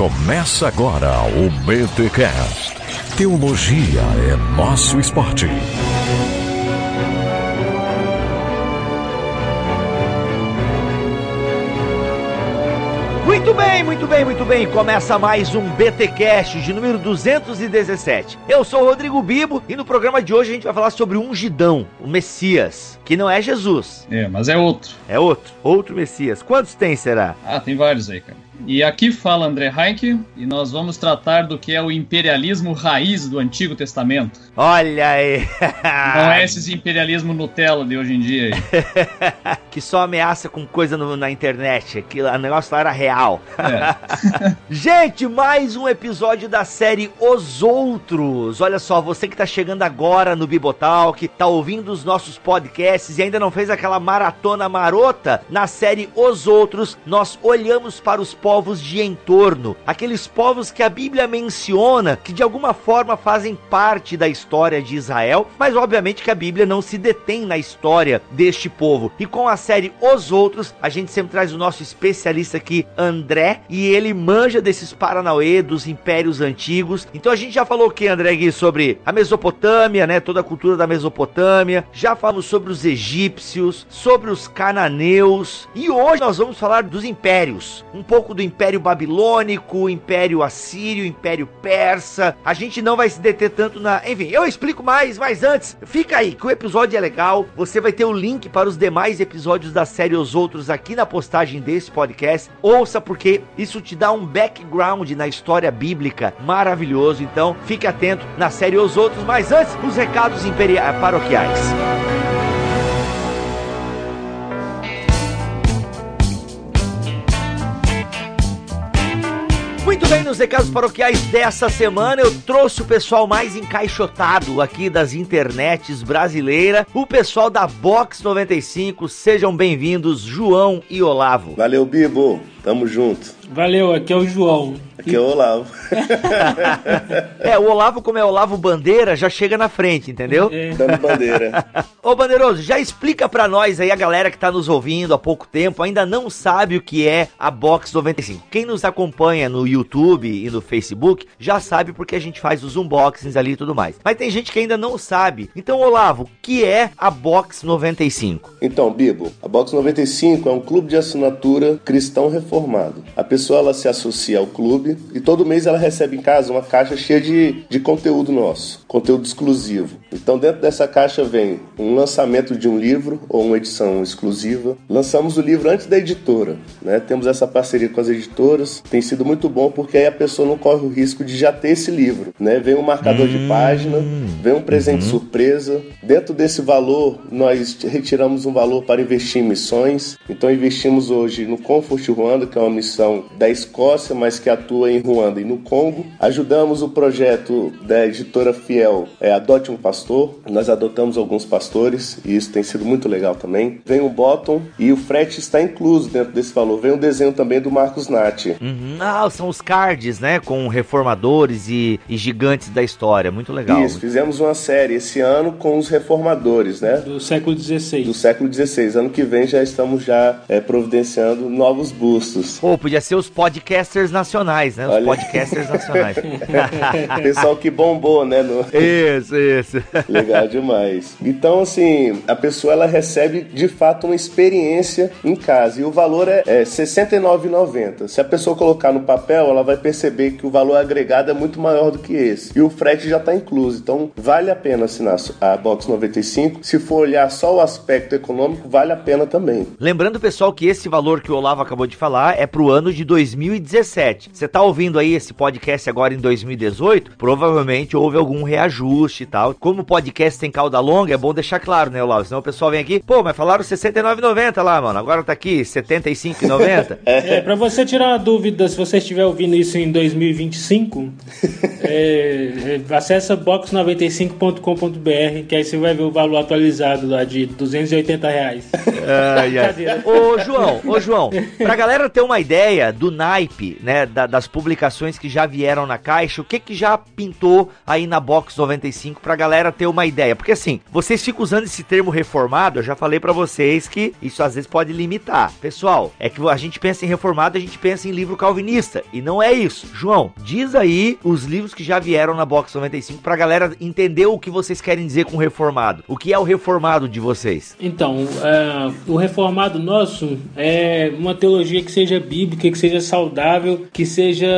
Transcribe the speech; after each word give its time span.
Começa 0.00 0.66
agora 0.66 1.10
o 1.28 1.50
BTCast. 1.66 2.74
Teologia 3.18 4.00
é 4.00 4.56
nosso 4.56 4.98
esporte. 4.98 5.44
Muito 13.26 13.52
bem, 13.52 13.84
muito 13.84 14.06
bem, 14.06 14.24
muito 14.24 14.44
bem. 14.46 14.66
Começa 14.70 15.18
mais 15.18 15.54
um 15.54 15.68
BTcast 15.72 16.62
de 16.62 16.72
número 16.72 16.96
217. 16.96 18.38
Eu 18.48 18.64
sou 18.64 18.80
o 18.80 18.86
Rodrigo 18.86 19.22
Bibo 19.22 19.62
e 19.68 19.76
no 19.76 19.84
programa 19.84 20.22
de 20.22 20.32
hoje 20.32 20.52
a 20.52 20.54
gente 20.54 20.64
vai 20.64 20.72
falar 20.72 20.90
sobre 20.92 21.18
o 21.18 21.20
ungidão, 21.20 21.86
o 22.00 22.08
Messias, 22.08 22.98
que 23.04 23.18
não 23.18 23.28
é 23.28 23.42
Jesus. 23.42 24.08
É, 24.10 24.26
mas 24.28 24.48
é 24.48 24.56
outro. 24.56 24.92
É 25.06 25.18
outro, 25.18 25.52
outro 25.62 25.94
Messias. 25.94 26.42
Quantos 26.42 26.74
tem, 26.74 26.96
será? 26.96 27.36
Ah, 27.44 27.60
tem 27.60 27.76
vários 27.76 28.08
aí, 28.08 28.22
cara. 28.22 28.48
E 28.66 28.82
aqui 28.82 29.10
fala 29.10 29.46
André 29.46 29.72
Heinck 29.76 30.20
e 30.36 30.46
nós 30.46 30.70
vamos 30.70 30.96
tratar 30.96 31.42
do 31.42 31.58
que 31.58 31.74
é 31.74 31.82
o 31.82 31.90
imperialismo 31.90 32.72
raiz 32.72 33.28
do 33.28 33.38
Antigo 33.38 33.74
Testamento. 33.74 34.38
Olha 34.56 35.08
aí! 35.08 35.48
Não 35.82 36.32
é 36.32 36.44
esses 36.44 36.68
imperialismo 36.68 37.32
Nutella 37.32 37.84
de 37.84 37.96
hoje 37.96 38.14
em 38.14 38.20
dia 38.20 38.54
aí. 38.54 39.56
que 39.70 39.80
só 39.80 40.02
ameaça 40.02 40.48
com 40.48 40.66
coisa 40.66 40.96
no, 40.96 41.16
na 41.16 41.30
internet. 41.30 42.02
Que 42.08 42.20
o 42.22 42.38
negócio 42.38 42.74
lá 42.74 42.80
era 42.80 42.90
real. 42.90 43.40
É. 43.58 44.56
Gente, 44.70 45.26
mais 45.26 45.76
um 45.76 45.88
episódio 45.88 46.48
da 46.48 46.64
série 46.64 47.10
Os 47.18 47.62
Outros. 47.62 48.60
Olha 48.60 48.78
só, 48.78 49.00
você 49.00 49.28
que 49.28 49.36
tá 49.36 49.46
chegando 49.46 49.82
agora 49.82 50.36
no 50.36 50.46
Bibotalk, 50.46 51.26
tá 51.28 51.46
ouvindo 51.46 51.90
os 51.90 52.04
nossos 52.04 52.38
podcasts 52.38 53.18
e 53.18 53.22
ainda 53.22 53.38
não 53.38 53.50
fez 53.50 53.70
aquela 53.70 53.98
maratona 53.98 54.68
marota, 54.68 55.42
na 55.48 55.66
série 55.66 56.08
Os 56.14 56.46
Outros, 56.46 56.98
nós 57.06 57.38
olhamos 57.42 58.00
para 58.00 58.20
os 58.20 58.34
povos 58.50 58.82
de 58.82 59.00
entorno, 59.00 59.76
aqueles 59.86 60.26
povos 60.26 60.72
que 60.72 60.82
a 60.82 60.88
Bíblia 60.88 61.28
menciona 61.28 62.16
que 62.16 62.32
de 62.32 62.42
alguma 62.42 62.74
forma 62.74 63.16
fazem 63.16 63.56
parte 63.70 64.16
da 64.16 64.26
história 64.26 64.82
de 64.82 64.96
Israel, 64.96 65.46
mas 65.56 65.76
obviamente 65.76 66.20
que 66.20 66.32
a 66.32 66.34
Bíblia 66.34 66.66
não 66.66 66.82
se 66.82 66.98
detém 66.98 67.46
na 67.46 67.56
história 67.56 68.20
deste 68.32 68.68
povo. 68.68 69.12
E 69.20 69.24
com 69.24 69.46
a 69.46 69.56
série 69.56 69.92
Os 70.00 70.32
Outros, 70.32 70.74
a 70.82 70.88
gente 70.88 71.12
sempre 71.12 71.30
traz 71.30 71.54
o 71.54 71.58
nosso 71.58 71.80
especialista 71.80 72.56
aqui, 72.56 72.84
André, 72.98 73.60
e 73.68 73.86
ele 73.86 74.12
manja 74.12 74.60
desses 74.60 74.92
Paranauê, 74.92 75.62
dos 75.62 75.86
impérios 75.86 76.40
antigos. 76.40 77.06
Então 77.14 77.30
a 77.30 77.36
gente 77.36 77.52
já 77.52 77.64
falou 77.64 77.86
aqui, 77.86 78.08
André, 78.08 78.34
Gui, 78.34 78.50
sobre 78.50 79.00
a 79.06 79.12
Mesopotâmia, 79.12 80.08
né? 80.08 80.18
Toda 80.18 80.40
a 80.40 80.42
cultura 80.42 80.76
da 80.76 80.88
Mesopotâmia. 80.88 81.84
Já 81.92 82.16
falamos 82.16 82.46
sobre 82.46 82.72
os 82.72 82.84
egípcios, 82.84 83.86
sobre 83.88 84.28
os 84.28 84.48
cananeus. 84.48 85.68
E 85.72 85.88
hoje 85.88 86.20
nós 86.20 86.38
vamos 86.38 86.58
falar 86.58 86.82
dos 86.82 87.04
impérios. 87.04 87.84
Um 87.94 88.02
pouco 88.02 88.29
do 88.34 88.42
Império 88.42 88.80
Babilônico, 88.80 89.88
Império 89.88 90.42
Assírio, 90.42 91.04
Império 91.04 91.46
Persa. 91.46 92.36
A 92.44 92.54
gente 92.54 92.80
não 92.80 92.96
vai 92.96 93.08
se 93.08 93.20
deter 93.20 93.50
tanto 93.50 93.80
na. 93.80 94.02
Enfim, 94.06 94.28
eu 94.28 94.44
explico 94.44 94.82
mais, 94.82 95.18
mas 95.18 95.42
antes, 95.42 95.76
fica 95.84 96.18
aí, 96.18 96.34
que 96.34 96.46
o 96.46 96.50
episódio 96.50 96.96
é 96.96 97.00
legal. 97.00 97.46
Você 97.56 97.80
vai 97.80 97.92
ter 97.92 98.04
o 98.04 98.12
link 98.12 98.48
para 98.48 98.68
os 98.68 98.76
demais 98.76 99.20
episódios 99.20 99.72
da 99.72 99.84
série 99.84 100.14
Os 100.14 100.34
Outros 100.34 100.70
aqui 100.70 100.94
na 100.94 101.06
postagem 101.06 101.60
desse 101.60 101.90
podcast. 101.90 102.50
Ouça, 102.62 103.00
porque 103.00 103.40
isso 103.56 103.80
te 103.80 103.96
dá 103.96 104.12
um 104.12 104.24
background 104.24 105.10
na 105.12 105.26
história 105.26 105.70
bíblica 105.70 106.34
maravilhoso. 106.44 107.22
Então, 107.22 107.56
fique 107.64 107.86
atento 107.86 108.24
na 108.38 108.50
série 108.50 108.76
Os 108.76 108.96
Outros. 108.96 109.24
Mas 109.24 109.52
antes, 109.52 109.76
os 109.82 109.96
recados 109.96 110.44
paroquiais. 111.00 111.58
Muito 120.00 120.12
bem, 120.14 120.24
nos 120.24 120.38
recados 120.38 120.70
paroquiais 120.70 121.20
dessa 121.26 121.68
semana 121.68 122.22
eu 122.22 122.34
trouxe 122.40 122.80
o 122.80 122.86
pessoal 122.86 123.26
mais 123.26 123.54
encaixotado 123.54 124.62
aqui 124.62 124.88
das 124.88 125.12
internets 125.12 126.02
brasileira, 126.02 126.86
o 126.94 127.06
pessoal 127.06 127.50
da 127.50 127.66
Box 127.66 128.24
95. 128.24 129.06
Sejam 129.10 129.54
bem-vindos, 129.54 130.22
João 130.22 130.82
e 130.88 131.02
Olavo. 131.02 131.54
Valeu, 131.54 131.84
Bibo. 131.84 132.40
Tamo 132.64 132.86
junto. 132.86 133.39
Valeu, 133.50 133.92
aqui 133.92 134.12
é 134.12 134.16
o 134.16 134.26
João. 134.26 134.74
Aqui 134.96 135.16
é 135.16 135.20
o 135.20 135.24
Olavo. 135.24 135.66
é, 137.40 137.58
o 137.58 137.70
Olavo, 137.70 138.02
como 138.02 138.18
é 138.18 138.24
Olavo 138.24 138.56
Bandeira, 138.56 139.16
já 139.16 139.30
chega 139.30 139.56
na 139.56 139.68
frente, 139.68 140.10
entendeu? 140.10 140.50
É. 140.52 140.70
Dando 140.70 140.98
bandeira. 140.98 141.64
Ô, 142.02 142.14
Bandeiroso, 142.14 142.62
já 142.62 142.78
explica 142.78 143.28
pra 143.28 143.48
nós 143.48 143.80
aí, 143.80 143.90
a 143.90 143.96
galera 143.96 144.30
que 144.30 144.38
tá 144.38 144.52
nos 144.52 144.68
ouvindo 144.68 145.14
há 145.14 145.18
pouco 145.18 145.48
tempo, 145.48 145.82
ainda 145.82 146.04
não 146.04 146.28
sabe 146.28 146.76
o 146.76 146.82
que 146.82 147.08
é 147.08 147.28
a 147.38 147.50
Box 147.50 147.94
95. 147.94 148.46
Quem 148.50 148.66
nos 148.66 148.84
acompanha 148.84 149.48
no 149.48 149.66
YouTube 149.66 150.28
e 150.28 150.50
no 150.50 150.60
Facebook 150.60 151.26
já 151.38 151.58
sabe 151.60 151.92
porque 151.92 152.14
a 152.14 152.20
gente 152.20 152.40
faz 152.40 152.62
os 152.62 152.76
unboxings 152.76 153.36
ali 153.36 153.52
e 153.52 153.56
tudo 153.56 153.74
mais. 153.74 153.96
Mas 154.04 154.16
tem 154.16 154.30
gente 154.30 154.52
que 154.52 154.58
ainda 154.58 154.76
não 154.76 154.98
sabe. 154.98 155.50
Então, 155.56 155.80
Olavo, 155.80 156.24
o 156.24 156.30
que 156.42 156.62
é 156.64 156.90
a 156.96 157.10
Box 157.10 157.64
95? 157.64 158.50
Então, 158.60 158.92
Bibo, 158.92 159.32
a 159.42 159.48
Box 159.48 159.72
95 159.72 160.48
é 160.48 160.52
um 160.52 160.60
clube 160.60 160.88
de 160.88 160.96
assinatura 160.96 161.80
cristão 161.84 162.28
reformado 162.28 162.60
formado. 162.60 163.02
A 163.16 163.24
pessoa 163.24 163.39
ela 163.48 163.72
se 163.72 163.88
associa 163.88 164.38
ao 164.38 164.46
clube 164.46 164.96
e 165.14 165.20
todo 165.20 165.46
mês 165.46 165.66
ela 165.66 165.78
recebe 165.78 166.16
em 166.16 166.20
casa 166.20 166.52
uma 166.52 166.62
caixa 166.62 166.96
cheia 166.96 167.20
de, 167.20 167.64
de 167.68 167.80
conteúdo 167.80 168.32
nosso, 168.32 168.84
conteúdo 168.86 169.24
exclusivo. 169.24 169.96
Então 170.12 170.38
dentro 170.38 170.60
dessa 170.60 170.86
caixa 170.86 171.24
vem 171.24 171.60
um 171.78 171.94
lançamento 171.94 172.56
de 172.56 172.68
um 172.68 172.78
livro 172.78 173.20
ou 173.28 173.44
uma 173.44 173.56
edição 173.56 174.02
exclusiva. 174.02 174.76
Lançamos 174.88 175.36
o 175.36 175.40
livro 175.40 175.70
antes 175.70 175.86
da 175.86 175.98
editora, 175.98 176.56
né? 176.82 177.00
Temos 177.00 177.26
essa 177.26 177.46
parceria 177.46 177.88
com 177.88 178.00
as 178.00 178.08
editoras, 178.08 178.82
tem 178.90 179.00
sido 179.00 179.24
muito 179.24 179.48
bom 179.48 179.70
porque 179.70 179.96
aí 179.96 180.06
a 180.06 180.12
pessoa 180.12 180.46
não 180.46 180.58
corre 180.58 180.84
o 180.84 180.88
risco 180.88 181.24
de 181.24 181.36
já 181.36 181.52
ter 181.52 181.70
esse 181.70 181.90
livro, 181.90 182.32
né? 182.38 182.58
Vem 182.58 182.74
um 182.74 182.82
marcador 182.82 183.26
hum, 183.26 183.28
de 183.28 183.48
página, 183.48 183.98
vem 184.42 184.54
um 184.54 184.62
presente 184.62 185.04
uhum. 185.04 185.10
surpresa. 185.10 185.80
Dentro 186.02 186.34
desse 186.34 186.60
valor 186.60 187.20
nós 187.30 187.76
retiramos 187.82 188.46
um 188.46 188.52
valor 188.52 188.82
para 188.84 189.00
investir 189.00 189.42
em 189.42 189.48
missões. 189.48 190.18
Então 190.28 190.50
investimos 190.50 191.10
hoje 191.10 191.46
no 191.46 191.58
Comfort 191.58 192.06
Ruanda, 192.08 192.46
que 192.46 192.58
é 192.58 192.60
uma 192.60 192.70
missão 192.70 193.24
da 193.36 193.48
Escócia, 193.48 194.14
mas 194.14 194.38
que 194.38 194.50
atua 194.50 194.90
em 194.90 195.00
Ruanda 195.00 195.40
e 195.40 195.44
no 195.44 195.58
Congo. 195.58 196.06
Ajudamos 196.18 196.82
o 196.82 196.88
projeto 196.88 197.72
da 197.82 198.06
editora 198.06 198.52
Fiel, 198.52 199.08
é 199.20 199.32
Adote 199.32 199.70
um 199.70 199.76
Pastor. 199.76 200.38
Nós 200.48 200.68
adotamos 200.68 201.16
alguns 201.16 201.44
pastores 201.44 202.18
e 202.24 202.36
isso 202.36 202.52
tem 202.52 202.62
sido 202.62 202.84
muito 202.84 203.08
legal 203.08 203.34
também. 203.34 203.80
Vem 203.84 204.00
o 204.00 204.08
Bottom 204.08 204.62
e 204.78 204.92
o 204.92 204.96
frete 204.96 205.40
está 205.40 205.60
incluso 205.60 206.10
dentro 206.10 206.32
desse 206.32 206.52
valor. 206.52 206.80
Vem 206.80 206.92
um 206.92 206.98
desenho 206.98 207.32
também 207.32 207.60
do 207.60 207.70
Marcos 207.70 208.08
Natti. 208.08 208.56
Uhum. 208.60 208.96
Ah, 209.00 209.28
são 209.30 209.48
os 209.48 209.60
cards, 209.60 210.20
né? 210.20 210.38
Com 210.40 210.68
reformadores 210.68 211.68
e, 211.68 211.98
e 212.08 212.16
gigantes 212.16 212.68
da 212.68 212.82
história. 212.82 213.30
Muito 213.30 213.52
legal. 213.52 213.84
Isso, 213.84 213.98
fizemos 213.98 214.40
uma 214.40 214.54
série 214.54 214.94
esse 214.94 215.20
ano 215.20 215.52
com 215.52 215.78
os 215.78 215.88
reformadores, 215.88 216.80
né? 216.80 216.98
Do 216.98 217.20
século 217.20 217.58
XVI. 217.58 218.04
Do 218.04 218.14
século 218.14 218.52
XVI. 218.52 218.98
Ano 218.98 219.10
que 219.10 219.22
vem 219.22 219.46
já 219.46 219.62
estamos 219.62 220.04
já 220.04 220.40
é, 220.48 220.60
providenciando 220.60 221.48
novos 221.48 221.90
bustos 221.90 222.40
Pô, 222.60 222.76
podia 222.76 223.00
ser 223.00 223.14
os 223.20 223.28
podcasters 223.30 224.10
nacionais, 224.10 224.76
né? 224.76 224.88
Os 224.88 224.94
Olha. 224.94 225.04
podcasters 225.04 225.68
nacionais. 225.68 226.16
Pessoal 227.22 227.56
que 227.56 227.70
bombou, 227.70 228.24
né? 228.24 228.42
No... 228.42 228.60
Isso, 228.60 229.36
isso. 229.36 229.82
Legal 230.08 230.48
demais. 230.48 231.16
Então, 231.22 231.60
assim, 231.60 232.22
a 232.26 232.34
pessoa 232.34 232.72
ela 232.72 232.86
recebe 232.86 233.42
de 233.42 233.68
fato 233.68 234.06
uma 234.06 234.16
experiência 234.16 235.12
em 235.22 235.36
casa 235.36 235.80
e 235.80 235.84
o 235.84 235.90
valor 235.90 236.28
é, 236.28 236.42
é 236.46 236.58
R$ 236.60 236.64
69,90. 236.64 238.08
Se 238.08 238.20
a 238.20 238.24
pessoa 238.24 238.56
colocar 238.56 238.92
no 238.92 239.00
papel, 239.00 239.46
ela 239.46 239.62
vai 239.62 239.76
perceber 239.76 240.32
que 240.32 240.46
o 240.46 240.50
valor 240.50 240.76
agregado 240.76 241.30
é 241.30 241.34
muito 241.34 241.60
maior 241.60 241.90
do 241.90 241.98
que 241.98 242.14
esse. 242.14 242.58
E 242.58 242.62
o 242.62 242.70
frete 242.70 243.08
já 243.08 243.18
está 243.18 243.34
incluso. 243.34 243.78
Então, 243.78 244.10
vale 244.16 244.50
a 244.50 244.56
pena 244.56 244.86
assinar 244.86 245.16
a 245.40 245.56
Box 245.56 245.88
95. 245.88 246.60
Se 246.62 246.78
for 246.78 247.02
olhar 247.02 247.30
só 247.30 247.56
o 247.56 247.60
aspecto 247.60 248.14
econômico, 248.14 248.68
vale 248.68 248.92
a 248.92 248.96
pena 248.96 249.26
também. 249.26 249.66
Lembrando, 249.78 250.18
pessoal, 250.18 250.52
que 250.52 250.66
esse 250.66 250.88
valor 250.88 251.20
que 251.20 251.30
o 251.30 251.36
Olavo 251.36 251.60
acabou 251.60 251.86
de 251.86 251.96
falar 251.96 252.38
é 252.38 252.46
pro 252.46 252.70
ano 252.70 252.92
de 252.92 253.04
2017. 253.10 254.30
Você 254.32 254.46
tá 254.46 254.62
ouvindo 254.62 254.96
aí 254.96 255.14
esse 255.14 255.34
podcast 255.34 255.90
agora 255.90 256.14
em 256.14 256.18
2018? 256.18 257.16
Provavelmente 257.18 257.96
houve 257.96 258.16
algum 258.16 258.44
reajuste 258.44 259.24
e 259.24 259.26
tal. 259.26 259.52
Como 259.52 259.80
o 259.80 259.84
podcast 259.84 260.38
tem 260.38 260.48
cauda 260.48 260.78
longa, 260.78 261.12
é 261.12 261.16
bom 261.16 261.34
deixar 261.34 261.58
claro, 261.58 261.90
né, 261.90 262.00
Olavo? 262.00 262.24
Senão 262.24 262.38
o 262.38 262.42
pessoal 262.42 262.70
vem 262.70 262.78
aqui, 262.78 263.02
pô, 263.04 263.20
mas 263.20 263.36
falaram 263.36 263.64
69,90 263.64 264.62
lá, 264.62 264.80
mano. 264.80 264.96
Agora 264.96 265.24
tá 265.24 265.32
aqui 265.32 265.62
75,90. 265.62 266.98
é, 267.04 267.40
pra 267.40 267.56
você 267.56 267.84
tirar 267.84 268.14
a 268.14 268.16
dúvida, 268.16 268.68
se 268.68 268.76
você 268.76 268.98
estiver 268.98 269.26
ouvindo 269.26 269.56
isso 269.56 269.76
em 269.76 269.90
2025, 269.90 271.12
É, 271.82 272.80
é, 272.88 272.94
acessa 272.94 273.36
box95.com.br 273.36 275.46
que 275.48 275.56
aí 275.56 275.64
você 275.64 275.76
vai 275.76 275.94
ver 275.94 276.02
o 276.02 276.12
valor 276.12 276.36
atualizado 276.36 277.08
lá 277.08 277.24
de 277.24 277.46
280 277.46 278.28
reais. 278.28 278.64
Ai, 279.36 279.58
ai. 279.58 280.02
Ô, 280.04 280.38
João, 280.38 280.80
ô, 280.86 281.00
João, 281.00 281.30
pra 281.58 281.74
galera 281.74 282.08
ter 282.08 282.20
uma 282.20 282.38
ideia 282.38 282.89
do 282.92 283.10
naipe, 283.10 283.78
né, 283.82 284.06
da- 284.06 284.26
das 284.26 284.46
publicações 284.46 285.18
que 285.18 285.28
já 285.28 285.46
vieram 285.46 285.86
na 285.86 285.98
caixa, 285.98 286.40
o 286.42 286.44
que 286.44 286.58
que 286.58 286.74
já 286.74 286.96
pintou 286.98 287.70
aí 287.86 288.06
na 288.06 288.18
Box 288.20 288.56
95 288.56 289.20
pra 289.20 289.36
galera 289.36 289.72
ter 289.72 289.86
uma 289.86 290.06
ideia? 290.06 290.34
Porque 290.36 290.52
assim, 290.52 290.80
vocês 290.90 291.22
ficam 291.24 291.42
usando 291.42 291.64
esse 291.64 291.82
termo 291.82 292.10
reformado, 292.10 292.78
eu 292.78 292.82
já 292.82 292.94
falei 292.96 293.18
pra 293.20 293.32
vocês 293.32 293.88
que 293.88 294.12
isso 294.22 294.42
às 294.42 294.54
vezes 294.54 294.68
pode 294.68 294.92
limitar. 294.92 295.52
Pessoal, 295.60 296.12
é 296.18 296.28
que 296.28 296.40
a 296.48 296.56
gente 296.56 296.78
pensa 296.78 297.04
em 297.04 297.08
reformado, 297.08 297.56
a 297.56 297.60
gente 297.60 297.78
pensa 297.78 298.08
em 298.08 298.12
livro 298.12 298.36
calvinista, 298.36 299.02
e 299.12 299.20
não 299.20 299.42
é 299.42 299.52
isso. 299.52 299.88
João, 299.94 300.32
diz 300.42 300.74
aí 300.74 301.18
os 301.24 301.44
livros 301.44 301.74
que 301.74 301.84
já 301.84 301.98
vieram 301.98 302.34
na 302.34 302.44
Box 302.44 302.74
95 302.74 303.22
pra 303.22 303.36
galera 303.36 303.72
entender 303.80 304.26
o 304.26 304.38
que 304.38 304.50
vocês 304.50 304.80
querem 304.80 305.06
dizer 305.06 305.24
com 305.26 305.36
reformado. 305.36 306.02
O 306.08 306.16
que 306.16 306.32
é 306.32 306.38
o 306.38 306.42
reformado 306.42 307.08
de 307.08 307.20
vocês? 307.20 307.76
Então, 307.80 308.26
é, 308.42 308.92
o 309.06 309.16
reformado 309.16 309.78
nosso 309.78 310.38
é 310.56 311.12
uma 311.18 311.34
teologia 311.34 311.82
que 311.82 311.90
seja 311.90 312.18
bíblica, 312.20 312.70
que 312.70 312.78
seja 312.80 313.00
saudável, 313.00 313.86
que 313.92 314.04
seja 314.04 314.48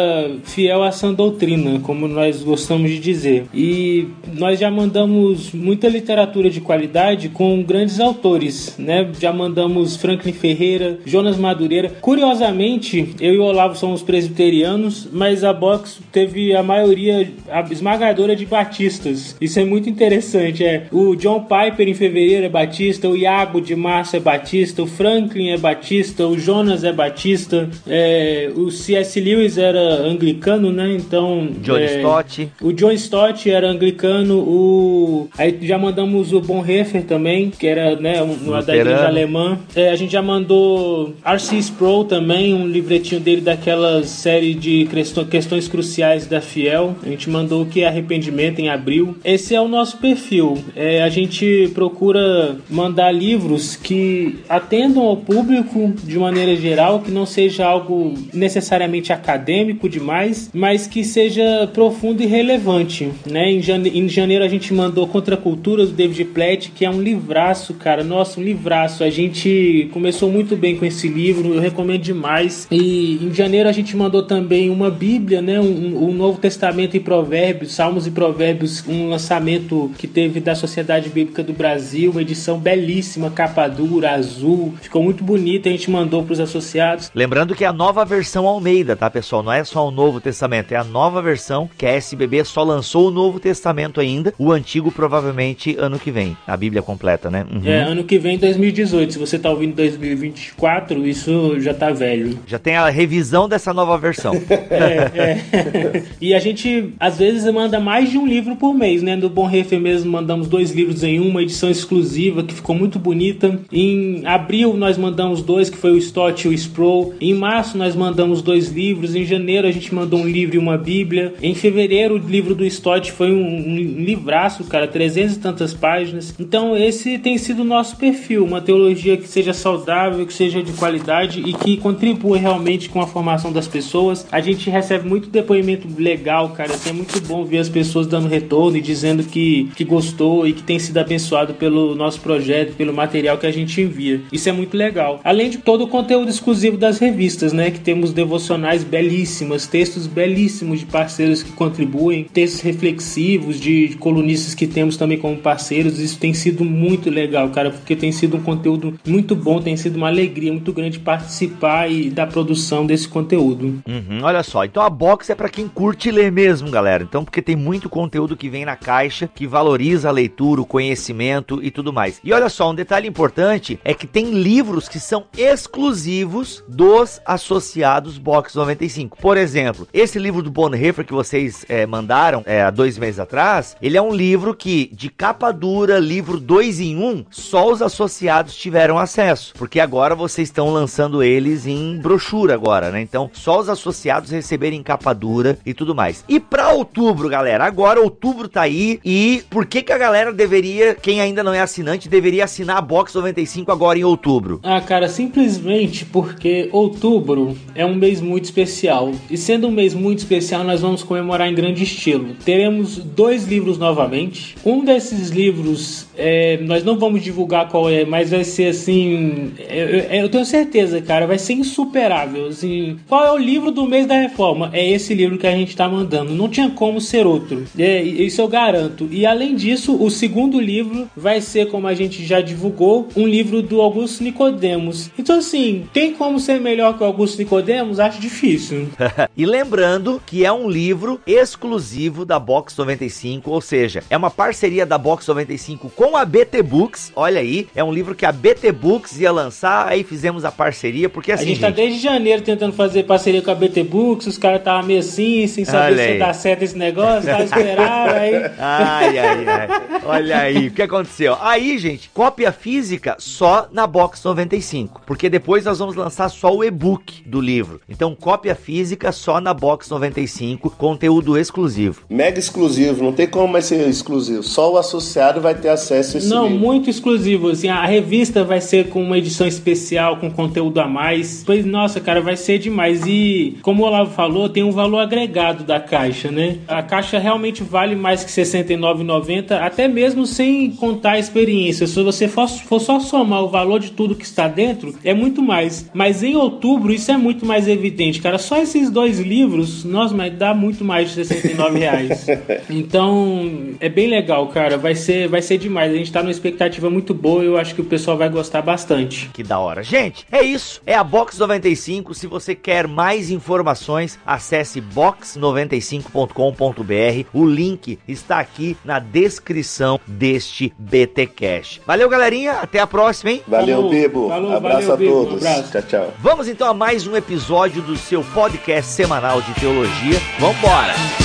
fiel 0.44 0.82
à 0.82 0.90
sã 0.92 1.12
doutrina, 1.12 1.80
como 1.80 2.08
nós 2.08 2.42
gostamos 2.42 2.90
de 2.90 2.98
dizer. 2.98 3.44
E 3.52 4.08
nós 4.34 4.58
já 4.58 4.70
mandamos 4.70 5.52
muita 5.52 5.88
literatura 5.88 6.48
de 6.48 6.60
qualidade 6.60 7.28
com 7.28 7.62
grandes 7.62 8.00
autores, 8.00 8.76
né? 8.78 9.10
Já 9.18 9.32
mandamos 9.32 9.96
Franklin 9.96 10.32
Ferreira, 10.32 10.98
Jonas 11.04 11.36
Madureira. 11.36 11.92
Curiosamente, 12.00 13.14
eu 13.20 13.34
e 13.34 13.38
o 13.38 13.44
Olavo 13.44 13.76
somos 13.76 14.02
presbiterianos, 14.02 15.08
mas 15.12 15.44
a 15.44 15.52
Box 15.52 16.00
teve 16.10 16.54
a 16.54 16.62
maioria 16.62 17.30
a 17.50 17.60
esmagadora 17.70 18.34
de 18.34 18.46
batistas. 18.46 19.36
Isso 19.40 19.58
é 19.58 19.64
muito 19.64 19.88
interessante. 19.88 20.64
É 20.64 20.86
o 20.90 21.14
John 21.16 21.44
Piper 21.44 21.88
em 21.88 21.94
fevereiro 21.94 22.46
é 22.46 22.48
batista, 22.48 23.08
o 23.08 23.16
Iago 23.16 23.60
de 23.60 23.74
março 23.74 24.16
é 24.16 24.20
batista, 24.20 24.82
o 24.82 24.86
Franklin 24.86 25.50
é 25.50 25.58
batista, 25.58 26.26
o 26.26 26.38
Jonas 26.38 26.84
é 26.84 26.92
batista, 26.92 27.68
é, 27.86 28.11
o 28.54 28.70
C.S. 28.70 29.20
Lewis 29.20 29.58
era 29.58 29.80
anglicano, 30.02 30.70
né? 30.72 30.92
Então 30.94 31.48
John 31.62 31.76
é, 31.76 31.96
Stott. 31.96 32.48
o 32.60 32.72
John 32.72 32.92
Stott 32.92 33.50
era 33.50 33.68
anglicano, 33.68 34.38
o 34.38 35.28
aí 35.36 35.58
já 35.62 35.78
mandamos 35.78 36.32
o 36.32 36.40
Bonhoeffer 36.40 37.04
também, 37.04 37.50
que 37.50 37.66
era 37.66 37.96
né, 37.96 38.22
um- 38.22 38.32
uma 38.50 38.62
da 38.62 38.74
igreja 38.74 38.90
Luterano. 38.96 39.06
alemã. 39.08 39.58
É, 39.74 39.90
a 39.90 39.96
gente 39.96 40.12
já 40.12 40.22
mandou 40.22 41.14
R.C. 41.24 41.56
Sproul 41.58 42.04
também, 42.04 42.54
um 42.54 42.66
livretinho 42.66 43.20
dele 43.20 43.40
daquela 43.40 44.02
série 44.04 44.54
de 44.54 44.86
questões, 44.86 45.28
questões 45.28 45.68
cruciais 45.68 46.26
da 46.26 46.40
Fiel. 46.40 46.94
A 47.04 47.08
gente 47.08 47.28
mandou 47.30 47.62
o 47.62 47.66
que 47.66 47.82
é 47.82 47.86
arrependimento 47.88 48.58
em 48.60 48.68
abril. 48.68 49.16
Esse 49.24 49.54
é 49.54 49.60
o 49.60 49.68
nosso 49.68 49.98
perfil. 49.98 50.58
É, 50.74 51.02
a 51.02 51.08
gente 51.08 51.70
procura 51.74 52.56
mandar 52.70 53.12
livros 53.12 53.76
que 53.76 54.36
atendam 54.48 55.02
ao 55.04 55.16
público 55.16 55.92
de 56.04 56.18
maneira 56.18 56.54
geral, 56.56 57.00
que 57.00 57.10
não 57.10 57.26
seja 57.26 57.66
algo 57.66 58.01
necessariamente 58.32 59.12
acadêmico 59.12 59.88
demais, 59.88 60.50
mas 60.52 60.86
que 60.86 61.04
seja 61.04 61.68
profundo 61.72 62.22
e 62.22 62.26
relevante. 62.26 63.10
Né? 63.28 63.52
Em, 63.52 63.60
jane- 63.62 63.90
em 63.98 64.08
janeiro 64.08 64.44
a 64.44 64.48
gente 64.48 64.72
mandou 64.72 65.06
Contra 65.06 65.34
a 65.34 65.38
Cultura 65.38 65.86
do 65.86 65.92
David 65.92 66.24
Platt, 66.26 66.70
que 66.74 66.84
é 66.84 66.90
um 66.90 67.00
livraço, 67.00 67.74
cara. 67.74 68.02
Nossa, 68.02 68.40
um 68.40 68.42
livraço. 68.42 69.04
A 69.04 69.10
gente 69.10 69.88
começou 69.92 70.30
muito 70.30 70.56
bem 70.56 70.76
com 70.76 70.84
esse 70.84 71.08
livro, 71.08 71.54
eu 71.54 71.60
recomendo 71.60 72.00
demais. 72.02 72.66
E 72.70 73.18
em 73.22 73.32
janeiro 73.34 73.68
a 73.68 73.72
gente 73.72 73.96
mandou 73.96 74.22
também 74.22 74.70
uma 74.70 74.90
Bíblia, 74.90 75.42
né? 75.42 75.60
um, 75.60 76.08
um 76.08 76.12
Novo 76.12 76.38
Testamento 76.38 76.96
e 76.96 77.00
Provérbios, 77.00 77.72
Salmos 77.72 78.06
e 78.06 78.10
Provérbios, 78.10 78.84
um 78.88 79.08
lançamento 79.10 79.90
que 79.98 80.06
teve 80.06 80.40
da 80.40 80.54
Sociedade 80.54 81.08
Bíblica 81.08 81.42
do 81.42 81.52
Brasil, 81.52 82.10
uma 82.10 82.22
edição 82.22 82.58
belíssima, 82.58 83.30
capa 83.30 83.68
dura, 83.68 84.12
azul, 84.12 84.74
ficou 84.80 85.02
muito 85.02 85.22
bonita, 85.24 85.68
a 85.68 85.72
gente 85.72 85.90
mandou 85.90 86.22
para 86.22 86.32
os 86.32 86.40
associados. 86.40 87.10
Lembrando 87.14 87.54
que 87.54 87.64
a 87.64 87.72
nova 87.72 87.91
versão 88.02 88.46
Almeida, 88.46 88.96
tá, 88.96 89.10
pessoal? 89.10 89.42
Não 89.42 89.52
é 89.52 89.62
só 89.62 89.86
o 89.86 89.90
Novo 89.90 90.20
Testamento, 90.20 90.72
é 90.72 90.76
a 90.76 90.84
nova 90.84 91.20
versão 91.20 91.68
que 91.76 91.84
a 91.84 91.90
SBB 91.90 92.44
só 92.44 92.62
lançou 92.62 93.08
o 93.08 93.10
Novo 93.10 93.38
Testamento 93.38 94.00
ainda. 94.00 94.32
O 94.38 94.50
antigo, 94.50 94.90
provavelmente, 94.90 95.76
ano 95.78 95.98
que 95.98 96.10
vem. 96.10 96.34
A 96.46 96.56
Bíblia 96.56 96.80
completa, 96.80 97.30
né? 97.30 97.44
Uhum. 97.52 97.60
É, 97.64 97.82
ano 97.82 98.04
que 98.04 98.18
vem, 98.18 98.38
2018. 98.38 99.12
Se 99.12 99.18
você 99.18 99.38
tá 99.38 99.50
ouvindo 99.50 99.74
2024, 99.74 101.06
isso 101.06 101.60
já 101.60 101.74
tá 101.74 101.90
velho. 101.90 102.38
Já 102.46 102.58
tem 102.58 102.76
a 102.76 102.88
revisão 102.88 103.46
dessa 103.48 103.74
nova 103.74 103.98
versão. 103.98 104.32
É, 104.72 105.10
é. 105.14 106.02
e 106.20 106.34
a 106.34 106.38
gente, 106.38 106.94
às 106.98 107.18
vezes, 107.18 107.50
manda 107.52 107.78
mais 107.78 108.10
de 108.10 108.16
um 108.16 108.26
livro 108.26 108.56
por 108.56 108.72
mês, 108.72 109.02
né? 109.02 109.16
Do 109.16 109.28
Bom 109.28 109.46
Refer 109.46 109.78
mesmo, 109.78 110.10
mandamos 110.10 110.48
dois 110.48 110.70
livros 110.70 111.02
em 111.02 111.20
uma 111.20 111.42
edição 111.42 111.70
exclusiva, 111.70 112.42
que 112.42 112.54
ficou 112.54 112.74
muito 112.74 112.98
bonita. 112.98 113.58
Em 113.70 114.22
abril, 114.24 114.74
nós 114.74 114.96
mandamos 114.96 115.42
dois, 115.42 115.68
que 115.68 115.76
foi 115.76 115.92
o 115.92 115.98
Stott 115.98 116.46
e 116.46 116.48
o 116.48 116.52
Sproul. 116.52 117.14
Em 117.20 117.34
março, 117.34 117.76
nós 117.82 117.96
mandamos 117.96 118.40
dois 118.42 118.70
livros. 118.70 119.16
Em 119.16 119.24
janeiro, 119.24 119.66
a 119.66 119.72
gente 119.72 119.92
mandou 119.92 120.20
um 120.20 120.26
livro 120.26 120.54
e 120.54 120.58
uma 120.58 120.78
bíblia. 120.78 121.34
Em 121.42 121.52
fevereiro, 121.52 122.14
o 122.14 122.18
livro 122.18 122.54
do 122.54 122.64
Stott 122.64 123.10
foi 123.10 123.32
um, 123.32 123.44
um 123.44 123.76
livraço, 124.04 124.62
cara, 124.64 124.86
300 124.86 125.34
e 125.34 125.38
tantas 125.40 125.74
páginas. 125.74 126.32
Então, 126.38 126.76
esse 126.76 127.18
tem 127.18 127.36
sido 127.36 127.62
o 127.62 127.64
nosso 127.64 127.96
perfil, 127.96 128.44
uma 128.44 128.60
teologia 128.60 129.16
que 129.16 129.26
seja 129.26 129.52
saudável, 129.52 130.24
que 130.24 130.32
seja 130.32 130.62
de 130.62 130.72
qualidade 130.74 131.40
e 131.40 131.52
que 131.52 131.76
contribua 131.76 132.38
realmente 132.38 132.88
com 132.88 133.00
a 133.00 133.06
formação 133.06 133.52
das 133.52 133.66
pessoas. 133.66 134.24
A 134.30 134.40
gente 134.40 134.70
recebe 134.70 135.08
muito 135.08 135.28
depoimento 135.28 135.88
legal, 135.98 136.50
cara. 136.50 136.74
Assim, 136.74 136.90
é 136.90 136.92
muito 136.92 137.20
bom 137.22 137.44
ver 137.44 137.58
as 137.58 137.68
pessoas 137.68 138.06
dando 138.06 138.28
retorno 138.28 138.76
e 138.76 138.80
dizendo 138.80 139.24
que, 139.24 139.68
que 139.74 139.84
gostou 139.84 140.46
e 140.46 140.52
que 140.52 140.62
tem 140.62 140.78
sido 140.78 140.98
abençoado 140.98 141.54
pelo 141.54 141.96
nosso 141.96 142.20
projeto, 142.20 142.76
pelo 142.76 142.92
material 142.92 143.38
que 143.38 143.46
a 143.46 143.52
gente 143.52 143.80
envia. 143.80 144.20
Isso 144.32 144.48
é 144.48 144.52
muito 144.52 144.76
legal. 144.76 145.20
Além 145.24 145.50
de 145.50 145.58
todo 145.58 145.82
o 145.82 145.88
conteúdo 145.88 146.30
exclusivo 146.30 146.76
das 146.76 147.00
revistas, 147.00 147.52
né? 147.52 147.71
Que 147.72 147.80
temos 147.80 148.12
devocionais 148.12 148.84
belíssimas, 148.84 149.66
textos 149.66 150.06
belíssimos 150.06 150.80
de 150.80 150.86
parceiros 150.86 151.42
que 151.42 151.52
contribuem, 151.52 152.24
textos 152.24 152.60
reflexivos 152.60 153.58
de, 153.58 153.96
colunistas 153.98 154.54
que 154.54 154.66
temos 154.66 154.96
também 154.96 155.18
como 155.18 155.36
parceiros. 155.36 155.98
Isso 155.98 156.18
tem 156.18 156.34
sido 156.34 156.64
muito 156.64 157.08
legal, 157.08 157.48
cara, 157.50 157.70
porque 157.70 157.96
tem 157.96 158.12
sido 158.12 158.36
um 158.36 158.42
conteúdo 158.42 158.98
muito 159.06 159.34
bom, 159.34 159.60
tem 159.60 159.76
sido 159.76 159.96
uma 159.96 160.08
alegria 160.08 160.52
muito 160.52 160.72
grande 160.72 160.98
participar 160.98 161.90
e 161.90 162.10
da 162.10 162.26
produção 162.26 162.84
desse 162.84 163.08
conteúdo. 163.08 163.82
Uhum, 163.86 164.20
olha 164.22 164.42
só, 164.42 164.64
então 164.64 164.82
a 164.82 164.90
box 164.90 165.30
é 165.30 165.34
pra 165.34 165.48
quem 165.48 165.66
curte 165.66 166.10
ler 166.10 166.30
mesmo, 166.30 166.70
galera. 166.70 167.02
Então, 167.02 167.24
porque 167.24 167.40
tem 167.40 167.56
muito 167.56 167.88
conteúdo 167.88 168.36
que 168.36 168.48
vem 168.48 168.64
na 168.64 168.76
caixa 168.76 169.28
que 169.32 169.46
valoriza 169.46 170.08
a 170.08 170.12
leitura, 170.12 170.60
o 170.60 170.66
conhecimento 170.66 171.60
e 171.62 171.70
tudo 171.70 171.92
mais. 171.92 172.20
E 172.22 172.32
olha 172.32 172.48
só, 172.48 172.70
um 172.70 172.74
detalhe 172.74 173.08
importante 173.08 173.78
é 173.84 173.94
que 173.94 174.06
tem 174.06 174.30
livros 174.30 174.88
que 174.88 175.00
são 175.00 175.24
exclusivos 175.36 176.62
dos 176.68 177.20
associados 177.24 177.61
Box 178.20 178.54
95. 178.54 179.18
Por 179.18 179.36
exemplo, 179.36 179.86
esse 179.92 180.18
livro 180.18 180.42
do 180.42 180.50
Bonhoeffer 180.50 181.04
que 181.04 181.12
vocês 181.12 181.64
eh, 181.68 181.86
mandaram 181.86 182.42
eh, 182.46 182.62
há 182.62 182.70
dois 182.70 182.98
meses 182.98 183.20
atrás, 183.20 183.76
ele 183.80 183.96
é 183.96 184.02
um 184.02 184.14
livro 184.14 184.54
que, 184.54 184.90
de 184.92 185.08
capa 185.08 185.52
dura, 185.52 185.98
livro 185.98 186.38
2 186.38 186.80
em 186.80 186.96
1, 186.96 187.04
um, 187.04 187.24
só 187.30 187.70
os 187.70 187.82
associados 187.82 188.56
tiveram 188.56 188.98
acesso. 188.98 189.54
Porque 189.56 189.80
agora 189.80 190.14
vocês 190.14 190.48
estão 190.48 190.70
lançando 190.72 191.22
eles 191.22 191.66
em 191.66 191.98
brochura 191.98 192.54
agora, 192.54 192.90
né? 192.90 193.00
Então, 193.00 193.30
só 193.32 193.60
os 193.60 193.68
associados 193.68 194.30
receberem 194.30 194.82
capa 194.82 195.12
dura 195.12 195.58
e 195.64 195.74
tudo 195.74 195.94
mais. 195.94 196.24
E 196.28 196.38
pra 196.40 196.70
outubro, 196.70 197.28
galera, 197.28 197.64
agora 197.64 198.00
outubro 198.00 198.48
tá 198.48 198.62
aí 198.62 199.00
e 199.04 199.42
por 199.50 199.66
que 199.66 199.82
que 199.82 199.92
a 199.92 199.98
galera 199.98 200.32
deveria, 200.32 200.94
quem 200.94 201.20
ainda 201.20 201.42
não 201.42 201.52
é 201.52 201.60
assinante, 201.60 202.08
deveria 202.08 202.44
assinar 202.44 202.76
a 202.76 202.80
Box 202.80 203.14
95 203.14 203.70
agora 203.70 203.98
em 203.98 204.04
outubro? 204.04 204.60
Ah, 204.62 204.80
cara, 204.80 205.08
simplesmente 205.08 206.04
porque 206.04 206.68
outubro 206.72 207.41
é 207.74 207.84
um 207.84 207.94
mês 207.94 208.20
muito 208.20 208.44
especial. 208.44 209.12
E 209.30 209.36
sendo 209.36 209.68
um 209.68 209.70
mês 209.70 209.94
muito 209.94 210.18
especial, 210.18 210.64
nós 210.64 210.80
vamos 210.80 211.02
comemorar 211.02 211.48
em 211.50 211.54
grande 211.54 211.82
estilo. 211.82 212.28
Teremos 212.44 212.96
dois 212.98 213.46
livros 213.46 213.78
novamente. 213.78 214.54
Um 214.64 214.84
desses 214.84 215.30
livros, 215.30 216.06
é, 216.16 216.58
nós 216.62 216.84
não 216.84 216.98
vamos 216.98 217.22
divulgar 217.22 217.68
qual 217.68 217.88
é, 217.90 218.04
mas 218.04 218.30
vai 218.30 218.44
ser 218.44 218.68
assim. 218.68 219.52
Eu, 219.68 219.88
eu- 219.88 220.22
eu 220.22 220.28
tenho 220.28 220.44
certeza, 220.44 221.00
cara, 221.00 221.26
vai 221.26 221.38
ser 221.38 221.54
insuperável. 221.54 222.46
Assim, 222.48 222.96
qual 223.08 223.24
é 223.26 223.32
o 223.32 223.38
livro 223.38 223.70
do 223.70 223.86
mês 223.86 224.06
da 224.06 224.18
reforma? 224.20 224.70
É 224.72 224.86
esse 224.88 225.14
livro 225.14 225.38
que 225.38 225.46
a 225.46 225.52
gente 225.56 225.74
tá 225.76 225.88
mandando. 225.88 226.32
Não 226.34 226.48
tinha 226.48 226.70
como 226.70 227.00
ser 227.00 227.26
outro. 227.26 227.64
É, 227.78 228.02
isso 228.02 228.40
eu 228.40 228.48
garanto. 228.48 229.08
E 229.10 229.24
além 229.26 229.54
disso, 229.54 229.96
o 230.00 230.10
segundo 230.10 230.60
livro 230.60 231.08
vai 231.16 231.40
ser, 231.40 231.68
como 231.68 231.86
a 231.86 231.94
gente 231.94 232.24
já 232.24 232.40
divulgou, 232.40 233.08
um 233.16 233.26
livro 233.26 233.62
do 233.62 233.80
Augusto 233.80 234.22
Nicodemos. 234.22 235.10
Então, 235.18 235.38
assim, 235.38 235.84
tem 235.92 236.12
como 236.12 236.38
ser 236.38 236.60
melhor 236.60 236.96
que 236.96 237.02
o 237.02 237.06
Augusto 237.06 237.31
Nicodemos? 237.36 238.00
Acho 238.00 238.20
difícil. 238.20 238.88
e 239.36 239.46
lembrando 239.46 240.22
que 240.24 240.44
é 240.44 240.52
um 240.52 240.68
livro 240.68 241.20
exclusivo 241.26 242.24
da 242.24 242.38
Box 242.38 242.76
95, 242.76 243.50
ou 243.50 243.60
seja, 243.60 244.02
é 244.08 244.16
uma 244.16 244.30
parceria 244.30 244.86
da 244.86 244.98
Box 244.98 245.26
95 245.26 245.90
com 245.90 246.16
a 246.16 246.24
BT 246.24 246.62
Books. 246.62 247.12
Olha 247.14 247.40
aí, 247.40 247.68
é 247.74 247.82
um 247.82 247.92
livro 247.92 248.14
que 248.14 248.26
a 248.26 248.32
BT 248.32 248.72
Books 248.72 249.18
ia 249.18 249.30
lançar, 249.30 249.88
aí 249.88 250.04
fizemos 250.04 250.44
a 250.44 250.52
parceria, 250.52 251.08
porque 251.08 251.32
a 251.32 251.34
assim, 251.34 251.46
gente 251.46 251.60
tá 251.60 251.68
gente, 251.68 251.76
desde 251.76 252.00
janeiro 252.00 252.42
tentando 252.42 252.72
fazer 252.72 253.04
parceria 253.04 253.42
com 253.42 253.50
a 253.50 253.54
BT 253.54 253.84
Books, 253.84 254.26
os 254.26 254.38
caras 254.38 254.58
estavam 254.60 254.86
meio 254.86 255.00
assim, 255.00 255.46
sem 255.46 255.64
saber 255.64 256.12
se 256.12 256.18
dar 256.18 256.34
certo 256.34 256.62
esse 256.62 256.76
negócio, 256.76 257.30
tava 257.30 257.44
esperando 257.44 258.10
aí. 258.10 258.34
Ai, 258.58 259.18
ai, 259.18 259.46
ai. 259.46 259.68
Olha 260.04 260.38
aí, 260.38 260.68
o 260.68 260.70
que 260.70 260.82
aconteceu? 260.82 261.36
Aí, 261.40 261.78
gente, 261.78 262.10
cópia 262.10 262.52
física 262.52 263.16
só 263.18 263.68
na 263.72 263.86
Box 263.86 264.24
95, 264.24 265.02
porque 265.06 265.28
depois 265.28 265.64
nós 265.64 265.78
vamos 265.78 265.94
lançar 265.94 266.28
só 266.28 266.54
o 266.54 266.64
e-book 266.64 267.21
do 267.26 267.40
livro. 267.40 267.80
Então, 267.88 268.14
cópia 268.14 268.54
física 268.54 269.12
só 269.12 269.40
na 269.40 269.52
Box 269.54 269.90
95, 269.90 270.70
conteúdo 270.70 271.36
exclusivo. 271.38 272.02
Mega 272.08 272.38
exclusivo, 272.38 273.02
não 273.02 273.12
tem 273.12 273.26
como 273.26 273.48
mais 273.48 273.64
ser 273.66 273.88
exclusivo. 273.88 274.42
Só 274.42 274.72
o 274.72 274.76
associado 274.78 275.40
vai 275.40 275.54
ter 275.54 275.68
acesso 275.68 276.16
a 276.16 276.18
esse 276.18 276.28
Não, 276.28 276.44
livro. 276.48 276.58
muito 276.58 276.90
exclusivo. 276.90 277.50
Assim, 277.50 277.68
a 277.68 277.84
revista 277.84 278.44
vai 278.44 278.60
ser 278.60 278.88
com 278.88 279.02
uma 279.02 279.18
edição 279.18 279.46
especial, 279.46 280.16
com 280.16 280.30
conteúdo 280.30 280.80
a 280.80 280.86
mais. 280.88 281.42
Pois, 281.44 281.64
nossa, 281.64 282.00
cara, 282.00 282.20
vai 282.20 282.36
ser 282.36 282.58
demais. 282.58 283.06
E, 283.06 283.58
como 283.62 283.82
o 283.82 283.86
Olavo 283.86 284.10
falou, 284.12 284.48
tem 284.48 284.62
um 284.62 284.72
valor 284.72 284.98
agregado 284.98 285.64
da 285.64 285.80
caixa, 285.80 286.30
né? 286.30 286.58
A 286.68 286.82
caixa 286.82 287.18
realmente 287.18 287.62
vale 287.62 287.94
mais 287.94 288.24
que 288.24 288.30
R$ 288.40 288.42
69,90, 288.46 289.52
até 289.60 289.88
mesmo 289.88 290.26
sem 290.26 290.70
contar 290.72 291.12
a 291.12 291.18
experiência. 291.18 291.86
Se 291.86 292.02
você 292.02 292.28
for, 292.28 292.48
for 292.48 292.80
só 292.80 293.00
somar 293.00 293.42
o 293.44 293.48
valor 293.48 293.78
de 293.80 293.90
tudo 293.92 294.14
que 294.14 294.24
está 294.24 294.48
dentro, 294.48 294.94
é 295.04 295.14
muito 295.14 295.42
mais. 295.42 295.90
Mas 295.94 296.22
em 296.22 296.34
outubro, 296.36 296.92
isso 296.92 297.10
é 297.10 297.11
muito 297.16 297.46
mais 297.46 297.68
evidente, 297.68 298.20
cara. 298.20 298.38
Só 298.38 298.58
esses 298.58 298.90
dois 298.90 299.18
livros, 299.18 299.84
nossa, 299.84 300.14
mas 300.14 300.32
dá 300.34 300.54
muito 300.54 300.84
mais 300.84 301.08
de 301.08 301.24
69 301.24 301.78
reais. 301.78 302.26
Então, 302.68 303.70
é 303.80 303.88
bem 303.88 304.08
legal, 304.08 304.46
cara. 304.48 304.76
Vai 304.76 304.94
ser, 304.94 305.28
vai 305.28 305.42
ser 305.42 305.58
demais. 305.58 305.92
A 305.92 305.96
gente 305.96 306.12
tá 306.12 306.22
numa 306.22 306.30
expectativa 306.30 306.90
muito 306.90 307.14
boa 307.14 307.42
e 307.42 307.46
eu 307.46 307.56
acho 307.56 307.74
que 307.74 307.80
o 307.80 307.84
pessoal 307.84 308.16
vai 308.16 308.28
gostar 308.28 308.62
bastante. 308.62 309.30
Que 309.32 309.42
da 309.42 309.58
hora. 309.58 309.82
Gente, 309.82 310.26
é 310.30 310.42
isso. 310.42 310.80
É 310.86 310.94
a 310.94 311.04
Box 311.04 311.38
95. 311.38 312.14
Se 312.14 312.26
você 312.26 312.54
quer 312.54 312.86
mais 312.86 313.30
informações, 313.30 314.18
acesse 314.26 314.80
box95.com.br. 314.80 317.28
O 317.32 317.44
link 317.44 317.98
está 318.06 318.38
aqui 318.38 318.76
na 318.84 318.98
descrição 318.98 319.98
deste 320.06 320.72
BT 320.78 321.26
Cash. 321.26 321.80
Valeu, 321.86 322.08
galerinha. 322.08 322.52
Até 322.52 322.80
a 322.80 322.86
próxima, 322.86 323.32
hein? 323.32 323.42
Valeu. 323.46 323.90
Falou, 324.28 324.52
abraço 324.52 324.88
valeu, 324.88 324.92
a 324.92 324.96
Bibo. 324.96 325.20
Um 325.20 325.24
todos. 325.26 325.46
abraço. 325.46 325.72
Tchau, 325.72 325.82
tchau. 325.82 326.14
Vamos 326.20 326.48
então 326.48 326.68
a 326.68 326.74
mais 326.74 327.01
um 327.06 327.16
episódio 327.16 327.82
do 327.82 327.96
seu 327.96 328.22
podcast 328.22 328.92
semanal 328.92 329.40
de 329.42 329.54
teologia. 329.54 330.20
Vambora! 330.38 331.21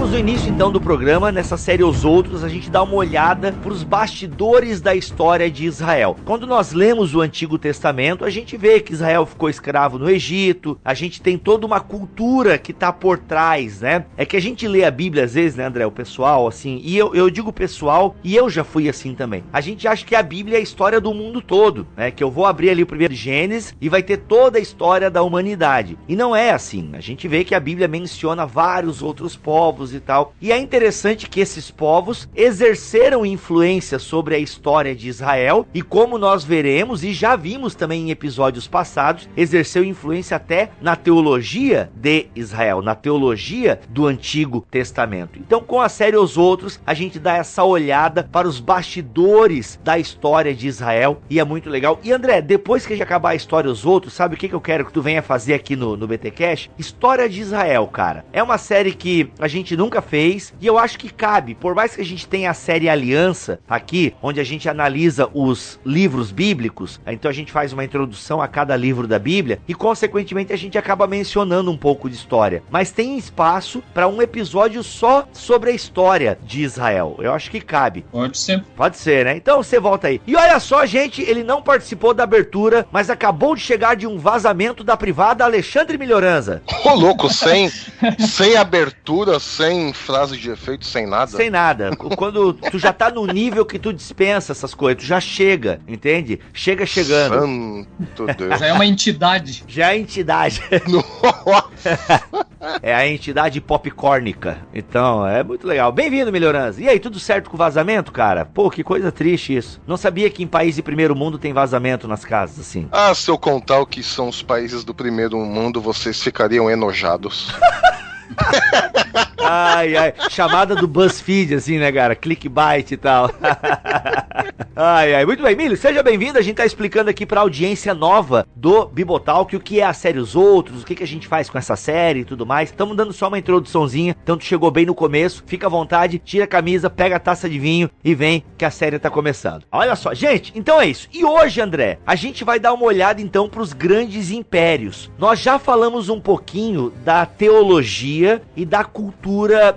Falamos 0.00 0.12
no 0.14 0.18
início 0.18 0.50
então 0.50 0.72
do 0.72 0.80
programa, 0.80 1.30
nessa 1.30 1.58
série 1.58 1.84
Os 1.84 2.06
Outros, 2.06 2.42
a 2.42 2.48
gente 2.48 2.70
dá 2.70 2.82
uma 2.82 2.94
olhada 2.94 3.52
para 3.52 3.70
os 3.70 3.82
bastidores 3.82 4.80
da 4.80 4.94
história 4.94 5.50
de 5.50 5.66
Israel. 5.66 6.16
Quando 6.24 6.46
nós 6.46 6.72
lemos 6.72 7.14
o 7.14 7.20
Antigo 7.20 7.58
Testamento, 7.58 8.24
a 8.24 8.30
gente 8.30 8.56
vê 8.56 8.80
que 8.80 8.94
Israel 8.94 9.26
ficou 9.26 9.50
escravo 9.50 9.98
no 9.98 10.08
Egito, 10.08 10.80
a 10.82 10.94
gente 10.94 11.20
tem 11.20 11.36
toda 11.36 11.66
uma 11.66 11.80
cultura 11.80 12.56
que 12.56 12.72
tá 12.72 12.90
por 12.90 13.18
trás, 13.18 13.82
né? 13.82 14.06
É 14.16 14.24
que 14.24 14.38
a 14.38 14.40
gente 14.40 14.66
lê 14.66 14.84
a 14.84 14.90
Bíblia 14.90 15.24
às 15.24 15.34
vezes, 15.34 15.56
né, 15.56 15.66
André, 15.66 15.84
o 15.84 15.90
pessoal, 15.90 16.48
assim, 16.48 16.80
e 16.82 16.96
eu, 16.96 17.14
eu 17.14 17.28
digo 17.28 17.52
pessoal, 17.52 18.16
e 18.24 18.34
eu 18.34 18.48
já 18.48 18.64
fui 18.64 18.88
assim 18.88 19.14
também. 19.14 19.44
A 19.52 19.60
gente 19.60 19.86
acha 19.86 20.06
que 20.06 20.14
a 20.14 20.22
Bíblia 20.22 20.56
é 20.56 20.60
a 20.60 20.62
história 20.62 20.98
do 20.98 21.12
mundo 21.12 21.42
todo, 21.42 21.86
né? 21.94 22.10
Que 22.10 22.24
eu 22.24 22.30
vou 22.30 22.46
abrir 22.46 22.70
ali 22.70 22.82
o 22.82 22.86
primeiro 22.86 23.12
Gênesis 23.12 23.74
e 23.78 23.90
vai 23.90 24.02
ter 24.02 24.16
toda 24.16 24.56
a 24.56 24.62
história 24.62 25.10
da 25.10 25.22
humanidade. 25.22 25.98
E 26.08 26.16
não 26.16 26.34
é 26.34 26.52
assim. 26.52 26.88
A 26.94 27.00
gente 27.00 27.28
vê 27.28 27.44
que 27.44 27.54
a 27.54 27.60
Bíblia 27.60 27.86
menciona 27.86 28.46
vários 28.46 29.02
outros 29.02 29.36
povos 29.36 29.89
e 29.94 30.00
tal. 30.00 30.34
E 30.40 30.52
é 30.52 30.58
interessante 30.58 31.28
que 31.28 31.40
esses 31.40 31.70
povos 31.70 32.28
exerceram 32.34 33.24
influência 33.24 33.98
sobre 33.98 34.34
a 34.34 34.38
história 34.38 34.94
de 34.94 35.08
Israel 35.08 35.66
e 35.72 35.82
como 35.82 36.18
nós 36.18 36.44
veremos 36.44 37.04
e 37.04 37.12
já 37.12 37.36
vimos 37.36 37.74
também 37.74 38.08
em 38.08 38.10
episódios 38.10 38.66
passados, 38.66 39.28
exerceu 39.36 39.84
influência 39.84 40.36
até 40.36 40.70
na 40.80 40.96
teologia 40.96 41.90
de 41.94 42.26
Israel, 42.34 42.82
na 42.82 42.94
teologia 42.94 43.80
do 43.88 44.06
Antigo 44.06 44.66
Testamento. 44.70 45.38
Então, 45.38 45.60
com 45.60 45.80
a 45.80 45.88
série 45.88 46.16
Os 46.16 46.36
Outros, 46.36 46.80
a 46.86 46.94
gente 46.94 47.18
dá 47.18 47.36
essa 47.36 47.64
olhada 47.64 48.22
para 48.24 48.48
os 48.48 48.60
bastidores 48.60 49.78
da 49.82 49.98
história 49.98 50.54
de 50.54 50.66
Israel 50.66 51.20
e 51.28 51.40
é 51.40 51.44
muito 51.44 51.68
legal. 51.68 51.98
E 52.02 52.12
André, 52.12 52.40
depois 52.40 52.86
que 52.86 52.92
a 52.92 52.96
gente 52.96 53.02
acabar 53.02 53.30
a 53.30 53.34
história 53.34 53.70
Os 53.70 53.84
Outros, 53.84 54.12
sabe 54.12 54.34
o 54.34 54.38
que, 54.38 54.48
que 54.48 54.54
eu 54.54 54.60
quero 54.60 54.84
que 54.84 54.92
tu 54.92 55.02
venha 55.02 55.22
fazer 55.22 55.54
aqui 55.54 55.76
no, 55.76 55.96
no 55.96 56.06
BT 56.06 56.30
Cash? 56.30 56.70
História 56.78 57.28
de 57.28 57.40
Israel, 57.40 57.86
cara. 57.86 58.24
É 58.32 58.42
uma 58.42 58.58
série 58.58 58.92
que 58.92 59.30
a 59.38 59.48
gente 59.48 59.76
nunca 59.80 60.02
fez 60.02 60.52
e 60.60 60.66
eu 60.66 60.76
acho 60.76 60.98
que 60.98 61.08
cabe, 61.08 61.54
por 61.54 61.74
mais 61.74 61.96
que 61.96 62.02
a 62.02 62.04
gente 62.04 62.28
tenha 62.28 62.50
a 62.50 62.54
série 62.54 62.86
Aliança 62.86 63.60
aqui, 63.66 64.14
onde 64.22 64.38
a 64.38 64.44
gente 64.44 64.68
analisa 64.68 65.30
os 65.32 65.80
livros 65.86 66.30
bíblicos, 66.30 67.00
então 67.06 67.30
a 67.30 67.34
gente 67.34 67.50
faz 67.50 67.72
uma 67.72 67.82
introdução 67.82 68.42
a 68.42 68.46
cada 68.46 68.76
livro 68.76 69.08
da 69.08 69.18
Bíblia 69.18 69.58
e 69.66 69.74
consequentemente 69.74 70.52
a 70.52 70.56
gente 70.56 70.76
acaba 70.76 71.06
mencionando 71.06 71.70
um 71.70 71.78
pouco 71.78 72.10
de 72.10 72.14
história, 72.14 72.62
mas 72.70 72.90
tem 72.90 73.16
espaço 73.16 73.82
para 73.94 74.06
um 74.06 74.20
episódio 74.20 74.82
só 74.82 75.26
sobre 75.32 75.70
a 75.70 75.74
história 75.74 76.38
de 76.44 76.60
Israel. 76.62 77.16
Eu 77.18 77.32
acho 77.32 77.50
que 77.50 77.60
cabe. 77.60 78.04
Pode 78.12 78.36
ser. 78.36 78.62
Pode 78.76 78.98
ser, 78.98 79.24
né? 79.24 79.36
Então 79.36 79.62
você 79.62 79.80
volta 79.80 80.08
aí. 80.08 80.20
E 80.26 80.36
olha 80.36 80.60
só, 80.60 80.84
gente, 80.84 81.22
ele 81.22 81.42
não 81.42 81.62
participou 81.62 82.12
da 82.12 82.24
abertura, 82.24 82.86
mas 82.92 83.08
acabou 83.08 83.56
de 83.56 83.62
chegar 83.62 83.96
de 83.96 84.06
um 84.06 84.18
vazamento 84.18 84.84
da 84.84 84.94
privada 84.94 85.42
Alexandre 85.42 85.96
Melhoranza. 85.96 86.62
Ô, 86.84 86.92
louco, 86.92 87.32
sem, 87.32 87.70
sem 88.18 88.56
abertura, 88.56 89.40
sem 89.40 89.69
frase 89.92 90.36
de 90.36 90.50
efeito, 90.50 90.86
sem 90.86 91.06
nada. 91.06 91.30
Sem 91.30 91.50
nada. 91.50 91.90
Quando 92.16 92.52
tu 92.52 92.78
já 92.78 92.92
tá 92.92 93.10
no 93.10 93.26
nível 93.26 93.64
que 93.64 93.78
tu 93.78 93.92
dispensa 93.92 94.52
essas 94.52 94.74
coisas, 94.74 95.02
tu 95.02 95.06
já 95.06 95.20
chega, 95.20 95.80
entende? 95.86 96.40
Chega 96.52 96.86
chegando. 96.86 97.86
Santo 98.16 98.26
Deus. 98.36 98.58
Já 98.58 98.66
é 98.66 98.72
uma 98.72 98.86
entidade. 98.86 99.64
Já 99.66 99.88
é 99.88 99.90
a 99.90 99.98
entidade. 99.98 100.62
é 102.82 102.94
a 102.94 103.06
entidade 103.06 103.60
popcórnica. 103.60 104.58
Então, 104.74 105.26
é 105.26 105.42
muito 105.42 105.66
legal. 105.66 105.90
Bem-vindo, 105.92 106.32
Melhorança. 106.32 106.80
E 106.82 106.88
aí, 106.88 106.98
tudo 106.98 107.18
certo 107.18 107.50
com 107.50 107.56
o 107.56 107.58
vazamento, 107.58 108.12
cara? 108.12 108.44
Pô, 108.44 108.70
que 108.70 108.82
coisa 108.84 109.10
triste 109.12 109.56
isso. 109.56 109.80
Não 109.86 109.96
sabia 109.96 110.30
que 110.30 110.42
em 110.42 110.46
país 110.46 110.76
de 110.76 110.82
primeiro 110.82 111.14
mundo 111.16 111.38
tem 111.38 111.52
vazamento 111.52 112.06
nas 112.08 112.24
casas, 112.24 112.60
assim. 112.60 112.88
ah, 112.92 113.14
se 113.14 113.30
eu 113.30 113.38
contar 113.38 113.80
o 113.80 113.86
que 113.86 114.02
são 114.02 114.28
os 114.28 114.42
países 114.42 114.84
do 114.84 114.94
primeiro 114.94 115.38
mundo, 115.38 115.80
vocês 115.80 116.22
ficariam 116.22 116.70
enojados. 116.70 117.48
Ai, 119.38 119.96
ai. 119.96 120.14
Chamada 120.28 120.74
do 120.74 120.86
BuzzFeed, 120.86 121.54
assim, 121.54 121.78
né, 121.78 121.90
cara? 121.90 122.14
Clickbait 122.14 122.90
e 122.92 122.96
tal. 122.96 123.30
ai, 124.76 125.14
ai. 125.14 125.24
Muito 125.24 125.42
bem, 125.42 125.56
Milho, 125.56 125.76
seja 125.76 126.02
bem-vindo. 126.02 126.38
A 126.38 126.42
gente 126.42 126.56
tá 126.56 126.66
explicando 126.66 127.10
aqui 127.10 127.24
pra 127.24 127.40
audiência 127.40 127.94
nova 127.94 128.46
do 128.54 128.86
Bibotalk 128.86 129.54
o 129.54 129.60
que 129.60 129.80
é 129.80 129.84
a 129.84 129.92
série 129.92 130.18
Os 130.18 130.36
Outros, 130.36 130.82
o 130.82 130.86
que, 130.86 130.94
que 130.94 131.02
a 131.02 131.06
gente 131.06 131.26
faz 131.26 131.48
com 131.48 131.58
essa 131.58 131.76
série 131.76 132.20
e 132.20 132.24
tudo 132.24 132.44
mais. 132.44 132.70
Estamos 132.70 132.96
dando 132.96 133.12
só 133.12 133.28
uma 133.28 133.38
introduçãozinha, 133.38 134.16
então 134.22 134.36
tu 134.36 134.44
chegou 134.44 134.70
bem 134.70 134.86
no 134.86 134.94
começo. 134.94 135.42
Fica 135.46 135.66
à 135.66 135.70
vontade, 135.70 136.18
tira 136.18 136.44
a 136.44 136.48
camisa, 136.48 136.90
pega 136.90 137.16
a 137.16 137.20
taça 137.20 137.48
de 137.48 137.58
vinho 137.58 137.90
e 138.04 138.14
vem 138.14 138.44
que 138.58 138.64
a 138.64 138.70
série 138.70 138.98
tá 138.98 139.10
começando. 139.10 139.64
Olha 139.72 139.96
só, 139.96 140.12
gente, 140.14 140.52
então 140.54 140.80
é 140.80 140.86
isso. 140.86 141.08
E 141.12 141.24
hoje, 141.24 141.60
André, 141.60 141.98
a 142.06 142.14
gente 142.14 142.44
vai 142.44 142.58
dar 142.58 142.72
uma 142.72 142.84
olhada 142.84 143.20
então 143.20 143.48
pros 143.48 143.72
grandes 143.72 144.30
impérios. 144.30 145.10
Nós 145.18 145.40
já 145.40 145.58
falamos 145.58 146.08
um 146.08 146.20
pouquinho 146.20 146.92
da 147.04 147.24
teologia 147.24 148.42
e 148.56 148.64
da 148.64 148.84
cultura 148.84 149.29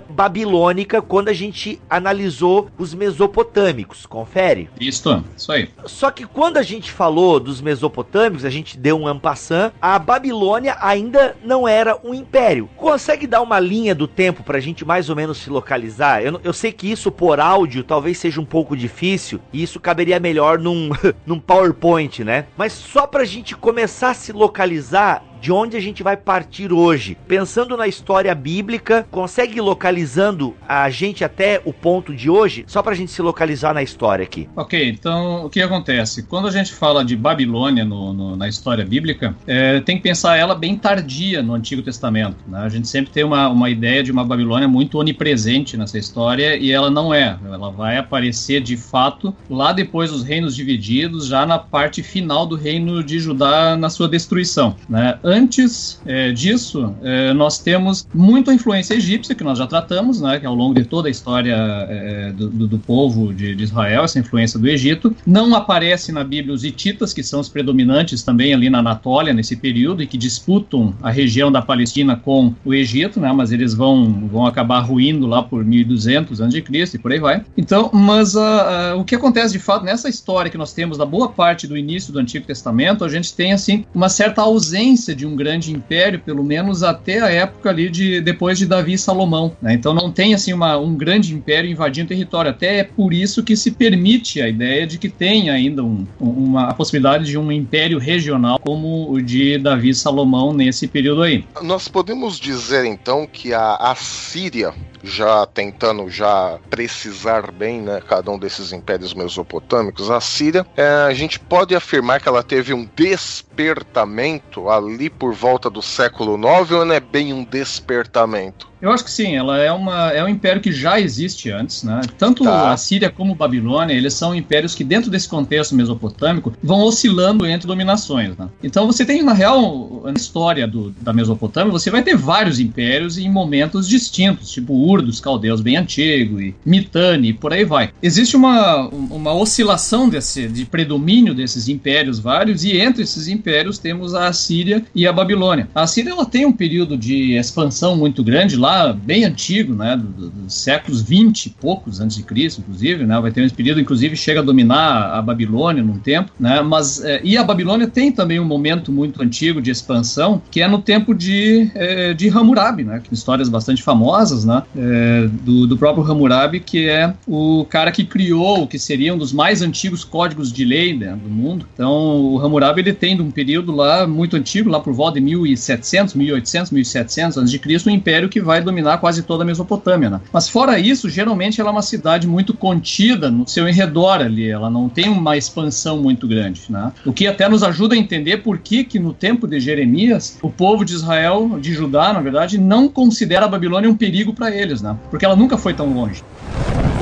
babilônica 0.08 1.00
quando 1.00 1.28
a 1.28 1.32
gente 1.32 1.80
analisou 1.88 2.68
os 2.78 2.94
mesopotâmicos. 2.94 4.06
Confere? 4.06 4.68
Isto, 4.80 5.24
isso 5.36 5.52
aí. 5.52 5.68
Só 5.86 6.10
que 6.10 6.26
quando 6.26 6.56
a 6.56 6.62
gente 6.62 6.90
falou 6.90 7.38
dos 7.38 7.60
mesopotâmicos, 7.60 8.44
a 8.44 8.50
gente 8.50 8.78
deu 8.78 8.98
um 8.98 9.06
ampassant, 9.06 9.72
a 9.80 9.98
Babilônia 9.98 10.76
ainda 10.80 11.36
não 11.44 11.66
era 11.66 11.98
um 12.04 12.14
império. 12.14 12.68
Consegue 12.76 13.26
dar 13.26 13.42
uma 13.42 13.60
linha 13.60 13.94
do 13.94 14.06
tempo 14.06 14.42
pra 14.42 14.60
gente 14.60 14.84
mais 14.84 15.08
ou 15.08 15.16
menos 15.16 15.38
se 15.38 15.50
localizar? 15.50 16.22
Eu, 16.22 16.40
eu 16.42 16.52
sei 16.52 16.72
que 16.72 16.90
isso 16.90 17.10
por 17.10 17.40
áudio 17.40 17.84
talvez 17.84 18.18
seja 18.18 18.40
um 18.40 18.44
pouco 18.44 18.76
difícil, 18.76 19.40
e 19.52 19.62
isso 19.62 19.80
caberia 19.80 20.18
melhor 20.18 20.58
num, 20.58 20.90
num 21.26 21.38
PowerPoint, 21.38 22.24
né? 22.24 22.46
Mas 22.56 22.72
só 22.72 23.06
pra 23.06 23.24
gente 23.24 23.56
começar 23.56 24.10
a 24.10 24.14
se 24.14 24.32
localizar 24.32 25.22
de 25.44 25.52
onde 25.52 25.76
a 25.76 25.80
gente 25.80 26.02
vai 26.02 26.16
partir 26.16 26.72
hoje. 26.72 27.18
Pensando 27.28 27.76
na 27.76 27.86
história 27.86 28.34
bíblica, 28.34 29.06
consegue 29.10 29.58
ir 29.58 29.60
localizando 29.60 30.54
a 30.66 30.88
gente 30.88 31.22
até 31.22 31.60
o 31.66 31.70
ponto 31.70 32.14
de 32.14 32.30
hoje, 32.30 32.64
só 32.66 32.82
pra 32.82 32.94
gente 32.94 33.12
se 33.12 33.20
localizar 33.20 33.74
na 33.74 33.82
história 33.82 34.22
aqui. 34.22 34.48
Ok, 34.56 34.88
então 34.88 35.44
o 35.44 35.50
que 35.50 35.60
acontece? 35.60 36.22
Quando 36.22 36.48
a 36.48 36.50
gente 36.50 36.72
fala 36.72 37.04
de 37.04 37.14
Babilônia 37.14 37.84
no, 37.84 38.14
no, 38.14 38.36
na 38.36 38.48
história 38.48 38.86
bíblica, 38.86 39.36
é, 39.46 39.80
tem 39.80 39.98
que 39.98 40.02
pensar 40.02 40.38
ela 40.38 40.54
bem 40.54 40.78
tardia 40.78 41.42
no 41.42 41.52
Antigo 41.52 41.82
Testamento. 41.82 42.38
Né? 42.48 42.60
A 42.60 42.68
gente 42.70 42.88
sempre 42.88 43.12
tem 43.12 43.22
uma, 43.22 43.46
uma 43.50 43.68
ideia 43.68 44.02
de 44.02 44.10
uma 44.10 44.24
Babilônia 44.24 44.66
muito 44.66 44.96
onipresente 44.98 45.76
nessa 45.76 45.98
história 45.98 46.56
e 46.56 46.72
ela 46.72 46.88
não 46.88 47.12
é. 47.12 47.38
Ela 47.44 47.70
vai 47.70 47.98
aparecer 47.98 48.62
de 48.62 48.78
fato 48.78 49.36
lá 49.50 49.74
depois 49.74 50.10
dos 50.10 50.24
reinos 50.24 50.56
divididos, 50.56 51.26
já 51.26 51.44
na 51.44 51.58
parte 51.58 52.02
final 52.02 52.46
do 52.46 52.56
reino 52.56 53.04
de 53.04 53.18
Judá 53.18 53.76
na 53.76 53.90
sua 53.90 54.08
destruição. 54.08 54.74
Né? 54.88 55.18
Antes 55.34 56.00
é, 56.06 56.30
disso, 56.30 56.94
é, 57.02 57.32
nós 57.34 57.58
temos 57.58 58.06
muita 58.14 58.54
influência 58.54 58.94
egípcia, 58.94 59.34
que 59.34 59.42
nós 59.42 59.58
já 59.58 59.66
tratamos, 59.66 60.20
né? 60.20 60.38
que 60.38 60.46
ao 60.46 60.54
longo 60.54 60.74
de 60.74 60.84
toda 60.84 61.08
a 61.08 61.10
história 61.10 61.56
é, 61.56 62.32
do, 62.32 62.68
do, 62.68 62.78
povo 62.78 63.34
de, 63.34 63.52
de, 63.52 63.64
Israel, 63.64 64.04
essa 64.04 64.16
influência 64.16 64.60
do 64.60 64.68
Egito. 64.68 65.14
Não 65.26 65.52
aparece 65.56 66.12
na 66.12 66.22
Bíblia 66.22 66.54
os 66.54 66.62
hititas, 66.62 67.12
que 67.12 67.20
são 67.20 67.40
os 67.40 67.48
predominantes 67.48 68.22
também 68.22 68.54
ali 68.54 68.70
na 68.70 68.78
Anatólia 68.78 69.34
nesse 69.34 69.56
período 69.56 70.04
e 70.04 70.06
que 70.06 70.16
disputam 70.16 70.94
a 71.02 71.10
região 71.10 71.50
da 71.50 71.60
Palestina 71.60 72.14
com 72.14 72.54
o 72.64 72.72
Egito, 72.72 73.18
né? 73.18 73.32
mas 73.32 73.50
eles 73.50 73.74
vão, 73.74 74.28
vão 74.28 74.46
acabar 74.46 74.80
ruindo 74.80 75.26
lá 75.26 75.42
por 75.42 75.64
1200 75.64 76.40
a.C. 76.40 76.62
e 76.94 76.98
por 76.98 77.10
aí 77.10 77.18
vai. 77.18 77.44
Então, 77.56 77.90
mas 77.92 78.36
uh, 78.36 78.38
uh, 78.38 79.00
o 79.00 79.04
que 79.04 79.16
acontece 79.16 79.52
de 79.52 79.58
fato 79.58 79.84
nessa 79.84 80.08
história 80.08 80.48
que 80.48 80.56
nós 80.56 80.72
temos 80.72 80.96
da 80.96 81.04
boa 81.04 81.28
parte 81.28 81.66
do 81.66 81.76
início 81.76 82.12
do 82.12 82.20
Antigo 82.20 82.46
Testamento, 82.46 83.04
a 83.04 83.08
gente 83.08 83.34
tem 83.34 83.52
assim 83.52 83.84
uma 83.92 84.08
certa 84.08 84.42
ausência 84.42 85.12
de 85.14 85.26
um 85.26 85.36
grande 85.36 85.72
império, 85.72 86.18
pelo 86.18 86.44
menos 86.44 86.82
até 86.82 87.20
a 87.20 87.30
época 87.30 87.70
ali 87.70 87.88
de 87.90 88.20
depois 88.20 88.58
de 88.58 88.66
Davi 88.66 88.94
e 88.94 88.98
Salomão. 88.98 89.56
Né? 89.60 89.74
Então 89.74 89.94
não 89.94 90.10
tem 90.10 90.34
assim 90.34 90.52
uma, 90.52 90.76
um 90.78 90.94
grande 90.94 91.34
império 91.34 91.70
invadindo 91.70 92.08
território. 92.08 92.50
Até 92.50 92.78
é 92.78 92.84
por 92.84 93.12
isso 93.12 93.42
que 93.42 93.56
se 93.56 93.70
permite 93.70 94.40
a 94.40 94.48
ideia 94.48 94.86
de 94.86 94.98
que 94.98 95.08
tem 95.08 95.50
ainda 95.50 95.82
um, 95.82 96.06
uma 96.20 96.64
a 96.68 96.74
possibilidade 96.74 97.26
de 97.26 97.38
um 97.38 97.50
império 97.52 97.98
regional 97.98 98.58
como 98.58 99.10
o 99.10 99.20
de 99.20 99.58
Davi 99.58 99.90
e 99.90 99.94
Salomão 99.94 100.52
nesse 100.52 100.86
período 100.86 101.22
aí. 101.22 101.44
Nós 101.62 101.88
podemos 101.88 102.38
dizer 102.38 102.84
então 102.84 103.26
que 103.26 103.52
a 103.52 103.76
Assíria 103.76 104.72
já 105.04 105.46
tentando 105.46 106.08
já 106.08 106.58
precisar 106.70 107.50
bem, 107.52 107.80
né, 107.82 108.00
cada 108.06 108.30
um 108.30 108.38
desses 108.38 108.72
impérios 108.72 109.14
mesopotâmicos, 109.14 110.10
a 110.10 110.20
Síria, 110.20 110.66
é, 110.76 110.86
a 111.06 111.14
gente 111.14 111.38
pode 111.38 111.74
afirmar 111.74 112.20
que 112.20 112.28
ela 112.28 112.42
teve 112.42 112.72
um 112.72 112.88
despertamento 112.96 114.68
ali 114.68 115.10
por 115.10 115.32
volta 115.32 115.68
do 115.68 115.82
século 115.82 116.36
IX 116.36 116.70
ou 116.70 116.84
não 116.84 116.94
é 116.94 117.00
bem 117.00 117.32
um 117.32 117.44
despertamento? 117.44 118.73
Eu 118.84 118.92
acho 118.92 119.02
que 119.02 119.10
sim, 119.10 119.34
ela 119.34 119.56
é, 119.56 119.72
uma, 119.72 120.10
é 120.10 120.22
um 120.22 120.28
império 120.28 120.60
que 120.60 120.70
já 120.70 121.00
existe 121.00 121.50
antes, 121.50 121.82
né? 121.82 122.02
Tanto 122.18 122.44
tá. 122.44 122.70
a 122.70 122.76
Síria 122.76 123.08
como 123.08 123.34
Babilônia, 123.34 123.94
eles 123.94 124.12
são 124.12 124.34
impérios 124.34 124.74
que 124.74 124.84
dentro 124.84 125.10
desse 125.10 125.26
contexto 125.26 125.74
mesopotâmico 125.74 126.52
vão 126.62 126.82
oscilando 126.82 127.46
entre 127.46 127.66
dominações, 127.66 128.36
né? 128.36 128.46
Então 128.62 128.86
você 128.86 129.02
tem, 129.06 129.22
na 129.22 129.32
real, 129.32 130.02
na 130.04 130.12
história 130.12 130.68
do, 130.68 130.90
da 131.00 131.14
Mesopotâmia, 131.14 131.72
você 131.72 131.90
vai 131.90 132.02
ter 132.02 132.14
vários 132.14 132.60
impérios 132.60 133.16
em 133.16 133.26
momentos 133.26 133.88
distintos, 133.88 134.50
tipo 134.50 134.74
Ur 134.74 135.00
dos 135.00 135.18
caldeus 135.18 135.62
bem 135.62 135.78
antigo, 135.78 136.38
e 136.38 136.54
Mitanni, 136.62 137.28
e 137.28 137.32
por 137.32 137.54
aí 137.54 137.64
vai. 137.64 137.88
Existe 138.02 138.36
uma, 138.36 138.86
uma 138.88 139.32
oscilação 139.32 140.10
desse, 140.10 140.46
de 140.46 140.66
predomínio 140.66 141.32
desses 141.32 141.70
impérios 141.70 142.18
vários, 142.18 142.64
e 142.64 142.76
entre 142.76 143.04
esses 143.04 143.28
impérios 143.28 143.78
temos 143.78 144.14
a 144.14 144.26
Assíria 144.26 144.84
e 144.94 145.06
a 145.06 145.12
Babilônia. 145.12 145.70
A 145.74 145.84
Assíria 145.84 146.10
ela 146.10 146.26
tem 146.26 146.44
um 146.44 146.52
período 146.52 146.98
de 146.98 147.34
expansão 147.38 147.96
muito 147.96 148.22
grande 148.22 148.58
lá 148.58 148.73
bem 148.92 149.24
antigo, 149.24 149.74
né, 149.74 149.96
dos 149.96 150.30
do 150.30 150.50
séculos 150.50 151.02
20 151.02 151.46
e 151.46 151.50
poucos 151.50 152.00
antes 152.00 152.16
de 152.16 152.22
Cristo, 152.22 152.60
inclusive, 152.60 153.04
né, 153.04 153.20
vai 153.20 153.30
ter 153.30 153.44
um 153.44 153.48
período, 153.48 153.80
inclusive, 153.80 154.16
chega 154.16 154.40
a 154.40 154.42
dominar 154.42 155.14
a 155.14 155.22
Babilônia 155.22 155.82
num 155.82 155.98
tempo, 155.98 156.32
né, 156.38 156.60
mas 156.62 157.02
é, 157.04 157.20
e 157.22 157.36
a 157.36 157.44
Babilônia 157.44 157.86
tem 157.86 158.10
também 158.10 158.38
um 158.38 158.44
momento 158.44 158.90
muito 158.92 159.22
antigo 159.22 159.60
de 159.60 159.70
expansão, 159.70 160.42
que 160.50 160.60
é 160.60 160.68
no 160.68 160.80
tempo 160.80 161.14
de, 161.14 161.70
é, 161.74 162.14
de 162.14 162.28
Hammurabi, 162.28 162.84
né, 162.84 163.00
que 163.02 163.12
histórias 163.12 163.48
bastante 163.48 163.82
famosas, 163.82 164.44
né, 164.44 164.62
é, 164.76 165.28
do, 165.42 165.66
do 165.66 165.76
próprio 165.76 166.04
Hammurabi, 166.04 166.60
que 166.60 166.88
é 166.88 167.14
o 167.26 167.64
cara 167.64 167.90
que 167.92 168.04
criou 168.04 168.62
o 168.62 168.66
que 168.66 168.78
seria 168.78 169.14
um 169.14 169.18
dos 169.18 169.32
mais 169.32 169.62
antigos 169.62 170.04
códigos 170.04 170.52
de 170.52 170.64
lei 170.64 170.96
né, 170.96 171.16
do 171.22 171.28
mundo. 171.28 171.66
Então, 171.74 171.92
o 172.34 172.40
Hammurabi 172.40 172.80
ele 172.80 172.92
tem 172.92 173.20
um 173.20 173.30
período 173.30 173.74
lá 173.74 174.06
muito 174.06 174.36
antigo, 174.36 174.70
lá 174.70 174.80
por 174.80 174.92
volta 174.92 175.18
de 175.18 175.24
1700, 175.24 176.14
1800, 176.14 176.72
1700 176.72 177.38
antes 177.38 177.50
de 177.50 177.58
Cristo, 177.58 177.88
um 177.88 177.92
império 177.92 178.28
que 178.28 178.40
vai 178.40 178.60
dominar 178.64 178.98
quase 178.98 179.22
toda 179.22 179.44
a 179.44 179.46
Mesopotâmia. 179.46 180.10
Né? 180.10 180.20
Mas 180.32 180.48
fora 180.48 180.78
isso, 180.78 181.08
geralmente 181.08 181.60
ela 181.60 181.70
é 181.70 181.72
uma 181.72 181.82
cidade 181.82 182.26
muito 182.26 182.54
contida 182.54 183.30
no 183.30 183.46
seu 183.46 183.68
enredor 183.68 184.20
ali, 184.20 184.50
ela 184.50 184.70
não 184.70 184.88
tem 184.88 185.08
uma 185.08 185.36
expansão 185.36 185.98
muito 185.98 186.26
grande. 186.26 186.62
Né? 186.68 186.92
O 187.04 187.12
que 187.12 187.26
até 187.26 187.48
nos 187.48 187.62
ajuda 187.62 187.94
a 187.94 187.98
entender 187.98 188.38
por 188.38 188.58
que, 188.58 188.84
que 188.84 188.98
no 188.98 189.12
tempo 189.12 189.46
de 189.46 189.60
Jeremias, 189.60 190.38
o 190.42 190.50
povo 190.50 190.84
de 190.84 190.94
Israel, 190.94 191.58
de 191.60 191.72
Judá, 191.72 192.12
na 192.12 192.20
verdade, 192.20 192.58
não 192.58 192.88
considera 192.88 193.46
a 193.46 193.48
Babilônia 193.48 193.88
um 193.88 193.96
perigo 193.96 194.32
para 194.32 194.50
eles, 194.54 194.82
né? 194.82 194.96
porque 195.10 195.24
ela 195.24 195.36
nunca 195.36 195.56
foi 195.56 195.74
tão 195.74 195.92
longe. 195.92 196.22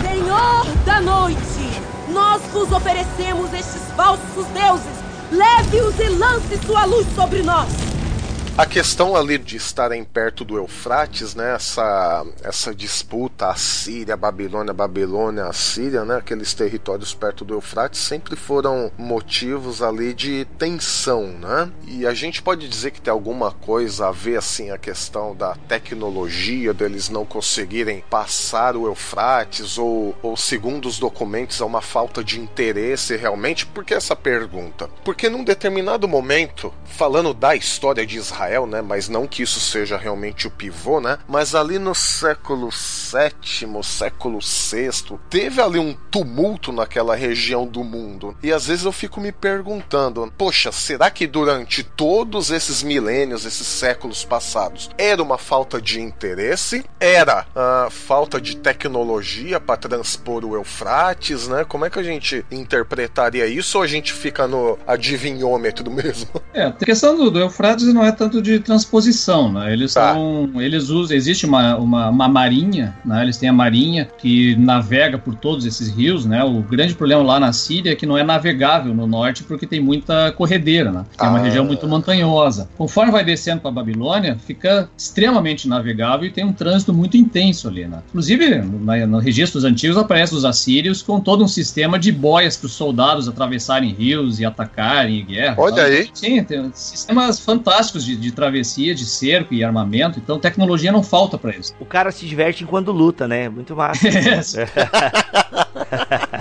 Senhor 0.02 0.66
da 0.84 1.00
noite, 1.00 1.80
nós 2.12 2.42
vos 2.52 2.70
oferecemos 2.72 3.52
estes 3.52 3.82
falsos 3.96 4.46
deuses. 4.54 5.02
Leve-os 5.30 5.98
e 5.98 6.08
lance 6.10 6.58
sua 6.66 6.84
luz 6.84 7.06
sobre 7.14 7.42
nós. 7.42 7.91
A 8.56 8.66
questão 8.66 9.16
ali 9.16 9.38
de 9.38 9.56
estarem 9.56 10.04
perto 10.04 10.44
do 10.44 10.58
Eufrates, 10.58 11.34
né? 11.34 11.54
Essa, 11.54 12.22
essa 12.44 12.74
disputa 12.74 13.46
Assíria, 13.46 14.14
Babilônia, 14.14 14.74
Babilônia, 14.74 15.46
Assíria, 15.46 16.04
né? 16.04 16.16
Aqueles 16.16 16.52
territórios 16.52 17.14
perto 17.14 17.46
do 17.46 17.54
Eufrates 17.54 18.00
sempre 18.00 18.36
foram 18.36 18.92
motivos 18.98 19.80
ali 19.80 20.12
de 20.12 20.46
tensão, 20.58 21.28
né? 21.28 21.72
E 21.86 22.06
a 22.06 22.12
gente 22.12 22.42
pode 22.42 22.68
dizer 22.68 22.90
que 22.90 23.00
tem 23.00 23.10
alguma 23.10 23.52
coisa 23.52 24.08
a 24.08 24.12
ver 24.12 24.36
assim 24.36 24.70
a 24.70 24.76
questão 24.76 25.34
da 25.34 25.54
tecnologia 25.66 26.74
deles 26.74 27.08
não 27.08 27.24
conseguirem 27.24 28.04
passar 28.10 28.76
o 28.76 28.86
Eufrates 28.86 29.78
ou, 29.78 30.14
ou 30.22 30.36
segundo 30.36 30.86
os 30.86 30.98
documentos 30.98 31.58
é 31.62 31.64
uma 31.64 31.80
falta 31.80 32.22
de 32.22 32.38
interesse 32.38 33.16
realmente? 33.16 33.64
Por 33.64 33.82
que 33.82 33.94
essa 33.94 34.14
pergunta? 34.14 34.90
Porque 35.02 35.30
num 35.30 35.42
determinado 35.42 36.06
momento, 36.06 36.70
falando 36.84 37.32
da 37.32 37.56
história 37.56 38.06
de 38.06 38.18
Israel 38.18 38.41
Israel, 38.42 38.66
né? 38.66 38.82
Mas 38.82 39.08
não 39.08 39.26
que 39.26 39.42
isso 39.42 39.60
seja 39.60 39.96
realmente 39.96 40.46
o 40.46 40.50
pivô, 40.50 41.00
né? 41.00 41.18
Mas 41.28 41.54
ali 41.54 41.78
no 41.78 41.94
século 41.94 42.68
VII, 42.70 43.82
século 43.82 44.38
VI, 44.40 45.18
teve 45.30 45.60
ali 45.60 45.78
um 45.78 45.94
tumulto 46.10 46.72
naquela 46.72 47.14
região 47.14 47.66
do 47.66 47.84
mundo. 47.84 48.36
E 48.42 48.52
às 48.52 48.66
vezes 48.66 48.84
eu 48.84 48.92
fico 48.92 49.20
me 49.20 49.32
perguntando: 49.32 50.32
poxa, 50.36 50.72
será 50.72 51.10
que 51.10 51.26
durante 51.26 51.82
todos 51.82 52.50
esses 52.50 52.82
milênios, 52.82 53.44
esses 53.44 53.66
séculos 53.66 54.24
passados, 54.24 54.90
era 54.98 55.22
uma 55.22 55.38
falta 55.38 55.80
de 55.80 56.00
interesse? 56.00 56.84
Era 56.98 57.46
a 57.54 57.88
falta 57.90 58.40
de 58.40 58.56
tecnologia 58.56 59.60
para 59.60 59.76
transpor 59.76 60.44
o 60.44 60.54
Eufrates, 60.54 61.48
né? 61.48 61.64
Como 61.64 61.84
é 61.84 61.90
que 61.90 61.98
a 61.98 62.02
gente 62.02 62.44
interpretaria 62.50 63.46
isso 63.46 63.78
ou 63.78 63.84
a 63.84 63.86
gente 63.86 64.12
fica 64.12 64.46
no 64.46 64.78
adivinhômetro 64.86 65.90
mesmo? 65.90 66.28
É, 66.54 66.64
a 66.64 66.72
questão 66.72 67.16
do, 67.16 67.30
do 67.30 67.38
Eufrates 67.38 67.92
não 67.92 68.04
é 68.04 68.12
tanto 68.12 68.31
de 68.40 68.58
transposição, 68.60 69.52
né? 69.52 69.72
Eles 69.72 69.94
tá. 69.94 70.14
são, 70.14 70.50
eles 70.56 70.88
usam, 70.88 71.16
existe 71.16 71.44
uma, 71.44 71.76
uma, 71.76 72.08
uma, 72.08 72.28
marinha, 72.28 72.96
né? 73.04 73.22
Eles 73.22 73.36
têm 73.36 73.48
a 73.48 73.52
marinha 73.52 74.08
que 74.18 74.56
navega 74.56 75.18
por 75.18 75.34
todos 75.34 75.66
esses 75.66 75.90
rios, 75.90 76.24
né? 76.24 76.42
O 76.44 76.62
grande 76.62 76.94
problema 76.94 77.22
lá 77.22 77.40
na 77.40 77.52
Síria 77.52 77.92
é 77.92 77.94
que 77.94 78.06
não 78.06 78.16
é 78.16 78.22
navegável 78.22 78.94
no 78.94 79.06
norte 79.06 79.42
porque 79.42 79.66
tem 79.66 79.80
muita 79.80 80.32
corredeira, 80.32 80.90
né? 80.90 81.04
É 81.18 81.24
uma 81.24 81.38
ah. 81.38 81.42
região 81.42 81.64
muito 81.64 81.86
montanhosa. 81.86 82.68
Conforme 82.76 83.12
vai 83.12 83.24
descendo 83.24 83.60
para 83.60 83.70
Babilônia, 83.70 84.36
fica 84.46 84.88
extremamente 84.96 85.68
navegável 85.68 86.26
e 86.26 86.30
tem 86.30 86.44
um 86.44 86.52
trânsito 86.52 86.92
muito 86.92 87.16
intenso 87.16 87.68
ali, 87.68 87.86
né? 87.86 88.02
Inclusive, 88.08 88.58
no, 88.58 89.06
no 89.06 89.18
registros 89.18 89.64
antigos 89.64 89.96
aparece 89.96 90.34
os 90.34 90.44
assírios 90.44 91.02
com 91.02 91.20
todo 91.20 91.44
um 91.44 91.48
sistema 91.48 91.98
de 91.98 92.12
boias 92.12 92.56
para 92.56 92.66
os 92.66 92.72
soldados 92.72 93.28
atravessarem 93.28 93.90
rios 93.90 94.38
e 94.40 94.44
atacarem 94.44 95.20
em 95.20 95.24
guerra. 95.24 95.56
Olha 95.58 95.84
aí. 95.84 96.08
Sim, 96.14 96.42
tem 96.44 96.70
sistemas 96.74 97.40
fantásticos 97.40 98.04
de, 98.04 98.16
de 98.22 98.32
travessia, 98.32 98.94
de 98.94 99.04
cerco 99.04 99.52
e 99.52 99.62
armamento, 99.62 100.18
então 100.18 100.38
tecnologia 100.38 100.92
não 100.92 101.02
falta 101.02 101.36
para 101.36 101.52
eles. 101.52 101.74
O 101.78 101.84
cara 101.84 102.10
se 102.10 102.24
diverte 102.26 102.64
enquanto 102.64 102.92
luta, 102.92 103.28
né? 103.28 103.48
Muito 103.48 103.76
massa. 103.76 104.08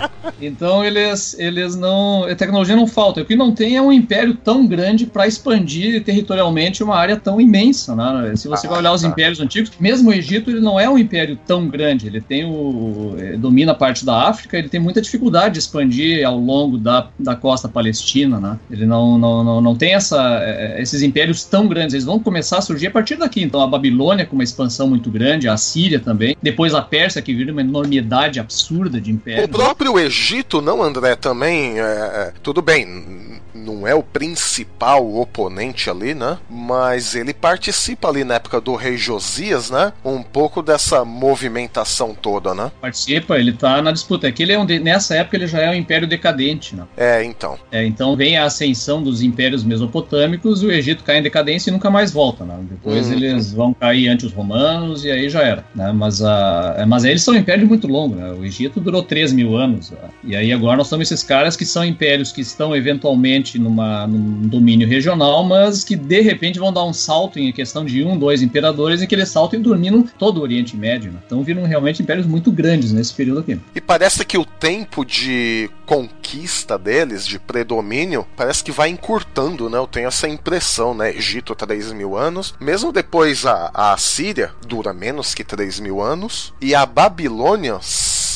Então 0.45 0.83
eles, 0.83 1.35
eles 1.37 1.75
não. 1.75 2.25
A 2.25 2.35
tecnologia 2.35 2.75
não 2.75 2.87
falta. 2.87 3.21
O 3.21 3.25
que 3.25 3.35
não 3.35 3.51
tem 3.51 3.75
é 3.75 3.81
um 3.81 3.91
império 3.91 4.33
tão 4.33 4.65
grande 4.65 5.05
para 5.05 5.27
expandir 5.27 6.03
territorialmente 6.03 6.83
uma 6.83 6.95
área 6.95 7.15
tão 7.17 7.39
imensa. 7.39 7.95
Né? 7.95 8.35
Se 8.35 8.47
você 8.47 8.67
ah, 8.67 8.71
vai 8.71 8.79
olhar 8.79 8.93
os 8.93 9.01
tá. 9.01 9.07
impérios 9.07 9.39
antigos, 9.39 9.71
mesmo 9.79 10.09
o 10.09 10.13
Egito 10.13 10.49
ele 10.49 10.59
não 10.59 10.79
é 10.79 10.89
um 10.89 10.97
império 10.97 11.37
tão 11.45 11.67
grande. 11.67 12.07
Ele 12.07 12.21
tem 12.21 12.45
o. 12.45 13.15
Eh, 13.17 13.37
domina 13.37 13.73
parte 13.73 14.05
da 14.05 14.29
África, 14.29 14.57
ele 14.57 14.69
tem 14.69 14.79
muita 14.79 15.01
dificuldade 15.01 15.53
de 15.53 15.59
expandir 15.59 16.25
ao 16.25 16.37
longo 16.37 16.77
da, 16.77 17.07
da 17.17 17.35
costa 17.35 17.67
palestina. 17.67 18.39
Né? 18.39 18.59
Ele 18.69 18.85
não, 18.85 19.17
não, 19.17 19.43
não, 19.43 19.61
não 19.61 19.75
tem 19.75 19.93
essa, 19.93 20.39
eh, 20.41 20.81
esses 20.81 21.01
impérios 21.01 21.43
tão 21.43 21.67
grandes. 21.67 21.93
Eles 21.93 22.05
vão 22.05 22.19
começar 22.19 22.57
a 22.57 22.61
surgir 22.61 22.87
a 22.87 22.91
partir 22.91 23.15
daqui. 23.15 23.41
Então 23.41 23.61
a 23.61 23.67
Babilônia 23.67 24.25
com 24.25 24.35
uma 24.35 24.43
expansão 24.43 24.87
muito 24.87 25.09
grande, 25.11 25.47
a 25.47 25.57
Síria 25.57 25.99
também, 25.99 26.35
depois 26.41 26.73
a 26.73 26.81
Pérsia 26.81 27.21
que 27.21 27.33
vira 27.33 27.51
uma 27.51 27.61
enormidade 27.61 28.39
absurda 28.39 28.99
de 28.99 29.11
império. 29.11 29.45
O 29.45 29.49
próprio 29.49 29.99
Egito, 29.99 30.30
não, 30.61 30.81
André, 30.81 31.15
também. 31.15 31.79
É, 31.79 31.83
é 31.83 32.33
tudo 32.41 32.61
bem, 32.61 33.40
não 33.53 33.87
é 33.87 33.93
o 33.93 34.03
principal 34.03 35.15
oponente 35.15 35.89
ali, 35.89 36.13
né? 36.13 36.37
Mas 36.49 37.15
ele 37.15 37.33
participa 37.33 38.09
ali 38.09 38.23
na 38.23 38.35
época 38.35 38.61
do 38.61 38.75
rei 38.75 38.97
Josias, 38.97 39.69
né? 39.69 39.93
Um 40.03 40.21
pouco 40.21 40.61
dessa 40.61 41.03
movimentação 41.05 42.15
toda, 42.19 42.53
né? 42.53 42.71
Participa, 42.81 43.37
ele 43.37 43.53
tá 43.53 43.81
na 43.81 43.91
disputa. 43.91 44.27
É 44.27 44.31
que 44.31 44.43
ele 44.43 44.53
é 44.53 44.59
um 44.59 44.65
de... 44.65 44.79
nessa 44.79 45.15
época 45.15 45.37
ele 45.37 45.47
já 45.47 45.59
é 45.59 45.69
um 45.69 45.75
império 45.75 46.07
decadente, 46.07 46.75
né? 46.75 46.83
É, 46.95 47.23
então. 47.23 47.57
É, 47.71 47.85
então 47.85 48.15
vem 48.15 48.37
a 48.37 48.45
ascensão 48.45 49.01
dos 49.01 49.21
impérios 49.21 49.63
mesopotâmicos, 49.63 50.63
o 50.63 50.71
Egito 50.71 51.03
cai 51.03 51.17
em 51.17 51.23
decadência 51.23 51.69
e 51.69 51.73
nunca 51.73 51.89
mais 51.89 52.11
volta, 52.11 52.43
né? 52.43 52.57
Depois 52.61 53.07
hum. 53.07 53.13
eles 53.13 53.53
vão 53.53 53.73
cair 53.73 54.07
ante 54.09 54.25
os 54.25 54.33
romanos 54.33 55.03
e 55.05 55.11
aí 55.11 55.29
já 55.29 55.41
era, 55.41 55.65
né? 55.75 55.91
Mas, 55.91 56.21
a... 56.21 56.75
É, 56.77 56.85
mas 56.85 57.03
eles 57.03 57.23
são 57.23 57.35
impérios 57.35 57.67
muito 57.67 57.87
longos, 57.87 58.17
né? 58.17 58.31
O 58.31 58.45
Egito 58.45 58.79
durou 58.79 59.03
3 59.03 59.33
mil 59.33 59.55
anos. 59.55 59.91
Né? 59.91 59.97
E 60.23 60.35
aí 60.35 60.51
agora 60.51 60.77
nós 60.77 60.89
temos 60.89 61.11
esses 61.11 61.23
caras 61.23 61.55
que 61.55 61.65
são 61.65 61.83
impérios 61.83 62.31
que 62.31 62.41
estão 62.41 62.75
eventualmente 62.75 63.40
numa, 63.57 64.07
num 64.07 64.47
domínio 64.47 64.87
regional, 64.87 65.43
mas 65.43 65.83
que 65.83 65.95
de 65.95 66.21
repente 66.21 66.59
vão 66.59 66.71
dar 66.71 66.83
um 66.83 66.93
salto 66.93 67.39
em 67.39 67.51
questão 67.51 67.85
de 67.85 68.03
um, 68.03 68.17
dois 68.17 68.41
imperadores, 68.41 69.01
e 69.01 69.07
que 69.07 69.15
eles 69.15 69.29
saltam 69.29 69.59
e 69.59 69.63
dominam 69.63 70.03
todo 70.17 70.37
o 70.37 70.41
Oriente 70.41 70.75
Médio. 70.75 71.11
Né? 71.11 71.19
Então 71.25 71.43
viram 71.43 71.63
realmente 71.63 72.01
impérios 72.01 72.25
muito 72.25 72.51
grandes 72.51 72.91
nesse 72.91 73.13
período 73.13 73.39
aqui. 73.39 73.59
E 73.75 73.81
parece 73.81 74.25
que 74.25 74.37
o 74.37 74.45
tempo 74.45 75.05
de 75.05 75.69
conquista 75.85 76.77
deles, 76.77 77.27
de 77.27 77.37
predomínio, 77.37 78.25
parece 78.37 78.63
que 78.63 78.71
vai 78.71 78.89
encurtando, 78.89 79.69
né? 79.69 79.77
Eu 79.77 79.87
tenho 79.87 80.07
essa 80.07 80.27
impressão, 80.27 80.93
né? 80.93 81.13
Egito, 81.13 81.53
3 81.53 81.91
mil 81.91 82.15
anos. 82.15 82.53
Mesmo 82.59 82.93
depois 82.93 83.45
a, 83.45 83.71
a 83.73 83.97
Síria 83.97 84.51
dura 84.65 84.93
menos 84.93 85.33
que 85.33 85.43
3 85.43 85.79
mil 85.79 86.01
anos. 86.01 86.53
E 86.61 86.73
a 86.73 86.85
Babilônia 86.85 87.79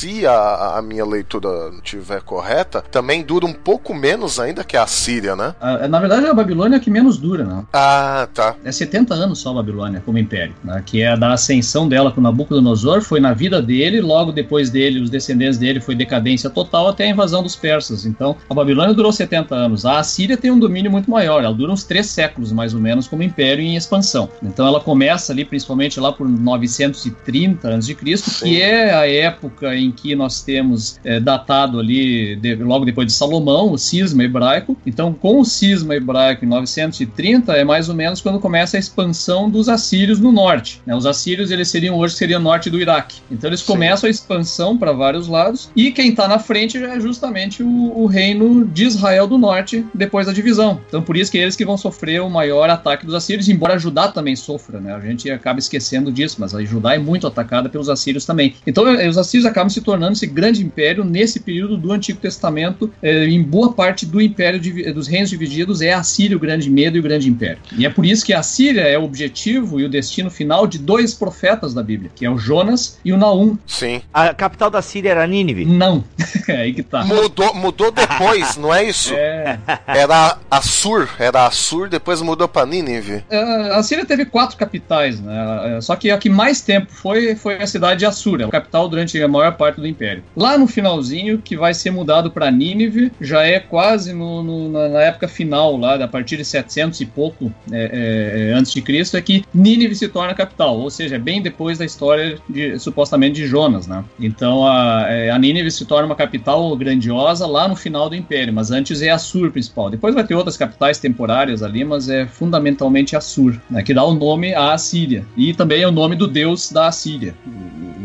se 0.05 0.27
a, 0.27 0.77
a 0.77 0.81
minha 0.83 1.03
leitura 1.03 1.49
estiver 1.83 2.21
correta, 2.21 2.83
também 2.91 3.23
dura 3.23 3.43
um 3.43 3.53
pouco 3.53 3.91
menos 3.91 4.39
ainda 4.39 4.63
que 4.63 4.77
a 4.77 4.85
Síria, 4.85 5.35
né? 5.35 5.55
Ah, 5.59 5.87
na 5.87 5.99
verdade, 5.99 6.27
é 6.27 6.29
a 6.29 6.33
Babilônia 6.33 6.79
que 6.79 6.91
menos 6.91 7.17
dura, 7.17 7.43
né? 7.43 7.63
Ah, 7.73 8.27
tá. 8.31 8.55
É 8.63 8.71
70 8.71 9.15
anos 9.15 9.39
só 9.39 9.49
a 9.49 9.55
Babilônia 9.55 10.03
como 10.05 10.19
império, 10.19 10.53
né? 10.63 10.83
Que 10.85 11.01
é 11.01 11.17
da 11.17 11.33
ascensão 11.33 11.89
dela 11.89 12.11
com 12.11 12.21
Nabucodonosor, 12.21 13.01
foi 13.01 13.19
na 13.19 13.33
vida 13.33 13.59
dele, 13.63 13.99
logo 13.99 14.31
depois 14.31 14.69
dele, 14.69 15.01
os 15.01 15.09
descendentes 15.09 15.57
dele, 15.57 15.79
foi 15.79 15.95
decadência 15.95 16.51
total 16.51 16.89
até 16.89 17.05
a 17.05 17.09
invasão 17.09 17.41
dos 17.41 17.55
persas. 17.55 18.05
Então, 18.05 18.35
a 18.47 18.53
Babilônia 18.53 18.93
durou 18.93 19.11
70 19.11 19.55
anos. 19.55 19.87
A 19.87 19.97
Assíria 19.97 20.37
tem 20.37 20.51
um 20.51 20.59
domínio 20.59 20.91
muito 20.91 21.09
maior, 21.09 21.43
ela 21.43 21.53
dura 21.53 21.71
uns 21.71 21.83
três 21.83 22.05
séculos, 22.05 22.51
mais 22.51 22.75
ou 22.75 22.79
menos, 22.79 23.07
como 23.07 23.23
império 23.23 23.63
em 23.63 23.75
expansão. 23.75 24.29
Então, 24.43 24.67
ela 24.67 24.79
começa 24.79 25.33
ali, 25.33 25.43
principalmente 25.43 25.99
lá 25.99 26.11
por 26.11 26.29
930 26.29 27.75
a.C., 27.75 27.95
que 28.43 28.61
é 28.61 28.93
a 28.93 29.09
época 29.09 29.75
em 29.75 29.94
que 29.95 30.15
nós 30.15 30.41
temos 30.41 30.99
é, 31.03 31.19
datado 31.19 31.79
ali, 31.79 32.35
de, 32.35 32.55
logo 32.55 32.85
depois 32.85 33.07
de 33.07 33.13
Salomão, 33.13 33.71
o 33.71 33.77
cisma 33.77 34.23
hebraico. 34.23 34.77
Então, 34.85 35.13
com 35.13 35.39
o 35.39 35.45
cisma 35.45 35.95
hebraico 35.95 36.45
em 36.45 36.47
930, 36.47 37.53
é 37.53 37.63
mais 37.63 37.89
ou 37.89 37.95
menos 37.95 38.21
quando 38.21 38.39
começa 38.39 38.77
a 38.77 38.79
expansão 38.79 39.49
dos 39.49 39.69
assírios 39.69 40.19
no 40.19 40.31
norte. 40.31 40.81
Né? 40.85 40.95
Os 40.95 41.05
assírios, 41.05 41.51
eles 41.51 41.69
seriam 41.69 41.97
hoje, 41.97 42.15
seriam 42.15 42.41
norte 42.41 42.69
do 42.69 42.79
Iraque. 42.79 43.21
Então, 43.31 43.49
eles 43.49 43.61
começam 43.61 44.07
a 44.07 44.11
expansão 44.11 44.77
para 44.77 44.91
vários 44.91 45.27
lados, 45.27 45.69
e 45.75 45.91
quem 45.91 46.09
está 46.09 46.27
na 46.27 46.39
frente 46.39 46.79
já 46.79 46.95
é 46.95 46.99
justamente 46.99 47.63
o, 47.63 47.97
o 47.97 48.05
reino 48.05 48.65
de 48.65 48.85
Israel 48.85 49.27
do 49.27 49.37
norte, 49.37 49.85
depois 49.93 50.27
da 50.27 50.33
divisão. 50.33 50.81
Então, 50.87 51.01
por 51.01 51.15
isso 51.15 51.31
que 51.31 51.37
eles 51.37 51.55
que 51.55 51.65
vão 51.65 51.77
sofrer 51.77 52.21
o 52.21 52.29
maior 52.29 52.69
ataque 52.69 53.05
dos 53.05 53.15
assírios, 53.15 53.47
embora 53.49 53.79
Judá 53.79 54.07
também 54.07 54.35
sofra, 54.35 54.79
né? 54.79 54.93
A 54.93 54.99
gente 54.99 55.29
acaba 55.29 55.59
esquecendo 55.59 56.11
disso, 56.11 56.37
mas 56.39 56.53
a 56.53 56.63
Judá 56.63 56.95
é 56.95 56.99
muito 56.99 57.27
atacada 57.27 57.69
pelos 57.69 57.89
assírios 57.89 58.25
também. 58.25 58.55
Então, 58.65 58.83
os 59.07 59.17
assírios 59.17 59.45
acabam 59.45 59.69
se 59.75 59.81
tornando 59.81 60.13
esse 60.13 60.27
grande 60.27 60.63
império 60.63 61.03
nesse 61.03 61.39
período 61.39 61.77
do 61.77 61.91
Antigo 61.91 62.19
Testamento. 62.19 62.91
É, 63.01 63.25
em 63.25 63.41
boa 63.41 63.73
parte 63.73 64.05
do 64.05 64.21
império 64.21 64.59
de, 64.59 64.91
dos 64.93 65.07
reinos 65.07 65.29
divididos 65.29 65.81
é 65.81 65.93
a 65.93 66.03
Síria 66.03 66.35
o 66.35 66.39
grande 66.39 66.69
medo 66.69 66.97
e 66.97 66.99
o 66.99 67.03
grande 67.03 67.29
império. 67.29 67.59
E 67.77 67.85
é 67.85 67.89
por 67.89 68.05
isso 68.05 68.25
que 68.25 68.33
a 68.33 68.41
Síria 68.41 68.81
é 68.81 68.97
o 68.97 69.03
objetivo 69.03 69.79
e 69.79 69.85
o 69.85 69.89
destino 69.89 70.29
final 70.29 70.67
de 70.67 70.77
dois 70.77 71.13
profetas 71.13 71.73
da 71.73 71.83
Bíblia, 71.83 72.11
que 72.15 72.25
é 72.25 72.29
o 72.29 72.37
Jonas 72.37 72.99
e 73.03 73.11
o 73.11 73.17
Naum. 73.17 73.57
Sim. 73.65 74.01
A 74.13 74.33
capital 74.33 74.69
da 74.69 74.81
Síria 74.81 75.11
era 75.11 75.27
Nínive? 75.27 75.65
Não. 75.65 76.03
é 76.47 76.57
aí 76.57 76.73
que 76.73 76.83
tá. 76.83 77.03
Mudou, 77.03 77.53
mudou 77.53 77.91
depois, 77.91 78.55
não 78.57 78.73
é 78.73 78.83
isso? 78.83 79.13
É. 79.13 79.59
Era 79.87 80.37
Assur, 80.49 81.09
era 81.19 81.45
Assur, 81.45 81.89
depois 81.89 82.21
mudou 82.21 82.47
para 82.47 82.65
Nínive. 82.65 83.23
É, 83.29 83.39
a 83.73 83.83
Síria 83.83 84.05
teve 84.05 84.25
quatro 84.25 84.57
capitais, 84.57 85.19
né? 85.19 85.79
Só 85.81 85.95
que 85.95 86.09
a 86.09 86.17
que 86.17 86.29
mais 86.29 86.61
tempo 86.61 86.91
foi 86.91 87.35
foi 87.35 87.55
a 87.61 87.67
cidade 87.67 87.99
de 87.99 88.05
Assur, 88.05 88.41
a 88.43 88.49
capital 88.49 88.87
durante 88.87 89.21
a 89.21 89.27
maior 89.27 89.51
parte 89.53 89.64
do 89.73 89.87
Império. 89.87 90.23
Lá 90.35 90.57
no 90.57 90.67
finalzinho, 90.67 91.39
que 91.39 91.57
vai 91.57 91.73
ser 91.73 91.91
mudado 91.91 92.31
para 92.31 92.51
Nínive, 92.51 93.11
já 93.19 93.43
é 93.43 93.59
quase 93.59 94.13
no, 94.13 94.43
no, 94.43 94.69
na 94.69 95.01
época 95.01 95.27
final, 95.27 95.77
lá, 95.77 95.95
a 95.95 96.07
partir 96.07 96.37
de 96.37 96.45
700 96.45 97.01
e 97.01 97.05
pouco 97.05 97.51
é, 97.71 98.49
é, 98.51 98.53
antes 98.53 98.71
de 98.71 98.81
Cristo, 98.81 99.17
é 99.17 99.21
que 99.21 99.43
Nínive 99.53 99.95
se 99.95 100.07
torna 100.07 100.33
capital, 100.33 100.77
ou 100.79 100.89
seja, 100.89 101.17
bem 101.17 101.41
depois 101.41 101.77
da 101.77 101.85
história 101.85 102.37
de, 102.49 102.77
supostamente 102.79 103.35
de 103.35 103.47
Jonas, 103.47 103.87
né? 103.87 104.03
Então 104.19 104.67
a, 104.67 105.05
é, 105.07 105.29
a 105.29 105.37
Nínive 105.37 105.71
se 105.71 105.85
torna 105.85 106.05
uma 106.05 106.15
capital 106.15 106.75
grandiosa 106.75 107.45
lá 107.45 107.67
no 107.67 107.75
final 107.75 108.09
do 108.09 108.15
Império, 108.15 108.53
mas 108.53 108.71
antes 108.71 109.01
é 109.01 109.09
Assur 109.09 109.51
principal. 109.51 109.89
Depois 109.89 110.13
vai 110.13 110.23
ter 110.23 110.35
outras 110.35 110.57
capitais 110.57 110.99
temporárias 110.99 111.63
ali, 111.63 111.83
mas 111.83 112.09
é 112.09 112.25
fundamentalmente 112.25 113.15
Assur, 113.15 113.59
né, 113.69 113.83
que 113.83 113.93
dá 113.93 114.03
o 114.03 114.13
nome 114.13 114.53
à 114.53 114.73
Assíria. 114.73 115.25
E 115.35 115.53
também 115.53 115.81
é 115.81 115.87
o 115.87 115.91
nome 115.91 116.15
do 116.15 116.27
deus 116.27 116.71
da 116.71 116.87
Assíria, 116.87 117.35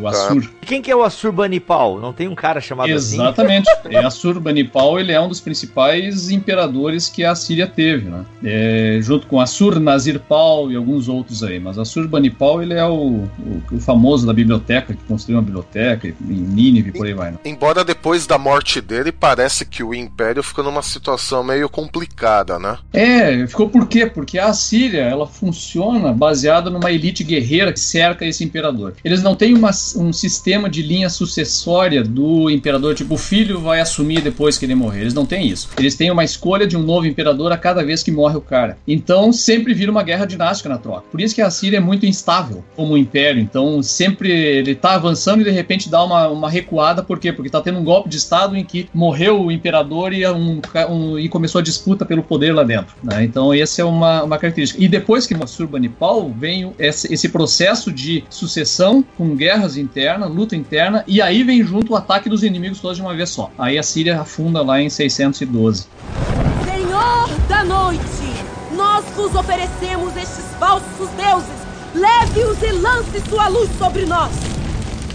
o, 0.00 0.06
Assur. 0.06 0.42
Tá. 0.42 0.50
Quem 0.62 0.80
que 0.82 0.90
é 0.90 0.96
o 0.96 1.02
Assurbanipal? 1.02 2.00
Não 2.00 2.12
tem 2.12 2.28
um 2.28 2.34
cara 2.34 2.60
chamado 2.60 2.88
Exatamente. 2.88 3.68
assim? 3.68 3.88
Exatamente. 3.88 4.06
Assurbanipal, 4.06 4.98
ele 4.98 5.12
é 5.12 5.20
um 5.20 5.28
dos 5.28 5.40
principais 5.40 6.30
imperadores 6.30 7.08
que 7.08 7.24
a 7.24 7.34
Síria 7.34 7.66
teve, 7.66 8.08
né? 8.08 8.24
É, 8.42 8.98
junto 9.02 9.26
com 9.26 9.40
Assur-Nazir-Pal 9.40 10.70
e 10.70 10.76
alguns 10.76 11.08
outros 11.08 11.42
aí. 11.42 11.60
Mas 11.60 11.78
Assurbanipal, 11.78 12.62
ele 12.62 12.74
é 12.74 12.84
o, 12.84 13.24
o, 13.28 13.62
o, 13.72 13.80
famoso 13.80 14.26
da 14.26 14.32
biblioteca, 14.32 14.94
que 14.94 15.04
construiu 15.04 15.38
uma 15.38 15.44
biblioteca 15.44 16.08
em 16.08 16.14
Nínive, 16.24 16.92
por 16.92 17.06
aí 17.06 17.14
vai. 17.14 17.32
Né? 17.32 17.38
Embora 17.44 17.84
depois 17.84 18.26
da 18.26 18.38
morte 18.38 18.80
dele, 18.80 19.12
parece 19.12 19.64
que 19.64 19.82
o 19.82 19.94
Império 19.94 20.42
ficou 20.42 20.64
numa 20.64 20.82
situação 20.82 21.42
meio 21.42 21.68
complicada, 21.68 22.58
né? 22.58 22.78
É, 22.92 23.46
ficou 23.46 23.68
por 23.68 23.86
quê? 23.86 24.06
Porque 24.06 24.38
a 24.38 24.52
Síria, 24.52 25.02
ela 25.02 25.26
funciona 25.26 26.12
baseada 26.12 26.70
numa 26.70 26.90
elite 26.90 27.24
guerreira 27.24 27.72
que 27.72 27.80
cerca 27.80 28.24
esse 28.24 28.44
imperador. 28.44 28.94
Eles 29.04 29.22
não 29.22 29.34
têm 29.34 29.54
uma, 29.54 29.70
um 29.96 30.12
sistema 30.12 30.68
de 30.68 30.82
linha 30.82 31.08
sucessória 31.08 32.02
do 32.02 32.50
imperador, 32.50 32.94
tipo, 32.94 33.14
o 33.14 33.18
filho 33.18 33.60
vai 33.60 33.80
assumir 33.80 34.20
depois 34.20 34.58
que 34.58 34.64
ele 34.64 34.74
morrer. 34.74 35.02
Eles 35.02 35.14
não 35.14 35.26
têm 35.26 35.46
isso. 35.46 35.68
Eles 35.78 35.94
têm 35.94 36.10
uma 36.10 36.24
escolha 36.24 36.66
de 36.66 36.76
um 36.76 36.82
novo 36.82 37.06
imperador 37.06 37.52
a 37.52 37.56
cada 37.56 37.84
vez 37.84 38.02
que 38.02 38.10
morre 38.10 38.36
o 38.36 38.40
cara. 38.40 38.78
Então 38.86 39.32
sempre 39.32 39.74
vira 39.74 39.90
uma 39.90 40.02
guerra 40.02 40.24
dinástica 40.24 40.68
na 40.68 40.78
troca. 40.78 41.04
Por 41.10 41.20
isso 41.20 41.34
que 41.34 41.42
a 41.42 41.50
Síria 41.50 41.78
é 41.78 41.80
muito 41.80 42.06
instável 42.06 42.64
como 42.76 42.96
império. 42.96 43.40
Então 43.40 43.82
sempre 43.82 44.30
ele 44.30 44.74
tá 44.74 44.94
avançando 44.94 45.40
e 45.40 45.44
de 45.44 45.50
repente 45.50 45.90
dá 45.90 46.02
uma, 46.02 46.28
uma 46.28 46.50
recuada. 46.50 47.02
Por 47.02 47.18
quê? 47.18 47.32
Porque 47.32 47.50
tá 47.50 47.60
tendo 47.60 47.78
um 47.78 47.84
golpe 47.84 48.08
de 48.08 48.16
estado 48.16 48.56
em 48.56 48.64
que 48.64 48.88
morreu 48.94 49.40
o 49.40 49.52
imperador 49.52 50.12
e, 50.12 50.26
um, 50.26 50.60
um 50.88 51.18
e 51.18 51.28
começou 51.28 51.58
a 51.58 51.62
disputa 51.62 52.04
pelo 52.04 52.22
poder 52.22 52.52
lá 52.52 52.62
dentro. 52.62 52.94
Né? 53.02 53.24
Então 53.24 53.52
essa 53.52 53.82
é 53.82 53.84
uma, 53.84 54.22
uma 54.22 54.38
característica. 54.38 54.82
E 54.82 54.88
depois 54.88 55.26
que 55.26 55.34
Surbanipal 55.46 56.30
vem 56.30 56.72
esse, 56.78 57.12
esse 57.12 57.28
processo 57.28 57.92
de 57.92 58.24
sucessão 58.30 59.04
com 59.16 59.34
guerras 59.34 59.76
internas, 59.80 60.30
luta 60.30 60.54
interna, 60.54 61.04
e 61.06 61.20
aí 61.20 61.42
vem 61.42 61.62
junto 61.64 61.92
o 61.92 61.96
ataque 61.96 62.28
dos 62.28 62.42
inimigos 62.42 62.80
todos 62.80 62.96
de 62.96 63.02
uma 63.02 63.14
vez 63.14 63.30
só. 63.30 63.50
Aí 63.58 63.78
a 63.78 63.82
Síria 63.82 64.20
afunda 64.20 64.62
lá 64.62 64.80
em 64.80 64.90
612. 64.90 65.86
Senhor 66.64 67.28
da 67.48 67.64
noite, 67.64 68.00
nós 68.76 69.04
vos 69.16 69.34
oferecemos 69.34 70.16
estes 70.16 70.44
falsos 70.58 71.08
deuses. 71.16 71.60
Leve-os 71.94 72.62
e 72.62 72.72
lance 72.72 73.20
sua 73.28 73.48
luz 73.48 73.68
sobre 73.78 74.06
nós. 74.06 74.30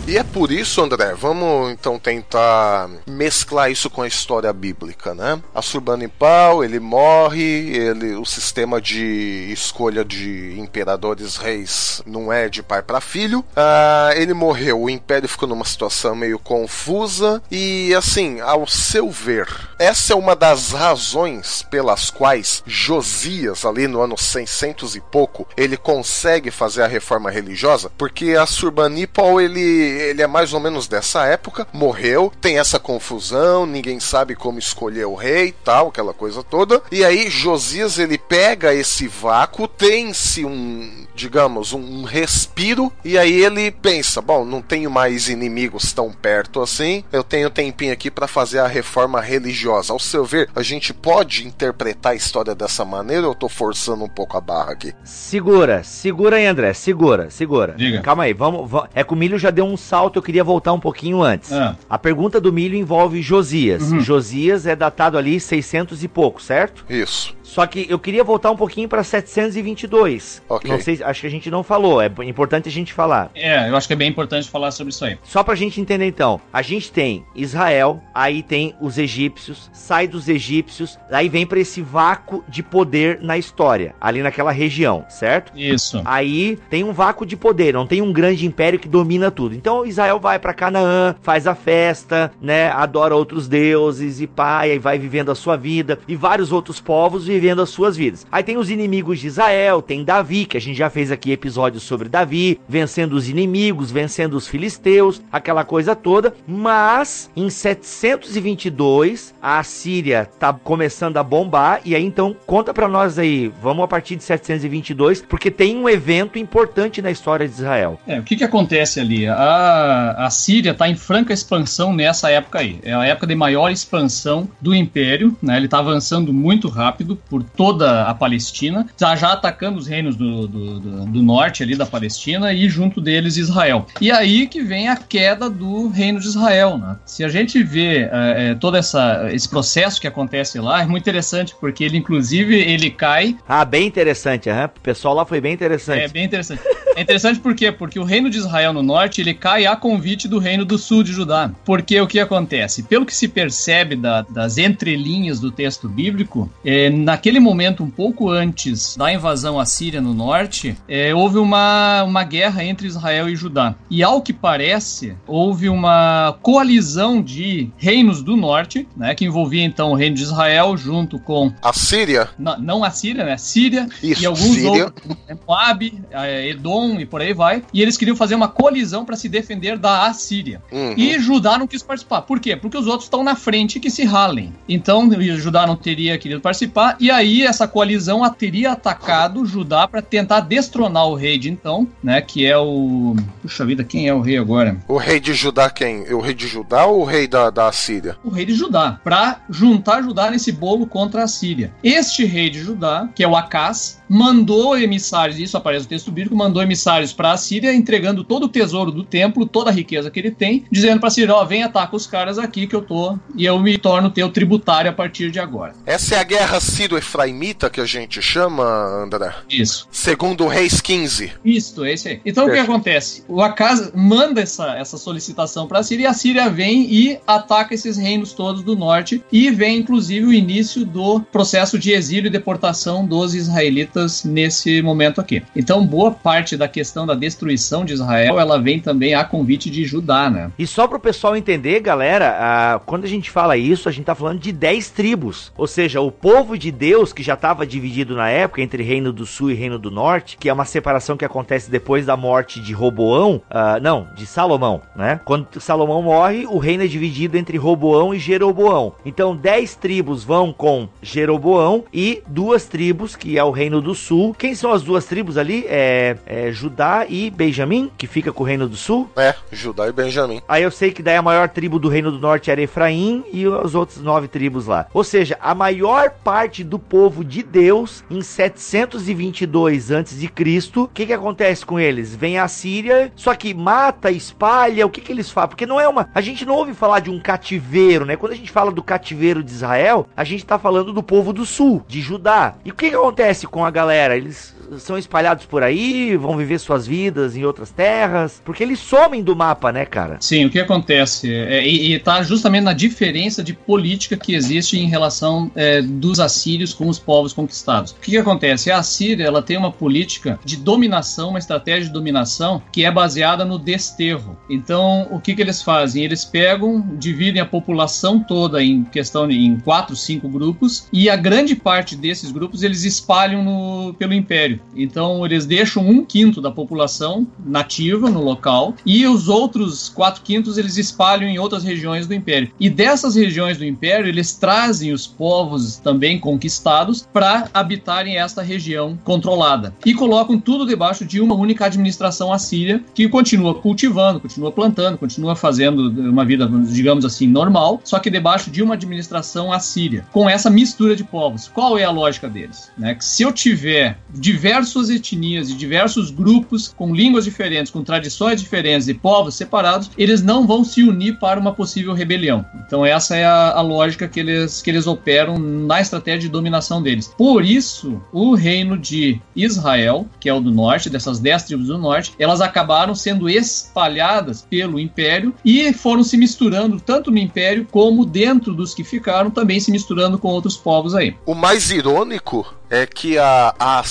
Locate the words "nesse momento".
234.23-235.19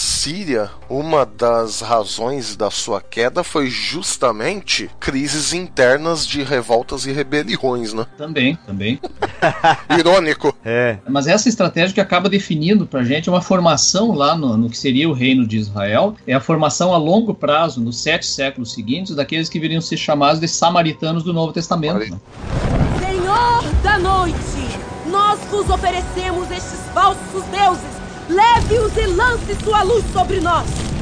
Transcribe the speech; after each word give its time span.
Síria, 0.45 0.71
uma 0.91 1.25
das 1.25 1.81
razões 1.81 2.55
da 2.55 2.71
sua 2.71 3.01
queda 3.01 3.43
foi 3.43 3.71
justamente 3.71 4.91
crises 5.01 5.55
internas 5.55 6.27
de 6.27 6.43
revoltas 6.43 7.07
e 7.07 7.13
rebeliões, 7.13 7.95
né? 7.95 8.05
Também, 8.19 8.55
também. 8.67 9.01
Irônico. 9.99 10.55
É. 10.63 10.99
Mas 11.09 11.27
essa 11.27 11.49
estratégia 11.49 11.95
que 11.95 12.01
acaba 12.01 12.29
definindo 12.29 12.87
pra 12.87 13.03
gente 13.03 13.31
uma 13.31 13.41
formação 13.41 14.13
lá 14.13 14.37
no, 14.37 14.55
no 14.55 14.69
que 14.69 14.77
seria 14.77 15.09
o 15.09 15.15
reino 15.15 15.47
de 15.47 15.57
Israel, 15.57 16.15
é 16.27 16.35
a 16.35 16.41
formação 16.41 16.93
a 16.93 16.99
longo 16.99 17.33
prazo, 17.33 17.81
nos 17.81 18.03
sete 18.03 18.27
séculos 18.27 18.75
seguintes, 18.75 19.17
daqueles 19.17 19.49
que 19.49 19.59
viriam 19.59 19.81
ser 19.81 19.97
chamados 19.97 20.41
de 20.41 20.47
samaritanos 20.47 21.23
do 21.23 21.33
Novo 21.33 21.55
Testamento. 21.55 22.01
Né? 22.01 22.21
Senhor 22.99 23.65
da 23.83 23.99
noite, 23.99 24.37
nós 25.07 25.41
vos 25.51 25.71
oferecemos 25.71 26.51
estes 26.51 26.81
falsos 26.93 27.45
deuses 27.45 28.04
Leve-os 28.29 28.97
e 28.97 29.07
lance 29.07 29.55
sua 29.63 29.83
luz 29.83 30.05
sobre 30.13 30.41
nós. 30.41 30.94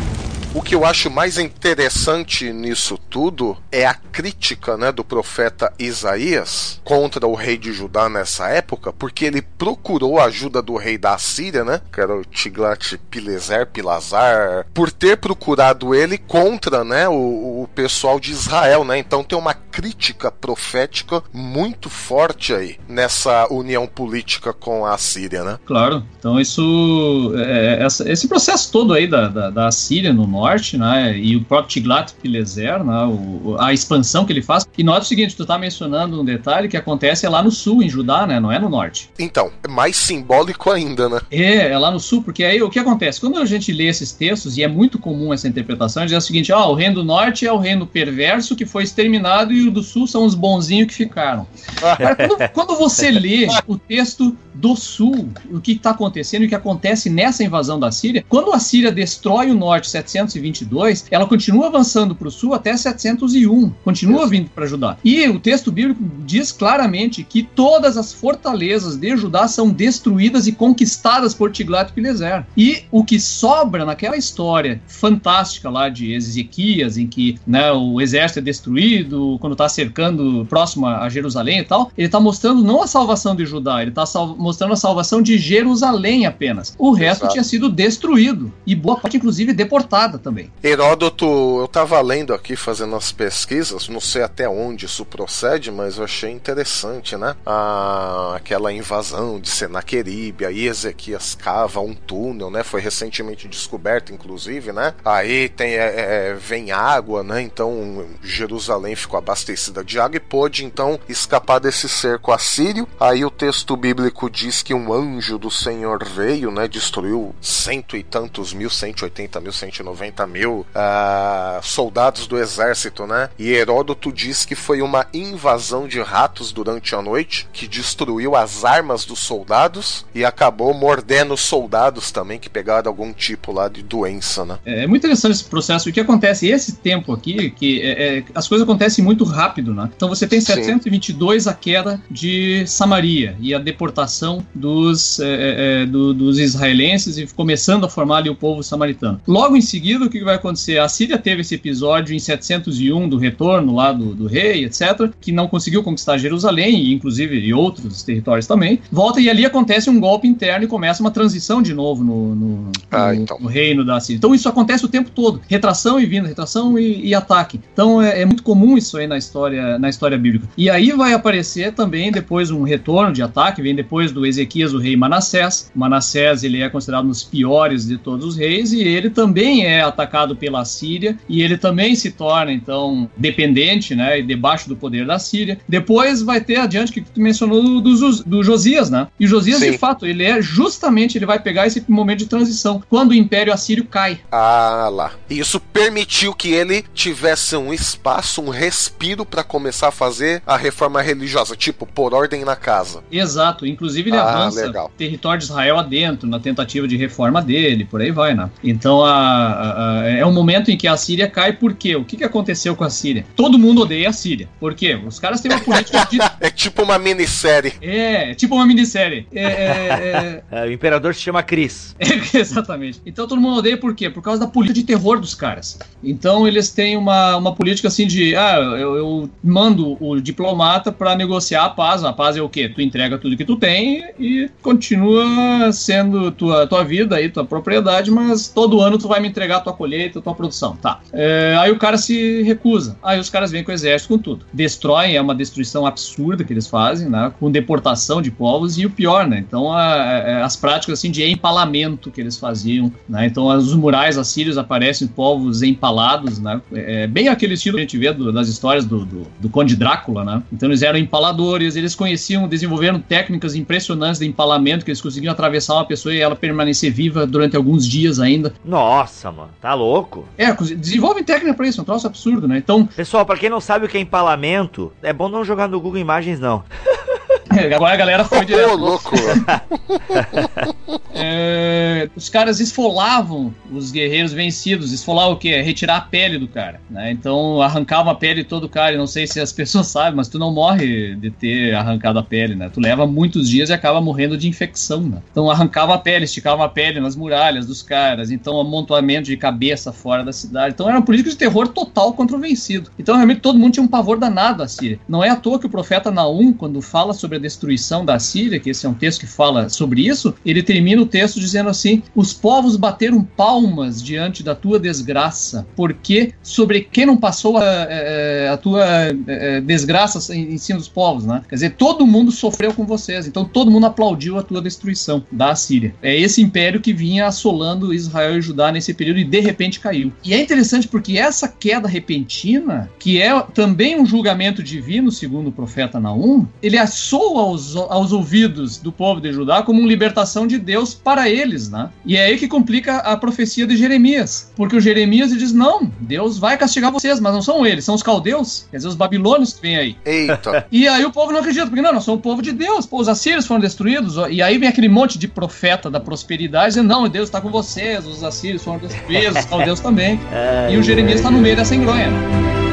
O 0.54 0.60
que 0.60 0.74
eu 0.74 0.84
acho 0.84 1.10
mais 1.10 1.38
interessante 1.38 2.52
nisso 2.52 2.98
tudo 3.08 3.56
é 3.70 3.86
a 3.86 3.94
crítica 3.94 4.76
né, 4.76 4.92
do 4.92 5.02
profeta 5.02 5.72
Isaías 5.78 6.78
contra 6.84 7.26
o 7.26 7.34
rei 7.34 7.56
de 7.56 7.72
Judá 7.72 8.06
nessa 8.06 8.48
época, 8.50 8.92
porque 8.92 9.24
ele 9.24 9.40
procurou 9.40 10.20
a 10.20 10.24
ajuda 10.24 10.60
do 10.60 10.76
rei 10.76 10.98
da 10.98 11.16
Síria, 11.16 11.64
né, 11.64 11.80
que 11.90 11.98
era 11.98 12.14
o 12.14 12.22
Tiglat-Pileser, 12.22 13.66
Pilazar, 13.68 14.66
por 14.74 14.92
ter 14.92 15.16
procurado 15.16 15.94
ele 15.94 16.18
contra 16.18 16.84
né, 16.84 17.08
o, 17.08 17.62
o 17.62 17.68
pessoal 17.74 18.20
de 18.20 18.30
Israel. 18.30 18.84
Né? 18.84 18.98
Então 18.98 19.24
tem 19.24 19.38
uma 19.38 19.54
crítica 19.54 20.30
profética 20.30 21.22
muito 21.32 21.88
forte 21.88 22.52
aí 22.52 22.76
nessa 22.86 23.50
união 23.50 23.86
política 23.86 24.52
com 24.52 24.84
a 24.84 24.98
Síria. 24.98 25.42
Né? 25.42 25.58
Claro, 25.64 26.04
então 26.18 26.38
isso, 26.38 27.32
é, 27.38 27.82
essa, 27.82 28.10
esse 28.10 28.28
processo 28.28 28.70
todo 28.70 28.92
aí 28.92 29.06
da, 29.06 29.28
da, 29.28 29.48
da 29.48 29.70
Síria 29.70 30.12
no 30.12 30.41
norte, 30.42 30.76
né? 30.76 31.16
E 31.16 31.36
o 31.36 31.44
próprio 31.44 31.68
Tiglat-Pileser, 31.68 32.82
né? 32.82 33.04
O, 33.04 33.56
a 33.58 33.72
expansão 33.72 34.24
que 34.24 34.32
ele 34.32 34.42
faz. 34.42 34.66
E 34.76 34.82
nota 34.82 35.00
o 35.00 35.04
seguinte, 35.04 35.36
tu 35.36 35.46
tá 35.46 35.56
mencionando 35.56 36.20
um 36.20 36.24
detalhe 36.24 36.68
que 36.68 36.76
acontece 36.76 37.24
é 37.24 37.28
lá 37.28 37.42
no 37.42 37.50
sul, 37.50 37.82
em 37.82 37.88
Judá, 37.88 38.26
né? 38.26 38.40
Não 38.40 38.50
é 38.50 38.58
no 38.58 38.68
norte. 38.68 39.10
Então, 39.18 39.50
é 39.62 39.68
mais 39.68 39.96
simbólico 39.96 40.70
ainda, 40.70 41.08
né? 41.08 41.20
É, 41.30 41.70
é 41.70 41.78
lá 41.78 41.90
no 41.90 42.00
sul, 42.00 42.22
porque 42.22 42.42
aí 42.42 42.60
o 42.62 42.70
que 42.70 42.78
acontece? 42.78 43.20
Quando 43.20 43.38
a 43.38 43.44
gente 43.44 43.72
lê 43.72 43.86
esses 43.86 44.12
textos, 44.12 44.58
e 44.58 44.62
é 44.62 44.68
muito 44.68 44.98
comum 44.98 45.32
essa 45.32 45.46
interpretação, 45.46 46.04
diz 46.04 46.16
o 46.16 46.20
seguinte, 46.20 46.52
ó, 46.52 46.66
oh, 46.66 46.72
o 46.72 46.74
reino 46.74 46.96
do 46.96 47.04
norte 47.04 47.46
é 47.46 47.52
o 47.52 47.58
reino 47.58 47.86
perverso 47.86 48.56
que 48.56 48.66
foi 48.66 48.82
exterminado 48.82 49.52
e 49.52 49.68
o 49.68 49.70
do 49.70 49.82
sul 49.82 50.06
são 50.06 50.24
os 50.24 50.34
bonzinhos 50.34 50.88
que 50.88 50.94
ficaram. 50.94 51.46
quando, 52.28 52.48
quando 52.52 52.78
você 52.78 53.10
lê 53.10 53.46
o 53.66 53.76
texto 53.76 54.36
do 54.54 54.76
sul, 54.76 55.28
o 55.50 55.60
que 55.60 55.72
está 55.72 55.90
acontecendo 55.90 56.42
e 56.42 56.46
o 56.46 56.48
que 56.48 56.54
acontece 56.54 57.08
nessa 57.08 57.42
invasão 57.42 57.78
da 57.78 57.90
Síria, 57.90 58.24
quando 58.28 58.52
a 58.52 58.58
Síria 58.58 58.92
destrói 58.92 59.50
o 59.50 59.54
norte 59.54 59.88
722, 60.32 61.06
ela 61.10 61.26
continua 61.26 61.66
avançando 61.66 62.14
para 62.14 62.28
o 62.28 62.30
sul 62.30 62.54
até 62.54 62.76
701, 62.76 63.70
continua 63.84 64.26
vindo 64.26 64.50
para 64.50 64.66
Judá. 64.66 64.96
E 65.04 65.28
o 65.28 65.38
texto 65.38 65.70
bíblico 65.70 66.02
diz 66.24 66.52
claramente 66.52 67.22
que 67.22 67.42
todas 67.42 67.96
as 67.96 68.12
fortalezas 68.12 68.96
de 68.96 69.16
Judá 69.16 69.46
são 69.46 69.70
destruídas 69.70 70.46
e 70.46 70.52
conquistadas 70.52 71.34
por 71.34 71.50
Tiglat-Pileser. 71.50 72.44
E 72.56 72.84
o 72.90 73.04
que 73.04 73.20
sobra 73.20 73.84
naquela 73.84 74.16
história 74.16 74.80
fantástica 74.86 75.68
lá 75.68 75.88
de 75.88 76.12
Ezequias, 76.12 76.96
em 76.96 77.06
que 77.06 77.38
né, 77.46 77.70
o 77.72 78.00
exército 78.00 78.40
é 78.40 78.42
destruído, 78.42 79.36
quando 79.40 79.52
está 79.52 79.68
cercando 79.68 80.46
próximo 80.46 80.86
a 80.86 81.08
Jerusalém 81.08 81.60
e 81.60 81.64
tal, 81.64 81.90
ele 81.96 82.06
está 82.06 82.20
mostrando 82.20 82.62
não 82.62 82.82
a 82.82 82.86
salvação 82.86 83.34
de 83.34 83.44
Judá, 83.44 83.80
ele 83.82 83.90
está 83.90 84.04
mostrando 84.38 84.72
a 84.72 84.76
salvação 84.76 85.20
de 85.20 85.38
Jerusalém 85.38 86.26
apenas. 86.26 86.74
O 86.78 86.92
resto 86.92 87.22
Exato. 87.22 87.32
tinha 87.32 87.44
sido 87.44 87.68
destruído 87.68 88.52
e 88.66 88.74
boa 88.74 88.96
parte, 88.96 89.16
inclusive, 89.16 89.52
deportada 89.52 90.18
também. 90.22 90.50
Heródoto, 90.62 91.26
eu 91.26 91.64
estava 91.64 92.00
lendo 92.00 92.32
aqui, 92.32 92.56
fazendo 92.56 92.96
as 92.96 93.12
pesquisas, 93.12 93.88
não 93.88 94.00
sei 94.00 94.22
até 94.22 94.48
onde 94.48 94.86
isso 94.86 95.04
procede, 95.04 95.70
mas 95.70 95.98
eu 95.98 96.04
achei 96.04 96.30
interessante, 96.30 97.16
né? 97.16 97.34
Ah, 97.44 98.32
aquela 98.36 98.72
invasão 98.72 99.40
de 99.40 99.50
Senaqueribe, 99.50 100.46
aí 100.46 100.66
Ezequias 100.66 101.34
cava 101.34 101.80
um 101.80 101.94
túnel, 101.94 102.50
né? 102.50 102.62
Foi 102.62 102.80
recentemente 102.80 103.48
descoberto, 103.48 104.12
inclusive, 104.12 104.72
né? 104.72 104.94
Aí 105.04 105.48
tem, 105.48 105.74
é, 105.74 106.30
é, 106.30 106.34
vem 106.34 106.72
água, 106.72 107.22
né? 107.22 107.42
Então 107.42 108.06
Jerusalém 108.22 108.94
ficou 108.94 109.18
abastecida 109.18 109.84
de 109.84 109.98
água 109.98 110.16
e 110.16 110.20
pôde 110.20 110.64
então 110.64 110.98
escapar 111.08 111.58
desse 111.58 111.88
cerco 111.88 112.32
assírio. 112.32 112.86
Aí 112.98 113.24
o 113.24 113.30
texto 113.30 113.76
bíblico 113.76 114.30
diz 114.30 114.62
que 114.62 114.72
um 114.74 114.92
anjo 114.92 115.38
do 115.38 115.50
Senhor 115.50 116.04
veio, 116.04 116.50
né, 116.50 116.68
destruiu 116.68 117.34
cento 117.40 117.96
e 117.96 118.02
tantos 118.02 118.52
mil, 118.52 118.70
180 118.70 119.40
mil, 119.40 119.52
190 119.52 120.11
mil 120.26 120.66
uh, 120.74 121.62
soldados 121.62 122.26
do 122.26 122.38
exército, 122.38 123.06
né? 123.06 123.28
E 123.38 123.50
Heródoto 123.50 124.12
diz 124.12 124.44
que 124.44 124.54
foi 124.54 124.82
uma 124.82 125.06
invasão 125.12 125.86
de 125.86 126.00
ratos 126.00 126.52
durante 126.52 126.94
a 126.94 127.02
noite 127.02 127.48
que 127.52 127.66
destruiu 127.66 128.36
as 128.36 128.64
armas 128.64 129.04
dos 129.04 129.18
soldados 129.18 130.04
e 130.14 130.24
acabou 130.24 130.74
mordendo 130.74 131.34
os 131.34 131.40
soldados 131.40 132.10
também 132.10 132.38
que 132.38 132.48
pegaram 132.48 132.88
algum 132.88 133.12
tipo 133.12 133.52
lá 133.52 133.68
de 133.68 133.82
doença, 133.82 134.44
né? 134.44 134.58
É, 134.64 134.84
é 134.84 134.86
muito 134.86 135.02
interessante 135.02 135.32
esse 135.32 135.44
processo. 135.44 135.88
O 135.88 135.92
que 135.92 136.00
acontece 136.00 136.48
esse 136.48 136.76
tempo 136.76 137.12
aqui, 137.12 137.50
que 137.50 137.80
é, 137.82 138.18
é, 138.18 138.24
as 138.34 138.48
coisas 138.48 138.66
acontecem 138.66 139.04
muito 139.04 139.24
rápido, 139.24 139.74
né? 139.74 139.90
Então 139.94 140.08
você 140.08 140.26
tem 140.26 140.40
722 140.40 141.44
Sim. 141.44 141.50
a 141.50 141.54
queda 141.54 142.00
de 142.10 142.64
Samaria 142.66 143.36
e 143.40 143.54
a 143.54 143.58
deportação 143.58 144.44
dos, 144.54 145.20
é, 145.20 145.26
é, 145.26 145.82
é, 145.82 145.86
do, 145.86 146.12
dos 146.12 146.38
israelenses 146.38 147.18
e 147.18 147.26
começando 147.26 147.84
a 147.84 147.88
formar 147.88 148.18
ali 148.18 148.30
o 148.30 148.34
povo 148.34 148.62
samaritano. 148.62 149.20
Logo 149.26 149.56
em 149.56 149.60
seguida, 149.60 150.01
o 150.06 150.10
que 150.10 150.22
vai 150.22 150.36
acontecer? 150.36 150.78
A 150.78 150.88
Síria 150.88 151.18
teve 151.18 151.42
esse 151.42 151.54
episódio 151.54 152.14
em 152.14 152.18
701 152.18 153.08
do 153.08 153.16
retorno 153.16 153.74
lá 153.74 153.92
do, 153.92 154.14
do 154.14 154.26
rei, 154.26 154.64
etc., 154.64 155.10
que 155.20 155.32
não 155.32 155.48
conseguiu 155.48 155.82
conquistar 155.82 156.18
Jerusalém, 156.18 156.84
e 156.84 156.92
inclusive 156.92 157.38
e 157.38 157.52
outros 157.52 158.02
territórios 158.02 158.46
também. 158.46 158.80
Volta 158.90 159.20
e 159.20 159.28
ali 159.28 159.44
acontece 159.44 159.90
um 159.90 160.00
golpe 160.00 160.26
interno 160.26 160.64
e 160.64 160.68
começa 160.68 161.02
uma 161.02 161.10
transição 161.10 161.62
de 161.62 161.74
novo 161.74 162.04
no, 162.04 162.34
no, 162.34 162.72
ah, 162.90 163.12
no, 163.12 163.22
então. 163.22 163.38
no 163.40 163.48
reino 163.48 163.84
da 163.84 164.00
Síria. 164.00 164.18
Então 164.18 164.34
isso 164.34 164.48
acontece 164.48 164.84
o 164.84 164.88
tempo 164.88 165.10
todo, 165.10 165.40
retração 165.48 166.00
e 166.00 166.06
vinda, 166.06 166.28
retração 166.28 166.78
e, 166.78 167.06
e 167.06 167.14
ataque. 167.14 167.60
Então 167.72 168.00
é, 168.00 168.22
é, 168.22 168.24
muito 168.24 168.42
comum 168.42 168.76
isso 168.76 168.96
aí 168.96 169.06
na 169.06 169.18
história, 169.18 169.78
na 169.78 169.88
história 169.88 170.18
bíblica. 170.18 170.48
E 170.56 170.70
aí 170.70 170.92
vai 170.92 171.12
aparecer 171.12 171.72
também 171.72 172.10
depois 172.10 172.50
um 172.50 172.62
retorno 172.62 173.12
de 173.12 173.22
ataque, 173.22 173.62
vem 173.62 173.74
depois 173.74 174.12
do 174.12 174.26
Ezequias, 174.26 174.72
o 174.72 174.78
rei 174.78 174.96
Manassés. 174.96 175.70
Manassés 175.74 176.44
ele 176.44 176.62
é 176.62 176.68
considerado 176.68 177.04
um 177.04 177.08
dos 177.08 177.22
piores 177.22 177.86
de 177.86 177.96
todos 177.96 178.24
os 178.24 178.36
reis 178.36 178.72
e 178.72 178.80
ele 178.80 179.10
também 179.10 179.66
é 179.66 179.81
atacado 179.82 180.36
pela 180.36 180.64
Síria 180.64 181.16
e 181.28 181.42
ele 181.42 181.56
também 181.56 181.94
se 181.94 182.10
torna 182.10 182.52
então 182.52 183.10
dependente, 183.16 183.94
né, 183.94 184.18
e 184.18 184.22
debaixo 184.22 184.68
do 184.68 184.76
poder 184.76 185.06
da 185.06 185.18
Síria. 185.18 185.58
Depois 185.68 186.22
vai 186.22 186.40
ter 186.40 186.56
adiante 186.56 186.92
que 186.92 187.00
tu 187.00 187.20
mencionou 187.20 187.80
do, 187.80 188.22
do 188.24 188.42
Josias, 188.42 188.90
né? 188.90 189.08
E 189.18 189.26
Josias 189.26 189.60
Sim. 189.60 189.72
de 189.72 189.78
fato 189.78 190.06
ele 190.06 190.24
é 190.24 190.40
justamente 190.40 191.18
ele 191.18 191.26
vai 191.26 191.38
pegar 191.38 191.66
esse 191.66 191.84
momento 191.88 192.20
de 192.20 192.26
transição 192.26 192.82
quando 192.88 193.10
o 193.10 193.14
Império 193.14 193.52
Assírio 193.52 193.84
cai. 193.84 194.20
Ah 194.30 194.88
lá. 194.90 195.12
Isso 195.28 195.60
permitiu 195.60 196.34
que 196.34 196.52
ele 196.52 196.84
tivesse 196.94 197.56
um 197.56 197.72
espaço, 197.72 198.40
um 198.42 198.50
respiro 198.50 199.24
para 199.24 199.42
começar 199.42 199.88
a 199.88 199.92
fazer 199.92 200.42
a 200.46 200.56
reforma 200.56 201.00
religiosa, 201.02 201.56
tipo 201.56 201.86
por 201.86 202.14
ordem 202.14 202.44
na 202.44 202.56
casa. 202.56 203.02
Exato. 203.10 203.66
Inclusive 203.66 204.10
ele 204.10 204.16
ah, 204.16 204.28
avança 204.28 204.66
legal. 204.66 204.90
território 204.96 205.38
de 205.38 205.44
Israel 205.44 205.78
adentro 205.78 206.28
na 206.28 206.38
tentativa 206.38 206.86
de 206.86 206.96
reforma 206.96 207.40
dele, 207.40 207.84
por 207.84 208.00
aí 208.00 208.10
vai, 208.10 208.34
né? 208.34 208.50
Então 208.62 209.04
a, 209.04 209.12
a, 209.12 209.71
é 210.06 210.24
um 210.26 210.32
momento 210.32 210.70
em 210.70 210.76
que 210.76 210.86
a 210.86 210.96
Síria 210.96 211.28
cai 211.28 211.52
porque 211.52 211.96
o 211.96 212.04
que, 212.04 212.16
que 212.16 212.24
aconteceu 212.24 212.74
com 212.74 212.84
a 212.84 212.90
Síria? 212.90 213.24
Todo 213.36 213.58
mundo 213.58 213.82
odeia 213.82 214.08
a 214.08 214.12
Síria. 214.12 214.48
Por 214.58 214.74
quê? 214.74 214.98
Os 215.06 215.18
caras 215.18 215.40
têm 215.40 215.50
uma 215.50 215.60
política 215.64 216.06
de... 216.10 216.18
é 216.40 216.50
tipo 216.50 216.82
uma 216.82 216.98
minissérie. 216.98 217.72
É, 217.80 218.30
é 218.30 218.34
tipo 218.34 218.54
uma 218.54 218.66
minissérie. 218.66 219.26
É, 219.32 219.42
é, 219.42 220.42
é... 220.50 220.62
é 220.64 220.66
o 220.66 220.72
imperador 220.72 221.14
se 221.14 221.20
chama 221.20 221.42
Cris. 221.42 221.94
exatamente. 222.34 223.00
Então 223.04 223.26
todo 223.26 223.40
mundo 223.40 223.58
odeia 223.58 223.76
por 223.76 223.94
quê? 223.94 224.10
Por 224.10 224.22
causa 224.22 224.40
da 224.40 224.46
política 224.46 224.80
de 224.80 224.84
terror 224.84 225.20
dos 225.20 225.34
caras. 225.34 225.78
Então 226.02 226.46
eles 226.46 226.70
têm 226.70 226.96
uma, 226.96 227.36
uma 227.36 227.54
política 227.54 227.88
assim 227.88 228.06
de, 228.06 228.34
ah, 228.36 228.56
eu, 228.78 228.96
eu 228.96 229.30
mando 229.42 229.96
o 230.00 230.20
diplomata 230.20 230.90
para 230.90 231.14
negociar 231.14 231.64
a 231.64 231.70
paz. 231.70 232.04
A 232.04 232.12
paz 232.12 232.36
é 232.36 232.42
o 232.42 232.48
quê? 232.48 232.68
Tu 232.68 232.80
entrega 232.80 233.18
tudo 233.18 233.36
que 233.36 233.44
tu 233.44 233.56
tem 233.56 234.04
e 234.18 234.50
continua 234.60 235.72
sendo 235.72 236.30
tua, 236.30 236.66
tua 236.66 236.84
vida 236.84 237.16
aí, 237.16 237.28
tua 237.28 237.44
propriedade, 237.44 238.10
mas 238.10 238.48
todo 238.48 238.80
ano 238.80 238.98
tu 238.98 239.08
vai 239.08 239.20
me 239.20 239.28
entregar 239.28 239.60
tua 239.62 239.72
colheita, 239.72 240.20
tua 240.20 240.34
produção. 240.34 240.76
Tá. 240.76 241.00
É, 241.12 241.56
aí 241.58 241.70
o 241.70 241.78
cara 241.78 241.96
se 241.96 242.42
recusa. 242.42 242.96
Aí 243.02 243.18
os 243.18 243.30
caras 243.30 243.50
vêm 243.50 243.64
com 243.64 243.70
o 243.70 243.74
exército, 243.74 244.12
com 244.12 244.18
tudo. 244.18 244.44
Destroem, 244.52 245.16
é 245.16 245.20
uma 245.20 245.34
destruição 245.34 245.86
absurda 245.86 246.44
que 246.44 246.52
eles 246.52 246.66
fazem, 246.66 247.08
né? 247.08 247.32
Com 247.38 247.50
deportação 247.50 248.20
de 248.20 248.30
povos 248.30 248.78
e 248.78 248.86
o 248.86 248.90
pior, 248.90 249.26
né? 249.26 249.38
Então 249.38 249.72
a, 249.72 249.82
a, 249.82 250.44
as 250.44 250.56
práticas 250.56 250.98
assim 250.98 251.10
de 251.10 251.24
empalamento 251.24 252.10
que 252.10 252.20
eles 252.20 252.38
faziam, 252.38 252.92
né? 253.08 253.26
Então 253.26 253.46
os 253.46 253.74
murais 253.74 254.18
assírios 254.18 254.58
aparecem 254.58 255.08
povos 255.08 255.62
empalados, 255.62 256.38
né? 256.38 256.60
É, 256.72 257.02
é 257.02 257.06
bem 257.06 257.28
aquele 257.28 257.54
estilo 257.54 257.76
que 257.76 257.80
a 257.80 257.84
gente 257.84 257.98
vê 257.98 258.12
do, 258.12 258.32
das 258.32 258.48
histórias 258.48 258.84
do, 258.84 259.04
do, 259.04 259.26
do, 259.38 259.48
Conde 259.48 259.76
Drácula, 259.76 260.24
né? 260.24 260.42
Então 260.52 260.68
eles 260.68 260.82
eram 260.82 260.98
empaladores, 260.98 261.76
eles 261.76 261.94
conheciam, 261.94 262.48
desenvolveram 262.48 263.00
técnicas 263.00 263.54
impressionantes 263.54 264.18
de 264.18 264.26
empalamento 264.26 264.84
que 264.84 264.90
eles 264.90 265.00
conseguiam 265.00 265.32
atravessar 265.32 265.74
uma 265.74 265.84
pessoa 265.84 266.14
e 266.14 266.20
ela 266.20 266.36
permanecer 266.36 266.92
viva 266.92 267.26
durante 267.26 267.56
alguns 267.56 267.86
dias 267.86 268.20
ainda. 268.20 268.52
Nossa, 268.64 269.30
mano, 269.30 269.50
tá 269.60 269.74
louco? 269.74 270.26
É, 270.36 270.52
desenvolvem 270.52 271.24
técnica 271.24 271.54
pra 271.54 271.66
isso, 271.66 271.80
é 271.80 271.82
um 271.82 271.84
troço 271.84 272.06
absurdo, 272.06 272.46
né? 272.48 272.58
Então. 272.58 272.86
Pessoal, 272.86 273.24
para 273.24 273.38
quem 273.38 273.50
não 273.50 273.60
sabe 273.60 273.86
o 273.86 273.88
que 273.88 273.96
é 273.96 274.00
empalamento, 274.00 274.92
é 275.02 275.12
bom 275.12 275.28
não 275.28 275.44
jogar 275.44 275.68
no 275.68 275.80
Google 275.80 276.00
Imagens, 276.00 276.40
não. 276.40 276.64
Agora 277.74 277.94
a 277.94 277.96
galera 277.96 278.24
foi 278.24 278.44
direto. 278.44 278.72
Ô, 278.72 278.76
louco! 278.76 279.10
é, 281.14 282.08
os 282.16 282.28
caras 282.28 282.60
esfolavam 282.60 283.54
os 283.70 283.90
guerreiros 283.90 284.32
vencidos. 284.32 284.92
Esfolar 284.92 285.30
o 285.30 285.36
quê? 285.36 285.60
Retirar 285.62 285.96
a 285.96 286.00
pele 286.00 286.38
do 286.38 286.48
cara. 286.48 286.80
Né? 286.90 287.10
Então 287.12 287.60
arrancava 287.60 288.10
a 288.10 288.14
pele 288.14 288.44
todo 288.44 288.68
cara. 288.68 288.96
não 288.96 289.06
sei 289.06 289.26
se 289.26 289.40
as 289.40 289.52
pessoas 289.52 289.88
sabem, 289.88 290.14
mas 290.14 290.28
tu 290.28 290.38
não 290.38 290.52
morre 290.52 291.14
de 291.16 291.30
ter 291.30 291.74
arrancado 291.74 292.18
a 292.18 292.22
pele, 292.22 292.54
né? 292.54 292.70
Tu 292.72 292.80
leva 292.80 293.06
muitos 293.06 293.48
dias 293.48 293.70
e 293.70 293.72
acaba 293.72 294.00
morrendo 294.00 294.36
de 294.36 294.48
infecção, 294.48 295.02
né? 295.02 295.22
Então 295.30 295.50
arrancava 295.50 295.94
a 295.94 295.98
pele, 295.98 296.24
esticava 296.24 296.64
a 296.64 296.68
pele 296.68 297.00
nas 297.00 297.16
muralhas 297.16 297.66
dos 297.66 297.82
caras. 297.82 298.30
Então 298.30 298.58
amontoamento 298.58 299.26
de 299.26 299.36
cabeça 299.36 299.92
fora 299.92 300.24
da 300.24 300.32
cidade. 300.32 300.74
Então 300.74 300.88
era 300.88 300.98
uma 300.98 301.04
política 301.04 301.30
de 301.30 301.36
terror 301.36 301.68
total 301.68 302.12
contra 302.14 302.36
o 302.36 302.40
vencido. 302.40 302.90
Então 302.98 303.14
realmente 303.14 303.40
todo 303.40 303.58
mundo 303.58 303.74
tinha 303.74 303.84
um 303.84 303.88
pavor 303.88 304.18
danado 304.18 304.62
a 304.62 304.68
Síria. 304.68 304.98
Não 305.08 305.22
é 305.22 305.28
à 305.28 305.36
toa 305.36 305.58
que 305.58 305.66
o 305.66 305.70
profeta 305.70 306.10
Naum, 306.10 306.52
quando 306.52 306.80
fala 306.80 307.12
sobre 307.12 307.38
destruição 307.42 308.04
da 308.04 308.18
Síria, 308.18 308.58
que 308.58 308.70
esse 308.70 308.86
é 308.86 308.88
um 308.88 308.94
texto 308.94 309.20
que 309.20 309.26
fala 309.26 309.68
sobre 309.68 310.06
isso, 310.06 310.34
ele 310.44 310.62
termina 310.62 311.02
o 311.02 311.06
texto 311.06 311.40
dizendo 311.40 311.68
assim: 311.68 312.02
Os 312.14 312.32
povos 312.32 312.76
bateram 312.76 313.22
palmas 313.22 314.02
diante 314.02 314.42
da 314.42 314.54
tua 314.54 314.78
desgraça, 314.78 315.66
porque 315.76 316.32
sobre 316.42 316.80
quem 316.80 317.06
não 317.06 317.16
passou 317.16 317.58
a, 317.58 317.62
a, 317.62 318.52
a 318.52 318.56
tua 318.56 318.84
a, 318.84 319.60
desgraça 319.60 320.34
em, 320.34 320.54
em 320.54 320.58
cima 320.58 320.78
dos 320.78 320.88
povos, 320.88 321.24
né? 321.26 321.42
Quer 321.48 321.56
dizer, 321.56 321.70
todo 321.70 322.06
mundo 322.06 322.30
sofreu 322.30 322.72
com 322.72 322.86
vocês, 322.86 323.26
então 323.26 323.44
todo 323.44 323.70
mundo 323.70 323.86
aplaudiu 323.86 324.38
a 324.38 324.42
tua 324.42 324.62
destruição 324.62 325.24
da 325.30 325.54
Síria. 325.54 325.94
É 326.02 326.16
esse 326.16 326.40
império 326.40 326.80
que 326.80 326.92
vinha 326.92 327.26
assolando 327.26 327.92
Israel 327.92 328.38
e 328.38 328.42
Judá 328.42 328.70
nesse 328.70 328.94
período 328.94 329.18
e 329.18 329.24
de 329.24 329.40
repente 329.40 329.80
caiu. 329.80 330.12
E 330.24 330.32
é 330.32 330.40
interessante 330.40 330.86
porque 330.86 331.18
essa 331.18 331.48
queda 331.48 331.88
repentina, 331.88 332.90
que 332.98 333.20
é 333.20 333.40
também 333.54 334.00
um 334.00 334.06
julgamento 334.06 334.62
divino, 334.62 335.10
segundo 335.10 335.48
o 335.48 335.52
profeta 335.52 335.98
Naum, 335.98 336.46
ele 336.62 336.78
assoa 337.32 337.42
aos, 337.42 337.76
aos 337.76 338.12
ouvidos 338.12 338.76
do 338.78 338.92
povo 338.92 339.20
de 339.20 339.32
Judá 339.32 339.62
como 339.62 339.80
uma 339.80 339.88
libertação 339.88 340.46
de 340.46 340.58
Deus 340.58 340.94
para 340.94 341.28
eles, 341.28 341.70
né? 341.70 341.90
E 342.04 342.16
é 342.16 342.26
aí 342.26 342.38
que 342.38 342.46
complica 342.46 342.98
a 342.98 343.16
profecia 343.16 343.66
de 343.66 343.76
Jeremias, 343.76 344.52
porque 344.54 344.76
o 344.76 344.80
Jeremias 344.80 345.30
diz: 345.30 345.52
não, 345.52 345.90
Deus 346.00 346.38
vai 346.38 346.56
castigar 346.56 346.92
vocês, 346.92 347.18
mas 347.20 347.32
não 347.32 347.42
são 347.42 347.66
eles, 347.66 347.84
são 347.84 347.94
os 347.94 348.02
caldeus, 348.02 348.66
quer 348.70 348.76
dizer, 348.76 348.88
os 348.88 348.94
babilônios 348.94 349.54
que 349.54 349.62
vêm 349.62 349.76
aí. 349.76 349.96
Eita! 350.04 350.66
E 350.72 350.88
aí 350.88 351.04
o 351.04 351.12
povo 351.12 351.32
não 351.32 351.40
acredita, 351.40 351.66
porque 351.66 351.82
não, 351.82 351.92
nós 351.92 352.04
somos 352.04 352.20
o 352.20 352.22
povo 352.22 352.40
de 352.40 352.50
Deus, 352.50 352.86
pô, 352.86 352.98
os 352.98 353.08
assírios 353.08 353.46
foram 353.46 353.60
destruídos, 353.60 354.16
e 354.30 354.40
aí 354.40 354.58
vem 354.58 354.68
aquele 354.68 354.88
monte 354.88 355.18
de 355.18 355.28
profeta 355.28 355.90
da 355.90 356.00
prosperidade 356.00 356.68
dizendo: 356.68 356.88
não, 356.88 357.08
Deus 357.08 357.28
está 357.28 357.40
com 357.40 357.50
vocês, 357.50 358.06
os 358.06 358.24
assírios 358.24 358.62
foram 358.62 358.78
destruídos, 358.78 359.38
os 359.38 359.44
caldeus 359.44 359.80
também. 359.80 360.18
e 360.70 360.76
o 360.76 360.82
Jeremias 360.82 361.16
está 361.16 361.30
no 361.30 361.38
meio 361.38 361.56
dessa 361.56 361.74
engronha. 361.74 362.71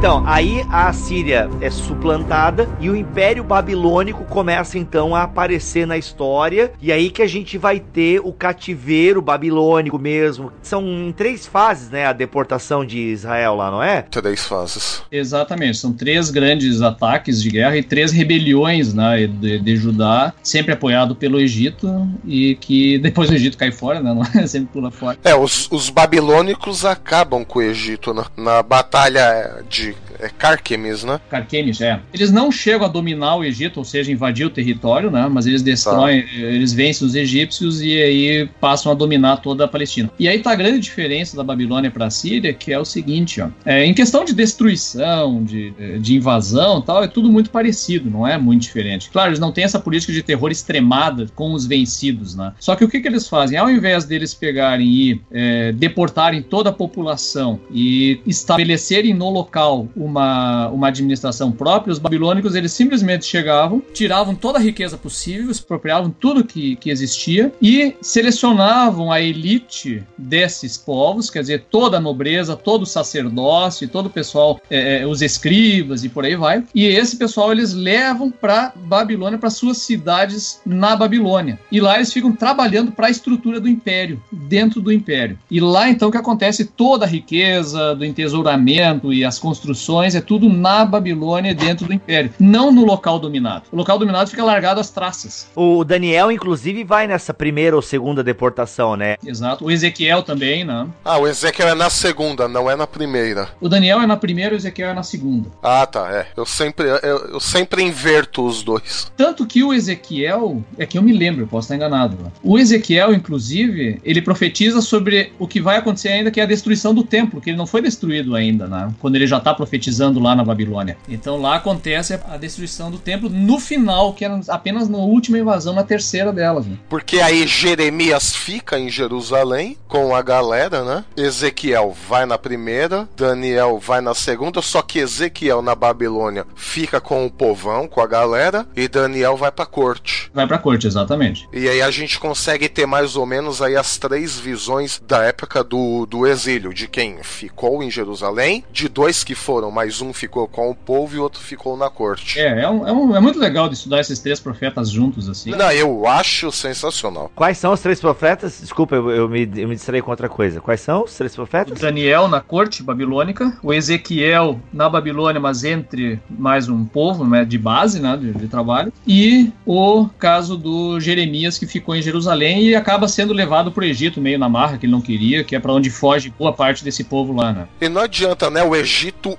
Então, 0.00 0.24
aí 0.26 0.64
a 0.70 0.90
Síria 0.94 1.50
é 1.60 1.68
suplantada 1.68 2.66
e 2.80 2.88
o 2.88 2.96
Império 2.96 3.44
Babilônico 3.44 4.24
começa 4.24 4.78
então 4.78 5.14
a 5.14 5.24
aparecer 5.24 5.86
na 5.86 5.98
história. 5.98 6.72
E 6.80 6.90
aí 6.90 7.10
que 7.10 7.20
a 7.20 7.26
gente 7.26 7.58
vai 7.58 7.78
ter 7.78 8.18
o 8.18 8.32
cativeiro 8.32 9.20
babilônico 9.20 9.98
mesmo. 9.98 10.50
São 10.62 10.82
em 10.82 11.12
três 11.12 11.46
fases, 11.46 11.90
né? 11.90 12.06
A 12.06 12.14
deportação 12.14 12.82
de 12.82 12.98
Israel 12.98 13.56
lá, 13.56 13.70
não 13.70 13.82
é? 13.82 14.00
Três 14.00 14.46
fases. 14.46 15.02
Exatamente. 15.12 15.76
São 15.76 15.92
três 15.92 16.30
grandes 16.30 16.80
ataques 16.80 17.42
de 17.42 17.50
guerra 17.50 17.76
e 17.76 17.82
três 17.82 18.10
rebeliões 18.10 18.94
né, 18.94 19.26
de, 19.26 19.58
de 19.58 19.76
Judá, 19.76 20.32
sempre 20.42 20.72
apoiado 20.72 21.14
pelo 21.14 21.38
Egito 21.38 22.08
e 22.24 22.54
que 22.54 22.96
depois 23.04 23.28
o 23.28 23.34
Egito 23.34 23.58
cai 23.58 23.70
fora, 23.70 24.00
né? 24.00 24.14
Não 24.14 24.22
é? 24.22 24.46
sempre 24.46 24.70
pula 24.72 24.90
fora. 24.90 25.18
É, 25.22 25.34
os, 25.34 25.70
os 25.70 25.90
babilônicos 25.90 26.86
acabam 26.86 27.44
com 27.44 27.58
o 27.58 27.62
Egito 27.62 28.14
na, 28.14 28.24
na 28.34 28.62
batalha 28.62 29.62
de 29.68 29.89
é 30.18 30.28
Carquemis, 30.28 31.04
né? 31.04 31.20
Carquemis, 31.28 31.80
é. 31.80 32.00
Eles 32.12 32.30
não 32.30 32.50
chegam 32.50 32.86
a 32.86 32.88
dominar 32.88 33.36
o 33.36 33.44
Egito, 33.44 33.78
ou 33.78 33.84
seja, 33.84 34.12
invadir 34.12 34.46
o 34.46 34.50
território, 34.50 35.10
né? 35.10 35.28
Mas 35.30 35.46
eles 35.46 35.62
destroem, 35.62 36.22
tá. 36.22 36.28
eles 36.34 36.72
vencem 36.72 37.06
os 37.06 37.14
egípcios 37.14 37.80
e 37.80 38.00
aí 38.00 38.48
passam 38.60 38.92
a 38.92 38.94
dominar 38.94 39.38
toda 39.38 39.64
a 39.64 39.68
Palestina. 39.68 40.10
E 40.18 40.28
aí 40.28 40.40
tá 40.40 40.52
a 40.52 40.54
grande 40.54 40.78
diferença 40.78 41.36
da 41.36 41.44
Babilônia 41.44 41.90
para 41.90 42.06
a 42.06 42.10
Síria, 42.10 42.52
que 42.52 42.72
é 42.72 42.78
o 42.78 42.84
seguinte, 42.84 43.40
ó. 43.40 43.48
É, 43.64 43.84
em 43.84 43.94
questão 43.94 44.24
de 44.24 44.34
destruição, 44.34 45.42
de, 45.44 45.72
de 45.98 46.16
invasão 46.16 46.80
tal, 46.80 47.02
é 47.02 47.08
tudo 47.08 47.30
muito 47.30 47.50
parecido, 47.50 48.10
não 48.10 48.26
é 48.26 48.36
muito 48.36 48.62
diferente. 48.62 49.10
Claro, 49.10 49.30
eles 49.30 49.40
não 49.40 49.52
têm 49.52 49.64
essa 49.64 49.78
política 49.78 50.12
de 50.12 50.22
terror 50.22 50.50
extremada 50.50 51.26
com 51.34 51.52
os 51.52 51.66
vencidos, 51.66 52.34
né? 52.34 52.52
Só 52.58 52.76
que 52.76 52.84
o 52.84 52.88
que, 52.88 53.00
que 53.00 53.08
eles 53.08 53.28
fazem? 53.28 53.58
Ao 53.58 53.70
invés 53.70 54.04
deles 54.04 54.34
pegarem 54.34 54.86
e 54.86 55.20
é, 55.30 55.72
deportarem 55.72 56.42
toda 56.42 56.70
a 56.70 56.72
população 56.72 57.60
e 57.70 58.20
estabelecerem 58.26 59.14
no 59.14 59.30
local 59.30 59.79
uma, 59.96 60.68
uma 60.68 60.88
administração 60.88 61.52
própria, 61.52 61.92
os 61.92 61.98
babilônicos 61.98 62.54
eles 62.54 62.72
simplesmente 62.72 63.24
chegavam, 63.24 63.82
tiravam 63.92 64.34
toda 64.34 64.58
a 64.58 64.62
riqueza 64.62 64.96
possível, 64.96 65.50
expropriavam 65.50 66.10
tudo 66.10 66.44
que, 66.44 66.76
que 66.76 66.90
existia 66.90 67.52
e 67.60 67.94
selecionavam 68.00 69.10
a 69.10 69.20
elite 69.20 70.02
desses 70.16 70.76
povos, 70.76 71.30
quer 71.30 71.40
dizer, 71.40 71.64
toda 71.70 71.96
a 71.96 72.00
nobreza, 72.00 72.56
todo 72.56 72.82
o 72.82 72.86
sacerdócio, 72.86 73.88
todo 73.88 74.06
o 74.06 74.10
pessoal, 74.10 74.60
é, 74.70 75.00
é 75.00 75.06
os 75.06 75.22
escribas 75.22 76.04
e 76.04 76.08
por 76.08 76.24
aí 76.24 76.36
vai. 76.36 76.64
E 76.74 76.86
esse 76.86 77.16
pessoal 77.16 77.52
eles 77.52 77.72
levam 77.72 78.30
para 78.30 78.72
Babilônia, 78.74 79.38
para 79.38 79.50
suas 79.50 79.78
cidades 79.78 80.60
na 80.64 80.96
Babilônia. 80.96 81.58
E 81.70 81.80
lá 81.80 81.96
eles 81.96 82.12
ficam 82.12 82.32
trabalhando 82.32 82.92
para 82.92 83.06
a 83.06 83.10
estrutura 83.10 83.60
do 83.60 83.68
império, 83.68 84.22
dentro 84.30 84.80
do 84.80 84.92
império. 84.92 85.38
E 85.50 85.60
lá 85.60 85.88
então 85.88 86.10
que 86.10 86.16
acontece 86.16 86.64
toda 86.64 87.04
a 87.04 87.08
riqueza 87.08 87.94
do 87.94 88.04
entesouramento 88.04 89.12
e 89.12 89.24
as 89.24 89.38
construções 89.38 89.69
construções, 89.70 90.14
é 90.14 90.20
tudo 90.20 90.48
na 90.48 90.84
Babilônia, 90.84 91.54
dentro 91.54 91.86
do 91.86 91.92
Império, 91.92 92.32
não 92.38 92.72
no 92.72 92.84
local 92.84 93.18
dominado. 93.18 93.64
O 93.70 93.76
local 93.76 93.98
dominado 93.98 94.28
fica 94.28 94.44
largado 94.44 94.80
às 94.80 94.90
traças. 94.90 95.48
O 95.54 95.84
Daniel, 95.84 96.32
inclusive, 96.32 96.82
vai 96.82 97.06
nessa 97.06 97.32
primeira 97.32 97.76
ou 97.76 97.82
segunda 97.82 98.22
deportação, 98.22 98.96
né? 98.96 99.16
Exato. 99.24 99.64
O 99.64 99.70
Ezequiel 99.70 100.22
também, 100.22 100.64
né? 100.64 100.86
Ah, 101.04 101.18
o 101.18 101.28
Ezequiel 101.28 101.68
é 101.68 101.74
na 101.74 101.88
segunda, 101.88 102.48
não 102.48 102.70
é 102.70 102.74
na 102.74 102.86
primeira. 102.86 103.48
O 103.60 103.68
Daniel 103.68 104.00
é 104.00 104.06
na 104.06 104.16
primeira 104.16 104.54
e 104.54 104.56
o 104.56 104.58
Ezequiel 104.58 104.90
é 104.90 104.94
na 104.94 105.02
segunda. 105.02 105.48
Ah, 105.62 105.86
tá, 105.86 106.10
é. 106.12 106.26
Eu 106.36 106.46
sempre, 106.46 106.86
eu, 106.88 107.18
eu 107.32 107.40
sempre 107.40 107.82
inverto 107.82 108.44
os 108.44 108.62
dois. 108.62 109.12
Tanto 109.16 109.46
que 109.46 109.62
o 109.62 109.72
Ezequiel, 109.72 110.62
é 110.78 110.84
que 110.84 110.98
eu 110.98 111.02
me 111.02 111.12
lembro, 111.12 111.42
eu 111.42 111.46
posso 111.46 111.66
estar 111.66 111.76
enganado. 111.76 112.16
Né? 112.20 112.30
O 112.42 112.58
Ezequiel, 112.58 113.14
inclusive, 113.14 114.00
ele 114.02 114.20
profetiza 114.20 114.80
sobre 114.80 115.32
o 115.38 115.46
que 115.46 115.60
vai 115.60 115.76
acontecer 115.76 116.08
ainda, 116.08 116.30
que 116.30 116.40
é 116.40 116.42
a 116.42 116.46
destruição 116.46 116.92
do 116.92 117.04
templo, 117.04 117.40
que 117.40 117.50
ele 117.50 117.56
não 117.56 117.66
foi 117.66 117.80
destruído 117.82 118.34
ainda, 118.34 118.66
né? 118.66 118.92
Quando 118.98 119.16
ele 119.16 119.26
já 119.26 119.38
está 119.38 119.54
profetizando 119.60 120.18
lá 120.18 120.34
na 120.34 120.42
Babilônia. 120.42 120.96
Então 121.06 121.40
lá 121.40 121.56
acontece 121.56 122.18
a 122.26 122.36
destruição 122.38 122.90
do 122.90 122.98
templo 122.98 123.28
no 123.28 123.60
final, 123.60 124.14
que 124.14 124.24
era 124.24 124.40
apenas 124.48 124.88
na 124.88 124.96
última 124.96 125.38
invasão, 125.38 125.74
na 125.74 125.82
terceira 125.82 126.32
delas. 126.32 126.66
Né? 126.66 126.78
Porque 126.88 127.20
aí 127.20 127.46
Jeremias 127.46 128.34
fica 128.34 128.78
em 128.78 128.88
Jerusalém 128.88 129.76
com 129.86 130.14
a 130.14 130.22
galera, 130.22 130.82
né? 130.82 131.04
Ezequiel 131.14 131.94
vai 132.08 132.24
na 132.24 132.38
primeira, 132.38 133.06
Daniel 133.14 133.78
vai 133.78 134.00
na 134.00 134.14
segunda, 134.14 134.62
só 134.62 134.80
que 134.80 134.98
Ezequiel 134.98 135.60
na 135.60 135.74
Babilônia 135.74 136.46
fica 136.54 137.00
com 137.00 137.26
o 137.26 137.30
povão, 137.30 137.86
com 137.86 138.00
a 138.00 138.06
galera, 138.06 138.66
e 138.74 138.88
Daniel 138.88 139.36
vai 139.36 139.52
pra 139.52 139.66
corte. 139.66 140.30
Vai 140.32 140.46
pra 140.46 140.58
corte, 140.58 140.86
exatamente. 140.86 141.46
E 141.52 141.68
aí 141.68 141.82
a 141.82 141.90
gente 141.90 142.18
consegue 142.18 142.68
ter 142.68 142.86
mais 142.86 143.14
ou 143.14 143.26
menos 143.26 143.60
aí 143.60 143.76
as 143.76 143.98
três 143.98 144.38
visões 144.38 145.02
da 145.06 145.22
época 145.22 145.62
do, 145.62 146.06
do 146.06 146.26
exílio, 146.26 146.72
de 146.72 146.88
quem 146.88 147.22
ficou 147.22 147.82
em 147.82 147.90
Jerusalém, 147.90 148.64
de 148.72 148.88
dois 148.88 149.22
que 149.22 149.34
foram, 149.34 149.49
mas 149.72 150.00
um 150.00 150.12
ficou 150.12 150.46
com 150.46 150.70
o 150.70 150.74
povo 150.74 151.16
e 151.16 151.18
o 151.18 151.22
outro 151.22 151.40
ficou 151.40 151.76
na 151.76 151.90
corte. 151.90 152.38
É, 152.38 152.62
é, 152.62 152.68
um, 152.68 152.86
é, 152.86 152.92
um, 152.92 153.16
é 153.16 153.20
muito 153.20 153.38
legal 153.38 153.68
de 153.68 153.74
estudar 153.74 154.00
esses 154.00 154.18
três 154.18 154.38
profetas 154.38 154.90
juntos, 154.90 155.28
assim. 155.28 155.50
Não, 155.50 155.70
eu 155.72 156.06
acho 156.06 156.52
sensacional. 156.52 157.30
Quais 157.34 157.58
são 157.58 157.72
os 157.72 157.80
três 157.80 158.00
profetas? 158.00 158.60
Desculpa, 158.60 158.94
eu, 158.94 159.10
eu, 159.10 159.28
me, 159.28 159.42
eu 159.56 159.68
me 159.68 159.74
distraí 159.74 160.02
com 160.02 160.10
outra 160.10 160.28
coisa. 160.28 160.60
Quais 160.60 160.80
são 160.80 161.04
os 161.04 161.16
três 161.16 161.34
profetas? 161.34 161.78
O 161.78 161.80
Daniel 161.80 162.28
na 162.28 162.40
corte 162.40 162.82
babilônica, 162.82 163.58
o 163.62 163.72
Ezequiel 163.72 164.60
na 164.72 164.88
Babilônia, 164.88 165.40
mas 165.40 165.64
entre 165.64 166.20
mais 166.28 166.68
um 166.68 166.84
povo 166.84 167.24
né, 167.26 167.44
de 167.44 167.58
base, 167.58 168.00
né, 168.00 168.16
de, 168.16 168.32
de 168.32 168.48
trabalho, 168.48 168.92
e 169.06 169.52
o 169.66 170.08
caso 170.18 170.56
do 170.56 171.00
Jeremias 171.00 171.58
que 171.58 171.66
ficou 171.66 171.94
em 171.94 172.02
Jerusalém 172.02 172.62
e 172.62 172.74
acaba 172.74 173.08
sendo 173.08 173.32
levado 173.32 173.72
para 173.72 173.82
o 173.82 173.86
Egito 173.86 174.20
meio 174.20 174.38
na 174.38 174.48
marra 174.48 174.78
que 174.78 174.86
ele 174.86 174.92
não 174.92 175.00
queria, 175.00 175.44
que 175.44 175.56
é 175.56 175.60
para 175.60 175.72
onde 175.72 175.90
foge 175.90 176.32
boa 176.38 176.52
parte 176.52 176.84
desse 176.84 177.04
povo 177.04 177.32
lá, 177.32 177.52
né? 177.52 177.68
E 177.80 177.88
não 177.88 178.02
adianta, 178.02 178.50
né? 178.50 178.62
O 178.62 178.74
Egito 178.74 179.38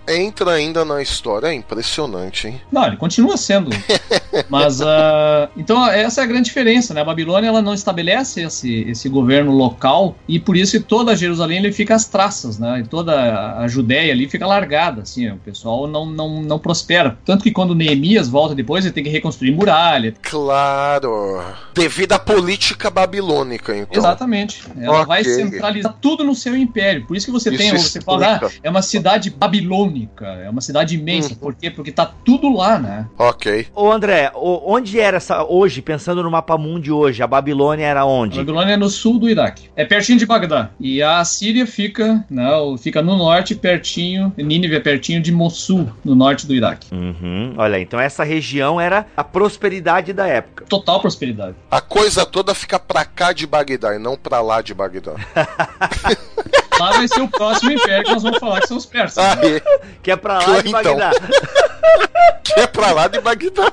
entra 0.15 0.51
ainda 0.51 0.83
na 0.85 1.01
história, 1.01 1.47
é 1.47 1.53
impressionante, 1.53 2.47
hein? 2.47 2.61
Não, 2.71 2.85
ele 2.87 2.97
continua 2.97 3.37
sendo. 3.37 3.69
Mas 4.49 4.79
uh, 4.81 5.49
então 5.57 5.85
essa 5.87 6.21
é 6.21 6.23
a 6.23 6.27
grande 6.27 6.45
diferença, 6.45 6.93
né? 6.93 7.01
A 7.01 7.05
Babilônia 7.05 7.47
ela 7.47 7.61
não 7.61 7.73
estabelece 7.73 8.41
esse, 8.41 8.81
esse 8.89 9.09
governo 9.09 9.51
local 9.51 10.15
e 10.27 10.39
por 10.39 10.55
isso 10.55 10.81
toda 10.81 11.15
Jerusalém 11.15 11.59
ele 11.59 11.71
fica 11.71 11.95
às 11.95 12.05
traças, 12.05 12.57
né? 12.57 12.79
E 12.79 12.83
toda 12.83 13.57
a 13.57 13.67
Judéia 13.67 14.13
ali 14.13 14.29
fica 14.29 14.45
largada, 14.47 15.01
assim, 15.01 15.29
o 15.29 15.37
pessoal 15.37 15.87
não, 15.87 16.05
não, 16.05 16.41
não 16.41 16.59
prospera. 16.59 17.17
Tanto 17.25 17.43
que 17.43 17.51
quando 17.51 17.75
Neemias 17.75 18.27
volta 18.27 18.55
depois, 18.55 18.85
ele 18.85 18.93
tem 18.93 19.03
que 19.03 19.09
reconstruir 19.09 19.51
muralha. 19.51 20.13
Claro. 20.21 21.41
Devido 21.73 22.13
à 22.13 22.19
política 22.19 22.89
babilônica, 22.89 23.75
então. 23.75 24.01
Exatamente. 24.01 24.63
Ela 24.79 25.01
okay. 25.01 25.05
vai 25.05 25.23
centralizar 25.23 25.95
tudo 26.01 26.23
no 26.23 26.35
seu 26.35 26.55
império. 26.55 27.05
Por 27.05 27.15
isso 27.15 27.25
que 27.25 27.31
você 27.31 27.49
isso 27.49 27.57
tem, 27.57 27.71
você 27.71 28.01
fala, 28.01 28.39
ah, 28.43 28.49
é 28.63 28.69
uma 28.69 28.81
cidade 28.81 29.29
babilônica, 29.29 30.00
é 30.21 30.49
uma 30.49 30.61
cidade 30.61 30.95
imensa. 30.95 31.33
Hum. 31.33 31.37
Por 31.37 31.55
quê? 31.55 31.69
Porque 31.69 31.91
tá 31.91 32.05
tudo 32.05 32.53
lá, 32.53 32.77
né? 32.77 33.07
Ok. 33.17 33.67
Ô 33.75 33.91
André, 33.91 34.31
onde 34.35 34.99
era 34.99 35.17
essa 35.17 35.43
hoje, 35.43 35.81
pensando 35.81 36.23
no 36.23 36.31
mapa 36.31 36.57
mundo 36.57 36.97
hoje, 36.97 37.21
a 37.21 37.27
Babilônia 37.27 37.85
era 37.85 38.05
onde? 38.05 38.39
A 38.39 38.41
Babilônia 38.41 38.73
é 38.73 38.77
no 38.77 38.89
sul 38.89 39.19
do 39.19 39.29
Iraque. 39.29 39.69
É 39.75 39.85
pertinho 39.85 40.17
de 40.17 40.25
Bagdá. 40.25 40.69
E 40.79 41.01
a 41.01 41.23
Síria 41.23 41.65
fica, 41.65 42.25
não, 42.29 42.77
fica 42.77 43.01
no 43.01 43.17
norte, 43.17 43.55
pertinho, 43.55 44.33
Nínive 44.37 44.75
é 44.75 44.79
pertinho 44.79 45.21
de 45.21 45.31
Mossul, 45.31 45.89
no 46.03 46.15
norte 46.15 46.45
do 46.45 46.53
Iraque. 46.53 46.93
Uhum. 46.93 47.53
Olha, 47.57 47.79
então 47.79 47.99
essa 47.99 48.23
região 48.23 48.79
era 48.79 49.05
a 49.15 49.23
prosperidade 49.23 50.13
da 50.13 50.27
época. 50.27 50.65
Total 50.67 50.99
prosperidade. 50.99 51.55
A 51.69 51.81
coisa 51.81 52.25
toda 52.25 52.53
fica 52.53 52.79
pra 52.79 53.05
cá 53.05 53.33
de 53.33 53.45
Bagdá 53.45 53.95
e 53.95 53.99
não 53.99 54.17
pra 54.17 54.41
lá 54.41 54.61
de 54.61 54.73
Bagdá. 54.73 55.13
lá 56.81 56.91
vai 56.91 57.07
ser 57.07 57.21
o 57.21 57.27
próximo 57.27 57.71
império 57.71 58.03
que 58.05 58.11
nós 58.11 58.23
vamos 58.23 58.39
falar 58.39 58.61
que 58.61 58.67
são 58.67 58.77
os 58.77 58.85
persas. 58.85 59.23
Ah, 59.23 59.35
né? 59.35 59.61
Que 60.01 60.11
é 60.11 60.15
pra 60.15 60.39
lá 60.39 60.61
de 60.61 60.69
então. 60.69 60.97
Bagdá. 60.97 61.11
que 62.43 62.59
é 62.59 62.67
pra 62.67 62.91
lá 62.91 63.07
de 63.07 63.19
Bagdá. 63.19 63.71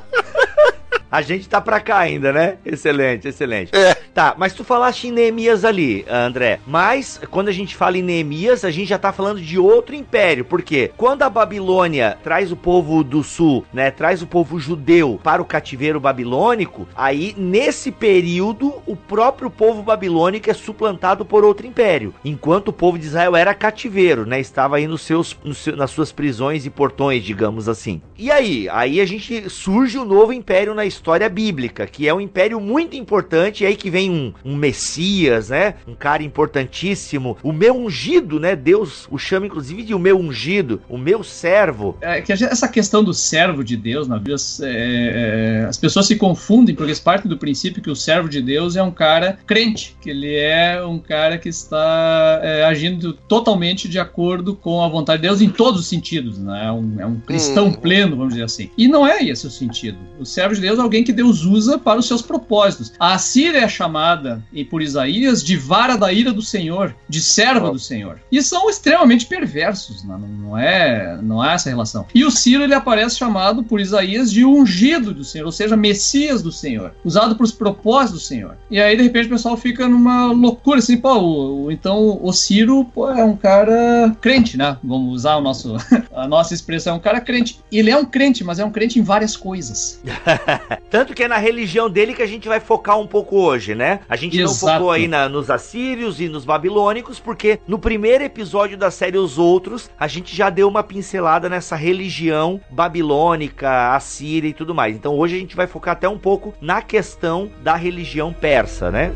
A 1.10 1.22
gente 1.22 1.48
tá 1.48 1.60
pra 1.60 1.80
cá 1.80 1.98
ainda, 1.98 2.32
né? 2.32 2.58
Excelente, 2.64 3.28
excelente. 3.28 3.74
É. 3.74 3.94
Tá, 4.12 4.34
mas 4.36 4.52
tu 4.52 4.64
falaste 4.64 5.08
em 5.08 5.12
Neemias 5.12 5.64
ali, 5.64 6.04
André. 6.10 6.60
Mas 6.66 7.20
quando 7.30 7.48
a 7.48 7.52
gente 7.52 7.76
fala 7.76 7.96
em 7.96 8.02
Neemias, 8.02 8.64
a 8.64 8.70
gente 8.70 8.88
já 8.88 8.98
tá 8.98 9.12
falando 9.12 9.40
de 9.40 9.58
outro 9.58 9.94
império. 9.94 10.44
Por 10.44 10.60
quê? 10.60 10.90
Quando 10.96 11.22
a 11.22 11.30
Babilônia 11.30 12.18
traz 12.22 12.50
o 12.52 12.56
povo 12.56 13.02
do 13.02 13.22
sul, 13.22 13.64
né? 13.72 13.90
Traz 13.90 14.20
o 14.20 14.26
povo 14.26 14.58
judeu 14.58 15.20
para 15.22 15.40
o 15.40 15.44
cativeiro 15.44 16.00
babilônico, 16.00 16.86
aí 16.96 17.34
nesse 17.38 17.92
período 17.92 18.82
o 18.86 18.96
próprio 18.96 19.48
povo 19.48 19.82
babilônico 19.82 20.50
é 20.50 20.54
suplantado 20.54 21.24
por 21.24 21.44
outro 21.44 21.66
império. 21.66 22.14
Enquanto 22.24 22.68
o 22.68 22.72
povo 22.72 22.98
de 22.98 23.06
Israel 23.06 23.36
era 23.36 23.54
cativeiro, 23.54 24.26
né? 24.26 24.40
Estava 24.40 24.76
aí 24.76 24.86
nos 24.86 25.02
seus, 25.02 25.36
nas 25.76 25.90
suas 25.90 26.12
prisões 26.12 26.66
e 26.66 26.70
portões, 26.70 27.22
digamos 27.22 27.68
assim. 27.68 28.02
E 28.18 28.30
aí? 28.30 28.68
Aí 28.70 29.00
a 29.00 29.06
gente 29.06 29.48
surge 29.48 29.96
o 29.96 30.02
um 30.02 30.04
novo 30.04 30.32
império 30.32 30.74
na 30.78 30.86
história 30.86 31.28
bíblica, 31.28 31.86
que 31.86 32.06
é 32.06 32.14
um 32.14 32.20
império 32.20 32.60
muito 32.60 32.96
importante, 32.96 33.64
e 33.64 33.66
aí 33.66 33.76
que 33.76 33.90
vem 33.90 34.10
um, 34.10 34.32
um 34.44 34.56
Messias, 34.56 35.50
né? 35.50 35.74
Um 35.86 35.94
cara 35.94 36.22
importantíssimo, 36.22 37.36
o 37.42 37.52
meu 37.52 37.76
ungido, 37.76 38.38
né? 38.38 38.54
Deus 38.54 39.06
o 39.10 39.18
chama 39.18 39.46
inclusive 39.46 39.82
de 39.82 39.94
o 39.94 39.98
meu 39.98 40.18
ungido, 40.18 40.80
o 40.88 40.96
meu 40.96 41.24
servo. 41.24 41.96
É 42.00 42.20
que 42.20 42.32
essa 42.32 42.68
questão 42.68 43.02
do 43.02 43.12
servo 43.12 43.64
de 43.64 43.76
Deus 43.76 44.06
na 44.06 44.16
Bíblia, 44.16 44.36
é, 44.62 45.62
é, 45.62 45.66
as 45.68 45.76
pessoas 45.76 46.06
se 46.06 46.16
confundem 46.16 46.74
porque 46.74 46.90
eles 46.90 47.00
partem 47.00 47.28
do 47.28 47.36
princípio 47.36 47.82
que 47.82 47.90
o 47.90 47.96
servo 47.96 48.28
de 48.28 48.40
Deus 48.40 48.76
é 48.76 48.82
um 48.82 48.90
cara 48.90 49.38
crente, 49.46 49.96
que 50.00 50.10
ele 50.10 50.34
é 50.34 50.84
um 50.84 50.98
cara 50.98 51.38
que 51.38 51.48
está 51.48 52.40
é, 52.42 52.64
agindo 52.64 53.12
totalmente 53.12 53.88
de 53.88 53.98
acordo 53.98 54.54
com 54.54 54.82
a 54.82 54.88
vontade 54.88 55.22
de 55.22 55.28
Deus 55.28 55.40
em 55.40 55.50
todos 55.50 55.80
os 55.80 55.88
sentidos, 55.88 56.38
né? 56.38 56.66
É 56.66 56.72
um, 56.72 57.00
é 57.00 57.06
um 57.06 57.18
cristão 57.20 57.66
hum. 57.66 57.72
pleno, 57.72 58.16
vamos 58.16 58.34
dizer 58.34 58.44
assim. 58.44 58.70
E 58.78 58.86
não 58.86 59.06
é 59.06 59.24
esse 59.24 59.46
o 59.46 59.50
sentido. 59.50 59.98
O 60.18 60.24
servo 60.24 60.54
de 60.54 60.60
Deus 60.60 60.67
é 60.76 60.80
alguém 60.80 61.04
que 61.04 61.12
Deus 61.12 61.44
usa 61.44 61.78
para 61.78 61.98
os 61.98 62.06
seus 62.06 62.20
propósitos. 62.20 62.92
A 62.98 63.14
Assíria 63.14 63.58
é 63.58 63.68
chamada 63.68 64.42
por 64.70 64.82
Isaías 64.82 65.42
de 65.42 65.56
vara 65.56 65.96
da 65.96 66.12
ira 66.12 66.32
do 66.32 66.42
Senhor, 66.42 66.94
de 67.08 67.20
serva 67.20 67.70
do 67.70 67.78
Senhor. 67.78 68.20
E 68.30 68.42
são 68.42 68.68
extremamente 68.68 69.26
perversos, 69.26 70.04
não, 70.04 70.18
não 70.18 70.58
é 70.58 71.18
não 71.22 71.44
é 71.44 71.54
essa 71.54 71.70
relação. 71.70 72.06
E 72.14 72.24
o 72.24 72.30
Ciro 72.30 72.62
ele 72.62 72.74
aparece 72.74 73.16
chamado 73.16 73.62
por 73.62 73.80
Isaías 73.80 74.30
de 74.30 74.44
ungido 74.44 75.14
do 75.14 75.24
Senhor, 75.24 75.46
ou 75.46 75.52
seja, 75.52 75.76
Messias 75.76 76.42
do 76.42 76.50
Senhor, 76.50 76.92
usado 77.04 77.36
para 77.36 77.44
os 77.44 77.52
propósitos 77.52 78.22
do 78.22 78.26
Senhor. 78.26 78.56
E 78.70 78.80
aí 78.80 78.96
de 78.96 79.02
repente 79.02 79.26
o 79.26 79.30
pessoal 79.30 79.56
fica 79.56 79.88
numa 79.88 80.32
loucura 80.32 80.78
assim, 80.78 80.96
pô, 80.96 81.18
o, 81.18 81.70
então 81.70 82.18
o 82.22 82.32
Ciro 82.32 82.84
pô, 82.84 83.10
é 83.10 83.24
um 83.24 83.36
cara 83.36 84.14
crente, 84.20 84.56
né? 84.56 84.76
Vamos 84.82 85.14
usar 85.14 85.36
o 85.36 85.40
nosso 85.40 85.76
a 86.18 86.26
nossa 86.26 86.54
expressão, 86.54 86.94
é 86.94 86.96
um 86.96 87.00
cara 87.00 87.20
crente. 87.20 87.60
Ele 87.70 87.90
é 87.90 87.96
um 87.96 88.04
crente, 88.04 88.42
mas 88.42 88.58
é 88.58 88.64
um 88.64 88.70
crente 88.70 88.98
em 88.98 89.02
várias 89.02 89.36
coisas. 89.36 90.02
Tanto 90.90 91.14
que 91.14 91.22
é 91.22 91.28
na 91.28 91.38
religião 91.38 91.88
dele 91.88 92.14
que 92.14 92.22
a 92.22 92.26
gente 92.26 92.48
vai 92.48 92.60
focar 92.60 92.98
um 92.98 93.06
pouco 93.06 93.36
hoje, 93.36 93.74
né? 93.74 94.00
A 94.08 94.16
gente 94.16 94.38
Exato. 94.38 94.66
não 94.66 94.72
focou 94.72 94.90
aí 94.90 95.06
na, 95.06 95.28
nos 95.28 95.50
assírios 95.50 96.20
e 96.20 96.28
nos 96.28 96.44
babilônicos, 96.44 97.20
porque 97.20 97.60
no 97.66 97.78
primeiro 97.78 98.24
episódio 98.24 98.76
da 98.76 98.90
série 98.90 99.18
Os 99.18 99.38
Outros, 99.38 99.90
a 99.98 100.06
gente 100.06 100.34
já 100.34 100.50
deu 100.50 100.68
uma 100.68 100.82
pincelada 100.82 101.48
nessa 101.48 101.76
religião 101.76 102.60
babilônica, 102.70 103.94
assíria 103.94 104.48
e 104.48 104.54
tudo 104.54 104.74
mais. 104.74 104.96
Então 104.96 105.16
hoje 105.16 105.36
a 105.36 105.38
gente 105.38 105.56
vai 105.56 105.66
focar 105.66 105.92
até 105.92 106.08
um 106.08 106.18
pouco 106.18 106.54
na 106.60 106.82
questão 106.82 107.50
da 107.62 107.76
religião 107.76 108.32
persa, 108.32 108.90
né? 108.90 109.12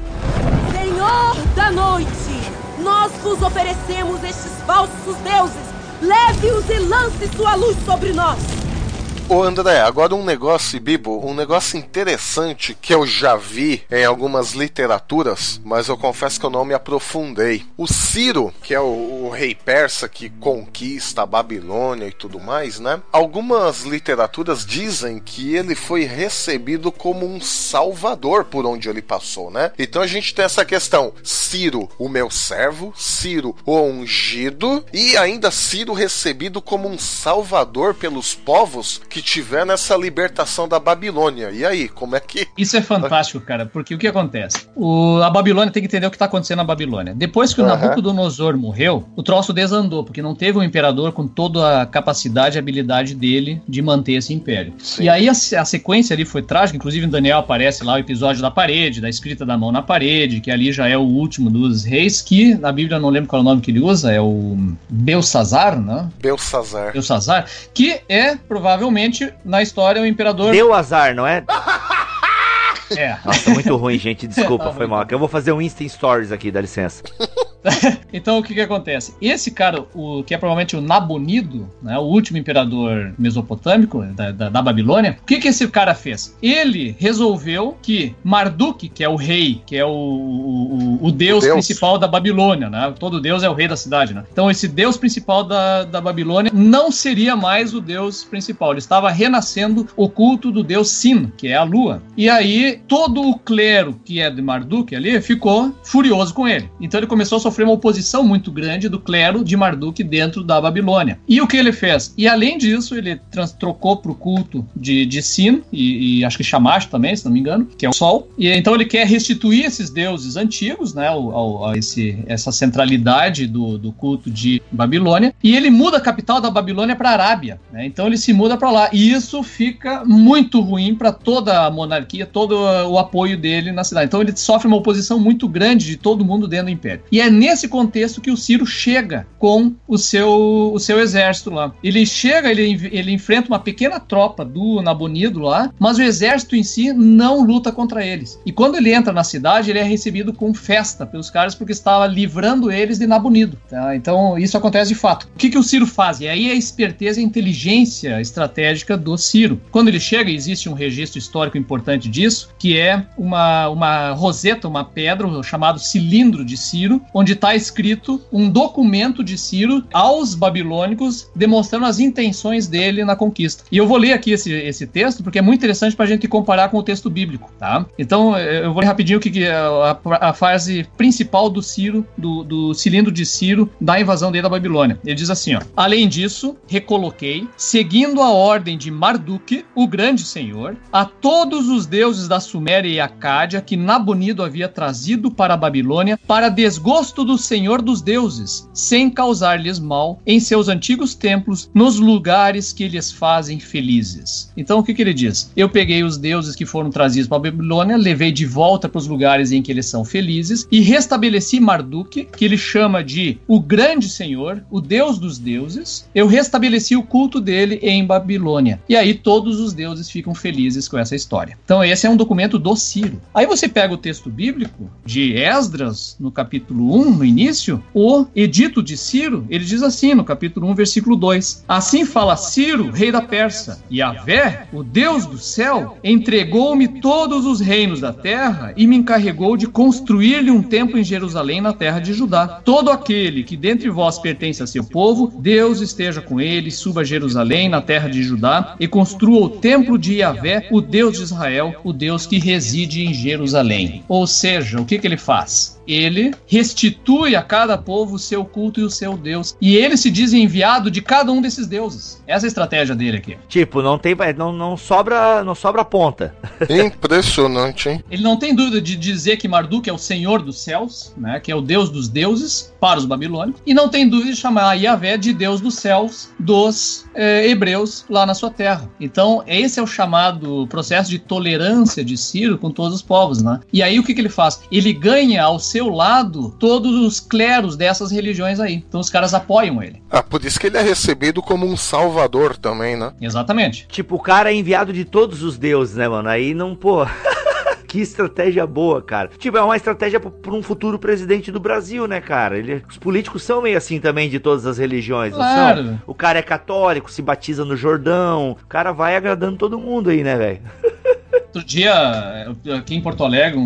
Senhor 0.72 1.36
da 1.54 1.70
noite, 1.70 2.08
nós 2.80 3.12
vos 3.22 3.42
oferecemos 3.42 4.22
estes 4.22 4.52
falsos 4.66 5.16
deuses. 5.18 5.71
Leve-os 6.02 6.68
e 6.68 6.80
lance 6.80 7.28
sua 7.36 7.54
luz 7.54 7.76
sobre 7.84 8.12
nós. 8.12 8.61
Ô 9.32 9.42
André, 9.42 9.80
agora 9.80 10.14
um 10.14 10.22
negócio, 10.22 10.78
Bibo, 10.78 11.26
um 11.26 11.32
negócio 11.32 11.78
interessante 11.78 12.76
que 12.78 12.92
eu 12.92 13.06
já 13.06 13.34
vi 13.34 13.82
em 13.90 14.04
algumas 14.04 14.52
literaturas, 14.52 15.58
mas 15.64 15.88
eu 15.88 15.96
confesso 15.96 16.38
que 16.38 16.44
eu 16.44 16.50
não 16.50 16.66
me 16.66 16.74
aprofundei. 16.74 17.64
O 17.74 17.86
Ciro, 17.86 18.52
que 18.62 18.74
é 18.74 18.80
o, 18.80 19.22
o 19.24 19.30
rei 19.30 19.54
persa 19.54 20.06
que 20.06 20.28
conquista 20.28 21.22
a 21.22 21.26
Babilônia 21.26 22.08
e 22.08 22.12
tudo 22.12 22.38
mais, 22.38 22.78
né? 22.78 23.00
Algumas 23.10 23.84
literaturas 23.84 24.66
dizem 24.66 25.18
que 25.18 25.56
ele 25.56 25.74
foi 25.74 26.04
recebido 26.04 26.92
como 26.92 27.24
um 27.24 27.40
salvador 27.40 28.44
por 28.44 28.66
onde 28.66 28.90
ele 28.90 29.00
passou, 29.00 29.50
né? 29.50 29.72
Então 29.78 30.02
a 30.02 30.06
gente 30.06 30.34
tem 30.34 30.44
essa 30.44 30.62
questão: 30.62 31.14
Ciro, 31.24 31.88
o 31.98 32.06
meu 32.06 32.30
servo, 32.30 32.92
Ciro, 32.94 33.56
o 33.64 33.80
ungido, 33.80 34.84
e 34.92 35.16
ainda 35.16 35.50
Ciro 35.50 35.94
recebido 35.94 36.60
como 36.60 36.86
um 36.86 36.98
salvador 36.98 37.94
pelos 37.94 38.34
povos 38.34 39.00
que 39.08 39.21
tiver 39.22 39.64
nessa 39.64 39.96
libertação 39.96 40.68
da 40.68 40.78
Babilônia. 40.78 41.50
E 41.50 41.64
aí, 41.64 41.88
como 41.88 42.16
é 42.16 42.20
que. 42.20 42.46
Isso 42.56 42.76
é 42.76 42.82
fantástico, 42.82 43.40
cara, 43.40 43.66
porque 43.66 43.94
o 43.94 43.98
que 43.98 44.06
acontece? 44.06 44.66
O, 44.74 45.18
a 45.22 45.30
Babilônia 45.30 45.72
tem 45.72 45.82
que 45.82 45.86
entender 45.86 46.06
o 46.06 46.10
que 46.10 46.16
está 46.16 46.26
acontecendo 46.26 46.58
na 46.58 46.64
Babilônia. 46.64 47.14
Depois 47.14 47.54
que 47.54 47.60
o 47.60 47.64
uhum. 47.64 47.70
Nabucodonosor 47.70 48.56
morreu, 48.56 49.08
o 49.16 49.22
troço 49.22 49.52
desandou, 49.52 50.04
porque 50.04 50.22
não 50.22 50.34
teve 50.34 50.58
um 50.58 50.62
imperador 50.62 51.12
com 51.12 51.26
toda 51.26 51.82
a 51.82 51.86
capacidade 51.86 52.56
e 52.56 52.58
habilidade 52.58 53.14
dele 53.14 53.62
de 53.68 53.80
manter 53.82 54.14
esse 54.14 54.32
império. 54.32 54.74
Sim. 54.78 55.04
E 55.04 55.08
aí 55.08 55.28
a, 55.28 55.32
a, 55.32 55.64
sequência 55.64 56.14
ali 56.14 56.24
foi 56.24 56.42
trágica, 56.42 56.76
inclusive 56.76 57.06
em 57.06 57.08
Daniel 57.08 57.38
aparece 57.38 57.84
lá 57.84 57.94
o 57.94 57.98
episódio 57.98 58.42
da 58.42 58.50
parede, 58.50 59.00
da 59.00 59.08
escrita 59.08 59.44
da 59.44 59.56
mão 59.56 59.70
na 59.70 59.82
parede, 59.82 60.40
que 60.40 60.50
ali 60.50 60.72
já 60.72 60.88
é 60.88 60.96
o 60.96 61.02
último 61.02 61.50
dos 61.50 61.84
reis, 61.84 62.20
que 62.20 62.54
na 62.54 62.72
Bíblia 62.72 62.98
não 62.98 63.10
lembro 63.10 63.28
qual 63.28 63.40
é 63.40 63.42
o 63.42 63.44
nome 63.44 63.60
que 63.60 63.70
ele 63.70 63.80
usa, 63.80 64.12
é 64.12 64.20
o 64.20 64.56
Belsazar, 64.88 65.80
né? 65.80 66.08
Belsazar. 66.20 66.92
Belsazar, 66.92 67.46
que 67.74 68.00
é 68.08 68.36
provavelmente 68.36 69.11
na 69.44 69.62
história 69.62 70.00
o 70.00 70.06
imperador. 70.06 70.52
Deu 70.52 70.72
azar, 70.72 71.14
não 71.14 71.26
é? 71.26 71.44
É. 72.96 73.16
Nossa, 73.24 73.50
muito 73.50 73.74
ruim, 73.76 73.98
gente. 73.98 74.26
Desculpa, 74.26 74.72
foi 74.76 74.86
mal. 74.86 75.06
Eu 75.08 75.18
vou 75.18 75.28
fazer 75.28 75.52
um 75.52 75.62
Insta 75.62 75.86
Stories 75.88 76.32
aqui, 76.32 76.50
dá 76.50 76.60
licença. 76.60 77.02
então 78.12 78.38
o 78.38 78.42
que 78.42 78.54
que 78.54 78.60
acontece? 78.60 79.14
Esse 79.20 79.50
cara, 79.50 79.84
o 79.94 80.22
que 80.24 80.34
é 80.34 80.38
provavelmente 80.38 80.76
o 80.76 80.80
Nabonido, 80.80 81.68
né, 81.82 81.98
o 81.98 82.02
último 82.02 82.38
imperador 82.38 83.14
mesopotâmico 83.18 84.02
da, 84.02 84.30
da, 84.30 84.48
da, 84.48 84.62
Babilônia, 84.62 85.18
o 85.22 85.26
que 85.26 85.38
que 85.38 85.48
esse 85.48 85.66
cara 85.68 85.94
fez? 85.94 86.36
Ele 86.42 86.96
resolveu 86.98 87.76
que 87.80 88.14
Marduk, 88.22 88.88
que 88.88 89.04
é 89.04 89.08
o 89.08 89.16
rei, 89.16 89.62
que 89.66 89.76
é 89.76 89.84
o, 89.84 89.90
o, 89.90 90.98
o 91.02 91.12
deus, 91.12 91.44
deus, 91.44 91.54
principal 91.54 91.98
da 91.98 92.08
Babilônia, 92.08 92.68
né? 92.68 92.92
Todo 92.98 93.20
deus 93.20 93.42
é 93.42 93.48
o 93.48 93.54
rei 93.54 93.68
da 93.68 93.76
cidade, 93.76 94.14
né? 94.14 94.24
Então 94.32 94.50
esse 94.50 94.66
deus 94.66 94.96
principal 94.96 95.44
da, 95.44 95.84
da 95.84 96.00
Babilônia 96.00 96.52
não 96.54 96.90
seria 96.90 97.36
mais 97.36 97.74
o 97.74 97.80
deus 97.80 98.24
principal. 98.24 98.70
Ele 98.70 98.78
estava 98.78 99.10
renascendo 99.10 99.86
o 99.96 100.08
culto 100.08 100.50
do 100.50 100.62
deus 100.62 100.90
Sin, 100.90 101.32
que 101.36 101.48
é 101.48 101.56
a 101.56 101.62
lua. 101.62 102.02
E 102.16 102.28
aí 102.28 102.80
todo 102.88 103.22
o 103.22 103.38
clero 103.38 104.00
que 104.04 104.20
é 104.20 104.30
de 104.30 104.42
Marduk 104.42 104.94
ali 104.94 105.20
ficou 105.20 105.74
furioso 105.84 106.34
com 106.34 106.48
ele. 106.48 106.68
Então 106.80 106.98
ele 106.98 107.06
começou 107.06 107.38
a 107.38 107.40
sofrer 107.52 107.64
uma 107.64 107.74
oposição 107.74 108.24
muito 108.24 108.50
grande 108.50 108.88
do 108.88 108.98
clero 108.98 109.44
de 109.44 109.56
Marduk 109.56 110.02
dentro 110.02 110.42
da 110.42 110.58
Babilônia. 110.60 111.18
E 111.28 111.40
o 111.40 111.46
que 111.46 111.56
ele 111.56 111.72
fez? 111.72 112.14
E 112.16 112.26
além 112.26 112.56
disso, 112.56 112.94
ele 112.94 113.20
trocou 113.58 113.98
para 113.98 114.10
o 114.10 114.14
culto 114.14 114.66
de, 114.74 115.04
de 115.04 115.22
Sin, 115.22 115.62
e, 115.70 116.20
e, 116.20 116.24
acho 116.24 116.38
que 116.38 116.44
Shamash 116.44 116.86
também, 116.86 117.14
se 117.14 117.24
não 117.24 117.32
me 117.32 117.40
engano, 117.40 117.66
que 117.76 117.84
é 117.84 117.88
o 117.88 117.92
Sol. 117.92 118.28
E 118.38 118.48
então 118.48 118.74
ele 118.74 118.86
quer 118.86 119.06
restituir 119.06 119.66
esses 119.66 119.90
deuses 119.90 120.36
antigos, 120.36 120.94
né, 120.94 121.08
ao, 121.08 121.30
ao, 121.30 121.68
a 121.68 121.76
esse, 121.76 122.18
essa 122.26 122.50
centralidade 122.50 123.46
do, 123.46 123.76
do 123.76 123.92
culto 123.92 124.30
de 124.30 124.62
Babilônia. 124.70 125.34
E 125.42 125.54
ele 125.54 125.70
muda 125.70 125.98
a 125.98 126.00
capital 126.00 126.40
da 126.40 126.50
Babilônia 126.50 126.96
para 126.96 127.10
Arábia. 127.10 127.60
Né? 127.70 127.84
Então 127.84 128.06
ele 128.06 128.16
se 128.16 128.32
muda 128.32 128.56
para 128.56 128.70
lá. 128.70 128.88
E 128.92 129.12
isso 129.12 129.42
fica 129.42 130.04
muito 130.04 130.60
ruim 130.60 130.94
para 130.94 131.12
toda 131.12 131.66
a 131.66 131.70
monarquia, 131.70 132.24
todo 132.24 132.54
o 132.54 132.98
apoio 132.98 133.36
dele 133.36 133.72
na 133.72 133.84
cidade. 133.84 134.06
Então 134.06 134.22
ele 134.22 134.34
sofre 134.36 134.66
uma 134.66 134.76
oposição 134.76 135.18
muito 135.18 135.46
grande 135.48 135.86
de 135.86 135.96
todo 135.96 136.24
mundo 136.24 136.48
dentro 136.48 136.66
do 136.66 136.70
império. 136.70 137.02
E 137.10 137.20
é 137.20 137.28
nesse 137.42 137.66
contexto 137.66 138.20
que 138.20 138.30
o 138.30 138.36
Ciro 138.36 138.64
chega 138.64 139.26
com 139.36 139.74
o 139.88 139.98
seu, 139.98 140.72
o 140.72 140.78
seu 140.78 141.00
exército 141.00 141.50
lá. 141.50 141.72
Ele 141.82 142.06
chega, 142.06 142.48
ele, 142.48 142.88
ele 142.92 143.10
enfrenta 143.10 143.48
uma 143.48 143.58
pequena 143.58 143.98
tropa 143.98 144.44
do 144.44 144.80
Nabonido 144.80 145.40
lá, 145.40 145.72
mas 145.76 145.98
o 145.98 146.02
exército 146.02 146.54
em 146.54 146.62
si 146.62 146.92
não 146.92 147.44
luta 147.44 147.72
contra 147.72 148.06
eles. 148.06 148.38
E 148.46 148.52
quando 148.52 148.76
ele 148.76 148.94
entra 148.94 149.12
na 149.12 149.24
cidade, 149.24 149.70
ele 149.70 149.80
é 149.80 149.82
recebido 149.82 150.32
com 150.32 150.54
festa 150.54 151.04
pelos 151.04 151.30
caras 151.30 151.56
porque 151.56 151.72
estava 151.72 152.06
livrando 152.06 152.70
eles 152.70 153.00
de 153.00 153.08
Nabonido. 153.08 153.58
Tá? 153.68 153.96
Então 153.96 154.38
isso 154.38 154.56
acontece 154.56 154.90
de 154.90 154.94
fato. 154.94 155.24
O 155.34 155.36
que, 155.36 155.50
que 155.50 155.58
o 155.58 155.64
Ciro 155.64 155.86
faz? 155.86 156.20
E 156.20 156.28
aí 156.28 156.48
é 156.48 156.52
a 156.52 156.56
esperteza 156.56 157.18
e 157.18 157.24
a 157.24 157.26
inteligência 157.26 158.20
estratégica 158.20 158.96
do 158.96 159.18
Ciro. 159.18 159.60
Quando 159.72 159.88
ele 159.88 159.98
chega, 159.98 160.30
existe 160.30 160.68
um 160.68 160.74
registro 160.74 161.18
histórico 161.18 161.58
importante 161.58 162.08
disso, 162.08 162.50
que 162.56 162.78
é 162.78 163.04
uma, 163.18 163.68
uma 163.68 164.12
roseta, 164.12 164.68
uma 164.68 164.84
pedra, 164.84 165.26
chamado 165.42 165.80
cilindro 165.80 166.44
de 166.44 166.56
Ciro, 166.56 167.02
onde 167.12 167.31
está 167.32 167.54
escrito 167.54 168.20
um 168.32 168.48
documento 168.48 169.22
de 169.22 169.36
Ciro 169.36 169.84
aos 169.92 170.34
babilônicos 170.34 171.30
demonstrando 171.34 171.86
as 171.86 171.98
intenções 171.98 172.66
dele 172.66 173.04
na 173.04 173.16
conquista. 173.16 173.64
E 173.70 173.76
eu 173.76 173.86
vou 173.86 173.96
ler 173.96 174.12
aqui 174.12 174.32
esse, 174.32 174.52
esse 174.52 174.86
texto 174.86 175.22
porque 175.22 175.38
é 175.38 175.42
muito 175.42 175.60
interessante 175.60 175.96
para 175.96 176.04
a 176.04 176.08
gente 176.08 176.28
comparar 176.28 176.68
com 176.68 176.78
o 176.78 176.82
texto 176.82 177.10
bíblico, 177.10 177.50
tá? 177.58 177.86
Então 177.98 178.36
eu 178.38 178.72
vou 178.72 178.80
ler 178.80 178.86
rapidinho 178.86 179.18
o 179.18 179.22
que 179.22 179.44
é 179.44 179.52
a, 179.52 179.98
a 180.20 180.32
fase 180.32 180.86
principal 180.96 181.48
do 181.48 181.62
Ciro, 181.62 182.06
do, 182.16 182.44
do 182.44 182.74
cilindro 182.74 183.12
de 183.12 183.24
Ciro 183.24 183.70
da 183.80 184.00
invasão 184.00 184.30
dele 184.30 184.42
da 184.42 184.48
Babilônia. 184.48 184.98
Ele 185.04 185.14
diz 185.14 185.30
assim, 185.30 185.54
ó: 185.54 185.60
Além 185.76 186.08
disso, 186.08 186.56
recoloquei, 186.66 187.46
seguindo 187.56 188.20
a 188.20 188.30
ordem 188.30 188.76
de 188.76 188.90
Marduk, 188.90 189.64
o 189.74 189.86
grande 189.86 190.24
senhor, 190.24 190.76
a 190.92 191.04
todos 191.04 191.68
os 191.68 191.86
deuses 191.86 192.28
da 192.28 192.40
Suméria 192.40 192.88
e 192.88 193.00
Acádia 193.00 193.60
que 193.60 193.76
Nabonido 193.76 194.42
havia 194.42 194.68
trazido 194.68 195.30
para 195.30 195.54
a 195.54 195.56
Babilônia 195.56 196.18
para 196.26 196.48
desgosto 196.48 197.21
do 197.24 197.38
Senhor 197.38 197.82
dos 197.82 198.00
deuses, 198.00 198.68
sem 198.72 199.10
causar-lhes 199.10 199.78
mal 199.78 200.20
em 200.26 200.40
seus 200.40 200.68
antigos 200.68 201.14
templos, 201.14 201.70
nos 201.74 201.98
lugares 201.98 202.72
que 202.72 202.88
lhes 202.88 203.10
fazem 203.10 203.58
felizes. 203.58 204.50
Então 204.56 204.78
o 204.78 204.82
que, 204.82 204.94
que 204.94 205.02
ele 205.02 205.14
diz? 205.14 205.50
Eu 205.56 205.68
peguei 205.68 206.02
os 206.02 206.16
deuses 206.16 206.54
que 206.54 206.66
foram 206.66 206.90
trazidos 206.90 207.28
para 207.28 207.36
a 207.36 207.40
Babilônia, 207.40 207.96
levei 207.96 208.32
de 208.32 208.46
volta 208.46 208.88
para 208.88 208.98
os 208.98 209.06
lugares 209.06 209.52
em 209.52 209.62
que 209.62 209.70
eles 209.72 209.86
são 209.86 210.04
felizes 210.04 210.66
e 210.70 210.80
restabeleci 210.80 211.60
Marduk, 211.60 212.24
que 212.24 212.44
ele 212.44 212.56
chama 212.56 213.02
de 213.02 213.38
o 213.46 213.60
grande 213.60 214.08
Senhor, 214.08 214.64
o 214.70 214.80
Deus 214.80 215.18
dos 215.18 215.38
deuses. 215.38 216.08
Eu 216.14 216.26
restabeleci 216.26 216.96
o 216.96 217.02
culto 217.02 217.40
dele 217.40 217.78
em 217.82 218.04
Babilônia. 218.04 218.80
E 218.88 218.96
aí 218.96 219.14
todos 219.14 219.60
os 219.60 219.72
deuses 219.72 220.10
ficam 220.10 220.34
felizes 220.34 220.88
com 220.88 220.98
essa 220.98 221.16
história. 221.16 221.58
Então 221.64 221.82
esse 221.82 222.06
é 222.06 222.10
um 222.10 222.16
documento 222.16 222.58
do 222.58 222.76
Ciro. 222.76 223.20
Aí 223.34 223.46
você 223.46 223.68
pega 223.68 223.94
o 223.94 223.98
texto 223.98 224.30
bíblico 224.30 224.90
de 225.04 225.34
Esdras, 225.36 226.16
no 226.18 226.30
capítulo 226.30 227.00
1, 227.00 227.01
no 227.10 227.24
início, 227.24 227.82
o 227.94 228.26
edito 228.34 228.82
de 228.82 228.96
Ciro, 228.96 229.46
ele 229.48 229.64
diz 229.64 229.82
assim 229.82 230.14
no 230.14 230.24
capítulo 230.24 230.68
1, 230.68 230.74
versículo 230.74 231.16
2: 231.16 231.64
Assim 231.66 232.04
fala 232.04 232.36
Ciro, 232.36 232.90
rei 232.90 233.10
da 233.10 233.20
Pérsia, 233.20 233.78
e 233.90 234.00
Avé, 234.00 234.66
o 234.72 234.82
Deus 234.82 235.26
do 235.26 235.38
céu, 235.38 235.98
entregou-me 236.02 237.00
todos 237.00 237.46
os 237.46 237.60
reinos 237.60 238.00
da 238.00 238.12
terra 238.12 238.72
e 238.76 238.86
me 238.86 238.96
encarregou 238.96 239.56
de 239.56 239.66
construir-lhe 239.66 240.50
um 240.50 240.62
templo 240.62 240.98
em 240.98 241.04
Jerusalém, 241.04 241.60
na 241.60 241.72
terra 241.72 241.98
de 241.98 242.12
Judá. 242.12 242.60
Todo 242.64 242.90
aquele 242.90 243.42
que 243.42 243.56
dentre 243.56 243.90
vós 243.90 244.18
pertence 244.18 244.62
a 244.62 244.66
seu 244.66 244.84
povo, 244.84 245.32
Deus 245.40 245.80
esteja 245.80 246.20
com 246.20 246.40
ele, 246.40 246.70
suba 246.70 247.02
a 247.02 247.04
Jerusalém, 247.04 247.68
na 247.68 247.80
terra 247.80 248.08
de 248.08 248.22
Judá, 248.22 248.76
e 248.78 248.86
construa 248.86 249.46
o 249.46 249.50
templo 249.50 249.98
de 249.98 250.16
Yahvé, 250.16 250.68
o 250.70 250.80
Deus 250.80 251.18
de 251.18 251.24
Israel, 251.24 251.74
o 251.84 251.92
Deus 251.92 252.26
que 252.26 252.38
reside 252.38 253.04
em 253.04 253.14
Jerusalém. 253.14 254.02
Ou 254.08 254.26
seja, 254.26 254.80
o 254.80 254.84
que, 254.84 254.98
que 254.98 255.06
ele 255.06 255.16
faz? 255.16 255.80
Ele 255.86 256.32
restitui 256.46 257.34
a 257.36 257.42
cada 257.42 257.76
povo 257.76 258.16
o 258.16 258.18
seu 258.18 258.44
culto 258.44 258.80
e 258.80 258.84
o 258.84 258.90
seu 258.90 259.16
Deus. 259.16 259.56
E 259.60 259.76
ele 259.76 259.96
se 259.96 260.10
diz 260.10 260.32
enviado 260.32 260.90
de 260.90 261.02
cada 261.02 261.32
um 261.32 261.40
desses 261.40 261.66
deuses. 261.66 262.22
Essa 262.26 262.46
é 262.46 262.48
a 262.48 262.48
estratégia 262.48 262.94
dele 262.94 263.16
aqui. 263.16 263.36
Tipo, 263.48 263.82
não 263.82 263.98
tem 263.98 264.16
não, 264.36 264.52
não 264.52 264.76
sobra 264.76 265.42
não 265.44 265.54
sobra 265.54 265.84
ponta. 265.84 266.34
Impressionante, 266.68 267.88
hein? 267.88 268.04
Ele 268.10 268.22
não 268.22 268.36
tem 268.36 268.54
dúvida 268.54 268.80
de 268.80 268.96
dizer 268.96 269.36
que 269.36 269.48
Marduk 269.48 269.88
é 269.88 269.92
o 269.92 269.98
senhor 269.98 270.42
dos 270.42 270.60
céus, 270.60 271.14
né, 271.16 271.40
que 271.40 271.50
é 271.50 271.56
o 271.56 271.60
deus 271.60 271.90
dos 271.90 272.08
deuses 272.08 272.72
para 272.80 272.98
os 272.98 273.04
babilônicos, 273.04 273.62
e 273.66 273.74
não 273.74 273.88
tem 273.88 274.08
dúvida 274.08 274.32
de 274.32 274.36
chamar 274.36 274.74
Yahvé 274.74 275.16
de 275.16 275.32
deus 275.32 275.60
dos 275.60 275.74
céus 275.74 276.30
dos 276.38 277.06
é, 277.14 277.48
hebreus 277.48 278.04
lá 278.08 278.26
na 278.26 278.34
sua 278.34 278.50
terra. 278.50 278.90
Então, 279.00 279.42
esse 279.46 279.78
é 279.78 279.82
o 279.82 279.86
chamado 279.86 280.66
processo 280.68 281.10
de 281.10 281.18
tolerância 281.18 282.04
de 282.04 282.16
Ciro 282.16 282.58
com 282.58 282.70
todos 282.70 282.94
os 282.94 283.02
povos, 283.02 283.42
né? 283.42 283.60
E 283.72 283.82
aí 283.82 283.98
o 283.98 284.04
que, 284.04 284.14
que 284.14 284.20
ele 284.20 284.28
faz? 284.28 284.60
Ele 284.70 284.92
ganha 284.92 285.42
ao 285.44 285.58
seu 285.72 285.88
lado 285.88 286.50
todos 286.58 286.92
os 286.94 287.18
cleros 287.18 287.76
dessas 287.76 288.10
religiões 288.10 288.60
aí. 288.60 288.84
Então 288.86 289.00
os 289.00 289.08
caras 289.08 289.32
apoiam 289.32 289.82
ele. 289.82 290.02
Ah, 290.10 290.22
por 290.22 290.44
isso 290.44 290.60
que 290.60 290.66
ele 290.66 290.76
é 290.76 290.82
recebido 290.82 291.40
como 291.40 291.66
um 291.66 291.76
salvador 291.76 292.56
também, 292.56 292.94
né? 292.94 293.12
Exatamente. 293.20 293.86
Tipo, 293.88 294.16
o 294.16 294.20
cara 294.20 294.52
é 294.52 294.54
enviado 294.54 294.92
de 294.92 295.04
todos 295.04 295.42
os 295.42 295.56
deuses, 295.56 295.96
né, 295.96 296.06
mano? 296.08 296.28
Aí 296.28 296.52
não, 296.52 296.74
pô. 296.74 297.06
que 297.88 298.00
estratégia 298.00 298.66
boa, 298.66 299.02
cara. 299.02 299.30
Tipo, 299.38 299.58
é 299.58 299.62
uma 299.62 299.76
estratégia 299.76 300.18
para 300.18 300.54
um 300.54 300.62
futuro 300.62 300.98
presidente 300.98 301.52
do 301.52 301.60
Brasil, 301.60 302.06
né, 302.06 302.22
cara? 302.22 302.58
Ele, 302.58 302.82
os 302.88 302.96
políticos 302.96 303.42
são 303.42 303.60
meio 303.60 303.76
assim 303.76 304.00
também 304.00 304.30
de 304.30 304.40
todas 304.40 304.64
as 304.64 304.78
religiões, 304.78 305.34
claro. 305.34 306.00
O 306.06 306.14
cara 306.14 306.38
é 306.38 306.42
católico, 306.42 307.12
se 307.12 307.20
batiza 307.20 307.66
no 307.66 307.76
Jordão, 307.76 308.56
o 308.62 308.66
cara 308.66 308.92
vai 308.92 309.14
agradando 309.14 309.58
todo 309.58 309.78
mundo 309.78 310.08
aí, 310.08 310.22
né, 310.22 310.36
velho? 310.36 310.60
Outro 311.54 311.64
dia, 311.64 311.92
aqui 312.74 312.94
em 312.94 313.02
Porto 313.02 313.24
Alegre, 313.24 313.60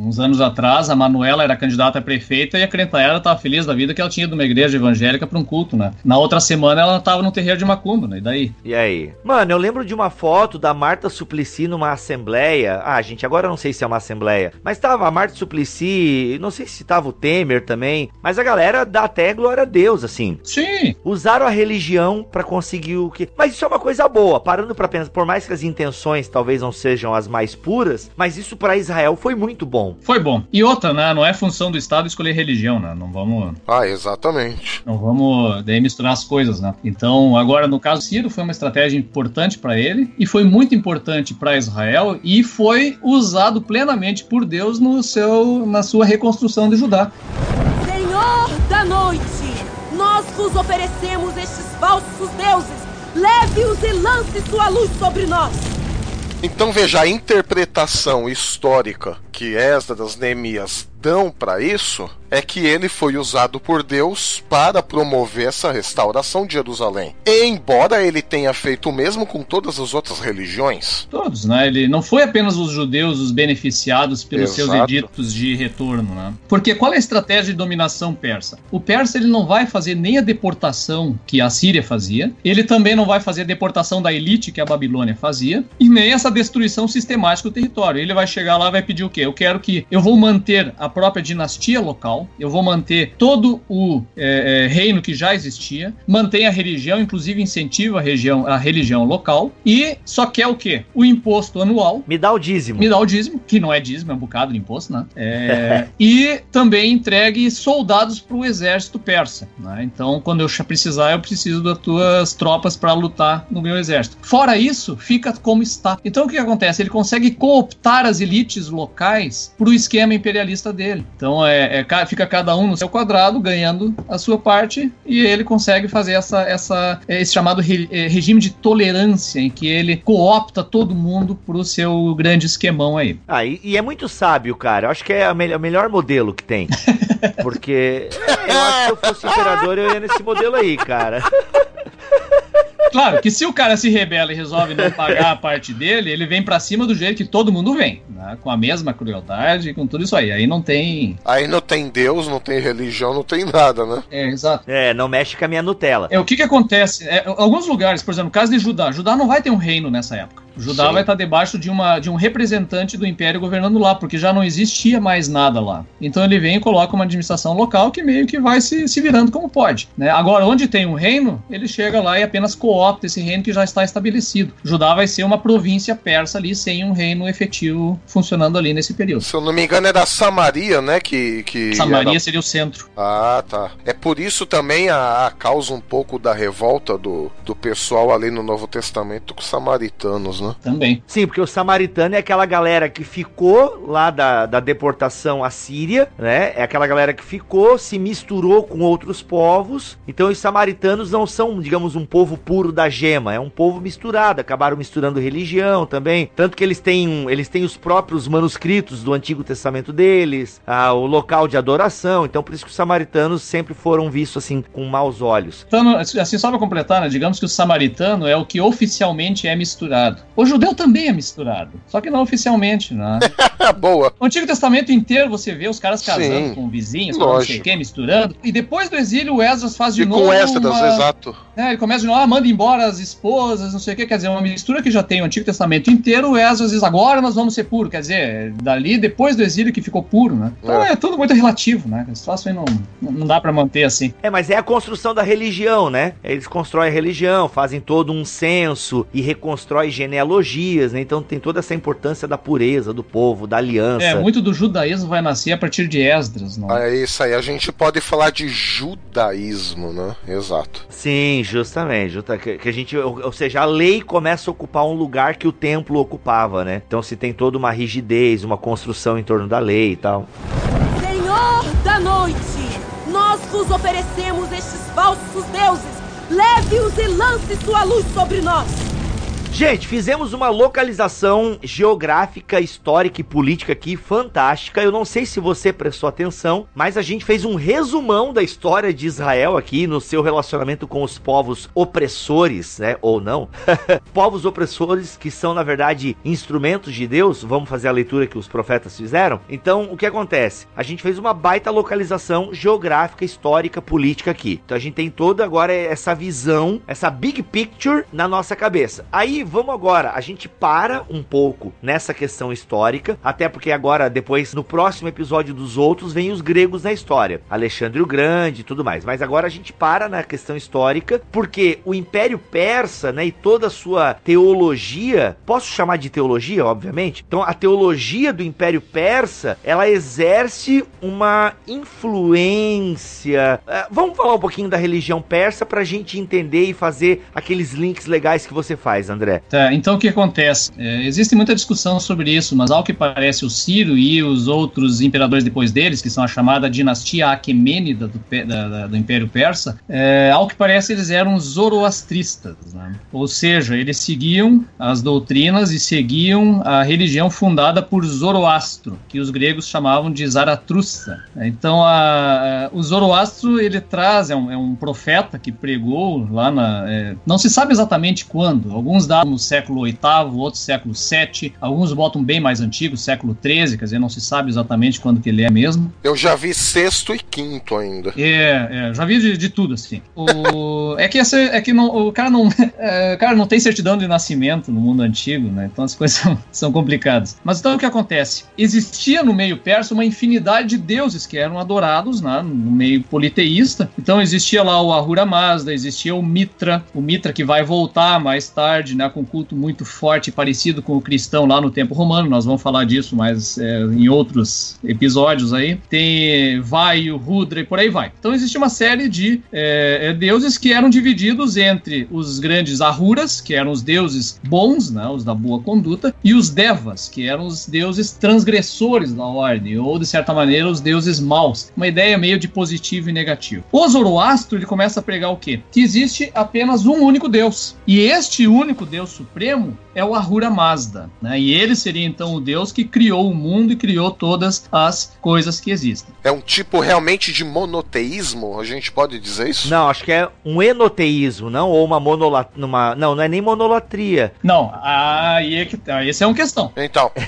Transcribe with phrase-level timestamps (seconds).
[0.00, 3.74] uns anos atrás, a Manuela era candidata a prefeita e a Crentaera estava feliz da
[3.74, 5.92] vida que ela tinha ido uma igreja evangélica para um culto, né?
[6.04, 8.18] Na outra semana ela estava no terreiro de Macumba, né?
[8.18, 8.52] E daí?
[8.64, 9.12] E aí?
[9.22, 12.80] Mano, eu lembro de uma foto da Marta Suplicy numa assembleia.
[12.84, 14.52] Ah, gente, agora eu não sei se é uma assembleia.
[14.62, 18.10] Mas tava a Marta Suplicy, não sei se tava o Temer também.
[18.22, 20.38] Mas a galera dá até glória a Deus, assim.
[20.42, 20.94] Sim.
[21.04, 23.28] Usaram a religião para conseguir o que.
[23.36, 24.40] Mas isso é uma coisa boa.
[24.40, 28.36] Parando para pensar, por mais que as intenções talvez não sejam as mais puras, mas
[28.36, 29.89] isso para Israel foi muito bom.
[30.00, 30.42] Foi bom.
[30.52, 31.12] E outra, né?
[31.14, 32.94] Não é função do Estado escolher religião, né?
[32.94, 33.54] Não vamos.
[33.66, 34.82] Ah, exatamente.
[34.84, 36.74] Não vamos daí misturar as coisas, né?
[36.84, 41.34] Então, agora no caso Ciro foi uma estratégia importante para ele e foi muito importante
[41.34, 47.10] para Israel e foi usado plenamente por Deus no seu na sua reconstrução de Judá.
[47.84, 49.20] Senhor da noite,
[49.96, 52.80] nós vos oferecemos estes falsos deuses.
[53.14, 55.79] Leve-os e lance sua luz sobre nós.
[56.42, 63.16] Então veja a interpretação histórica que Esdras, Neemias dão para isso é que ele foi
[63.16, 67.14] usado por Deus para promover essa restauração de Jerusalém.
[67.26, 71.08] Embora ele tenha feito o mesmo com todas as outras religiões.
[71.10, 71.66] Todos, né?
[71.66, 74.70] Ele não foi apenas os judeus os beneficiados pelos Exato.
[74.70, 76.32] seus editos de retorno, né?
[76.48, 78.58] Porque qual é a estratégia de dominação persa?
[78.70, 82.94] O persa ele não vai fazer nem a deportação que a Síria fazia, ele também
[82.94, 86.86] não vai fazer a deportação da elite que a Babilônia fazia, e nem essa destruição
[86.86, 88.00] sistemática do território.
[88.00, 89.22] Ele vai chegar lá e vai pedir o quê?
[89.22, 94.02] Eu quero que eu vou manter a própria dinastia local, eu vou manter todo o
[94.16, 99.04] é, é, reino que já existia, mantém a religião, inclusive incentiva a, região, a religião
[99.04, 100.84] local, e só quer o quê?
[100.94, 102.02] O imposto anual.
[102.06, 102.78] Me dá o dízimo.
[102.78, 105.06] Me dá o dízimo, que não é dízimo, é um bocado de imposto, né?
[105.16, 109.48] É, e também entregue soldados para o exército persa.
[109.58, 109.82] Né?
[109.84, 114.16] Então, quando eu precisar, eu preciso das tuas tropas para lutar no meu exército.
[114.20, 115.98] Fora isso, fica como está.
[116.04, 116.82] Então, o que acontece?
[116.82, 121.06] Ele consegue cooptar as elites locais para o esquema imperialista dele.
[121.16, 125.44] Então é, é, fica cada um no seu quadrado, ganhando a sua parte, e ele
[125.44, 130.64] consegue fazer essa, essa, esse chamado re, é, regime de tolerância, em que ele coopta
[130.64, 133.16] todo mundo pro seu grande esquemão aí.
[133.28, 134.88] Ah, e, e é muito sábio, cara.
[134.88, 136.68] Eu acho que é me o melhor modelo que tem.
[137.42, 138.08] Porque
[138.48, 141.22] é, eu acho que se eu fosse imperador, eu ia nesse modelo aí, cara.
[142.90, 146.26] Claro que se o cara se rebela e resolve não pagar a parte dele, ele
[146.26, 148.36] vem para cima do jeito que todo mundo vem, né?
[148.40, 150.32] com a mesma crueldade, com tudo isso aí.
[150.32, 151.18] Aí não tem.
[151.24, 154.02] Aí não tem Deus, não tem religião, não tem nada, né?
[154.10, 154.64] É, exato.
[154.66, 156.08] É, não mexe com a minha Nutella.
[156.10, 157.08] É, o que que acontece?
[157.08, 159.90] É, alguns lugares, por exemplo, no caso de Judá, Judá não vai ter um reino
[159.90, 160.49] nessa época.
[160.56, 160.92] Judá Sim.
[160.92, 164.42] vai estar debaixo de, uma, de um representante do império governando lá, porque já não
[164.44, 165.84] existia mais nada lá.
[166.00, 169.30] Então ele vem e coloca uma administração local que meio que vai se, se virando
[169.30, 169.88] como pode.
[169.96, 170.10] Né?
[170.10, 173.64] Agora, onde tem um reino, ele chega lá e apenas coopta esse reino que já
[173.64, 174.52] está estabelecido.
[174.62, 179.22] Judá vai ser uma província persa ali, sem um reino efetivo funcionando ali nesse período.
[179.22, 181.00] Se eu não me engano, era Samaria, né?
[181.00, 182.20] Que, que Samaria era...
[182.20, 182.88] seria o centro.
[182.96, 183.70] Ah, tá.
[183.84, 188.30] É por isso também a, a causa um pouco da revolta do, do pessoal ali
[188.30, 190.54] no Novo Testamento com os samaritanos, né?
[190.62, 191.02] Também.
[191.06, 196.08] Sim, porque o samaritano é aquela galera que ficou lá da, da deportação à Síria,
[196.18, 196.52] né?
[196.56, 199.98] É aquela galera que ficou, se misturou com outros povos.
[200.06, 204.40] Então os samaritanos não são, digamos, um povo puro da gema, é um povo misturado.
[204.40, 206.30] Acabaram misturando religião também.
[206.34, 211.06] Tanto que eles têm, eles têm os próprios manuscritos do Antigo Testamento deles, ah, o
[211.06, 212.24] local de adoração.
[212.24, 215.64] Então por isso que os samaritanos sempre foram vistos assim com maus olhos.
[215.66, 217.08] Então, assim, só para completar, né?
[217.08, 220.22] digamos que o samaritano é o que oficialmente é misturado.
[220.36, 223.18] O judeu também é misturado, só que não oficialmente, né?
[223.78, 224.12] Boa.
[224.18, 227.58] O Antigo Testamento inteiro você vê os caras casando Sim, com vizinhos, com não sei
[227.58, 228.34] o que, misturando.
[228.42, 230.24] E depois do exílio, o Esdras faz de e novo.
[230.24, 230.88] Com Esdras, uma...
[230.88, 231.36] exato.
[231.56, 234.16] É, ele começa de novo, ah, manda embora as esposas, não sei o que, quer
[234.16, 237.34] dizer, uma mistura que já tem o Antigo Testamento inteiro, o Esdras diz, agora nós
[237.34, 240.52] vamos ser puros, quer dizer, dali, depois do exílio que ficou puro, né?
[240.62, 242.06] Então é, é tudo muito relativo, né?
[242.10, 242.64] Esse troço aí não,
[243.02, 244.14] não dá para manter assim.
[244.22, 246.14] É, mas é a construção da religião, né?
[246.24, 249.90] Eles constroem a religião, fazem todo um censo e reconstrói
[250.30, 251.00] genealogias, né?
[251.00, 254.04] Então tem toda essa importância da pureza do povo, da aliança.
[254.04, 256.70] É, muito do judaísmo vai nascer a partir de Esdras, não?
[256.76, 260.14] É isso aí, a gente pode falar de judaísmo, né?
[260.28, 260.86] Exato.
[260.88, 262.18] Sim, justamente.
[262.60, 265.98] Que a gente, ou seja, a lei começa a ocupar um lugar que o templo
[265.98, 266.82] ocupava, né?
[266.86, 270.28] Então se tem toda uma rigidez, uma construção em torno da lei e tal.
[271.00, 272.36] Senhor da noite,
[273.08, 276.00] nós vos oferecemos estes falsos deuses.
[276.30, 278.68] Leve-os e lance sua luz sobre nós.
[279.52, 284.80] Gente, fizemos uma localização geográfica, histórica e política aqui fantástica.
[284.80, 288.94] Eu não sei se você prestou atenção, mas a gente fez um resumão da história
[288.94, 292.96] de Israel aqui no seu relacionamento com os povos opressores, né?
[293.02, 293.50] Ou não.
[294.14, 297.42] povos opressores que são, na verdade, instrumentos de Deus.
[297.42, 299.40] Vamos fazer a leitura que os profetas fizeram.
[299.48, 300.66] Então, o que acontece?
[300.74, 304.60] A gente fez uma baita localização geográfica, histórica, política aqui.
[304.64, 309.04] Então a gente tem toda agora essa visão, essa big picture na nossa cabeça.
[309.12, 314.54] Aí vamos agora, a gente para um pouco nessa questão histórica, até porque agora, depois,
[314.54, 317.40] no próximo episódio dos outros, vem os gregos na história.
[317.48, 319.04] Alexandre o Grande e tudo mais.
[319.04, 323.68] Mas agora a gente para na questão histórica, porque o Império Persa, né, e toda
[323.68, 327.24] a sua teologia, posso chamar de teologia, obviamente?
[327.26, 333.60] Então, a teologia do Império Persa, ela exerce uma influência.
[333.66, 338.06] Uh, vamos falar um pouquinho da religião persa pra gente entender e fazer aqueles links
[338.06, 339.29] legais que você faz, André.
[339.38, 340.70] Tá, então o que acontece?
[340.78, 345.00] É, existe muita discussão sobre isso, mas ao que parece o Ciro e os outros
[345.00, 350.30] imperadores depois deles, que são a chamada dinastia Aquemênida do, da, do Império Persa, é,
[350.32, 352.94] ao que parece eles eram zoroastristas, né?
[353.12, 359.30] ou seja, eles seguiam as doutrinas e seguiam a religião fundada por Zoroastro, que os
[359.30, 361.24] gregos chamavam de Zaratustra.
[361.36, 366.50] Então a, a, o Zoroastro ele traz, é um, é um, profeta que pregou lá
[366.50, 366.90] na...
[366.90, 369.98] É, não se sabe exatamente quando, alguns dados no século VIII,
[370.34, 374.50] outros século VII, alguns botam bem mais antigos, século XIII, quer dizer, não se sabe
[374.50, 375.92] exatamente quando que ele é mesmo.
[376.02, 378.12] Eu já vi sexto e quinto ainda.
[378.16, 380.02] É, é já vi de, de tudo, assim.
[380.14, 382.48] O, é que, essa, é que não, o cara não
[382.78, 385.68] é, cara não tem certidão de nascimento no mundo antigo, né?
[385.70, 387.36] Então as coisas são, são complicadas.
[387.44, 388.44] Mas então o que acontece?
[388.56, 393.90] Existia no meio persa uma infinidade de deuses que eram adorados né, no meio politeísta.
[393.98, 398.48] Então existia lá o Ahura Mazda, existia o Mitra, o Mitra que vai voltar mais
[398.48, 402.28] tarde, né, com um culto muito forte, parecido com o cristão lá no tempo romano.
[402.28, 405.78] Nós vamos falar disso mais é, em outros episódios aí.
[405.88, 408.12] Tem Vaio, Rudra e por aí vai.
[408.18, 413.40] Então existe uma série de é, é, deuses que eram divididos entre os grandes Ahuras,
[413.40, 417.46] que eram os deuses bons, né, os da boa conduta, e os Devas, que eram
[417.46, 421.72] os deuses transgressores da ordem, ou de certa maneira os deuses maus.
[421.76, 423.64] Uma ideia meio de positivo e negativo.
[423.72, 425.60] O Zoroastro ele começa a pregar o quê?
[425.70, 427.76] Que existe apenas um único Deus.
[427.86, 431.38] E este único Deus supremo é o Ahura Mazda, né?
[431.38, 435.60] E ele seria então o Deus que criou o mundo e criou todas as coisas
[435.60, 436.14] que existem.
[436.22, 439.68] É um tipo realmente de monoteísmo, a gente pode dizer isso?
[439.68, 442.94] Não, acho que é um enoteísmo, não ou uma monolatria, uma...
[442.94, 444.32] não, não é nem monolatria.
[444.42, 446.72] Não, aí é que tá, esse é uma questão.
[446.76, 447.10] Então.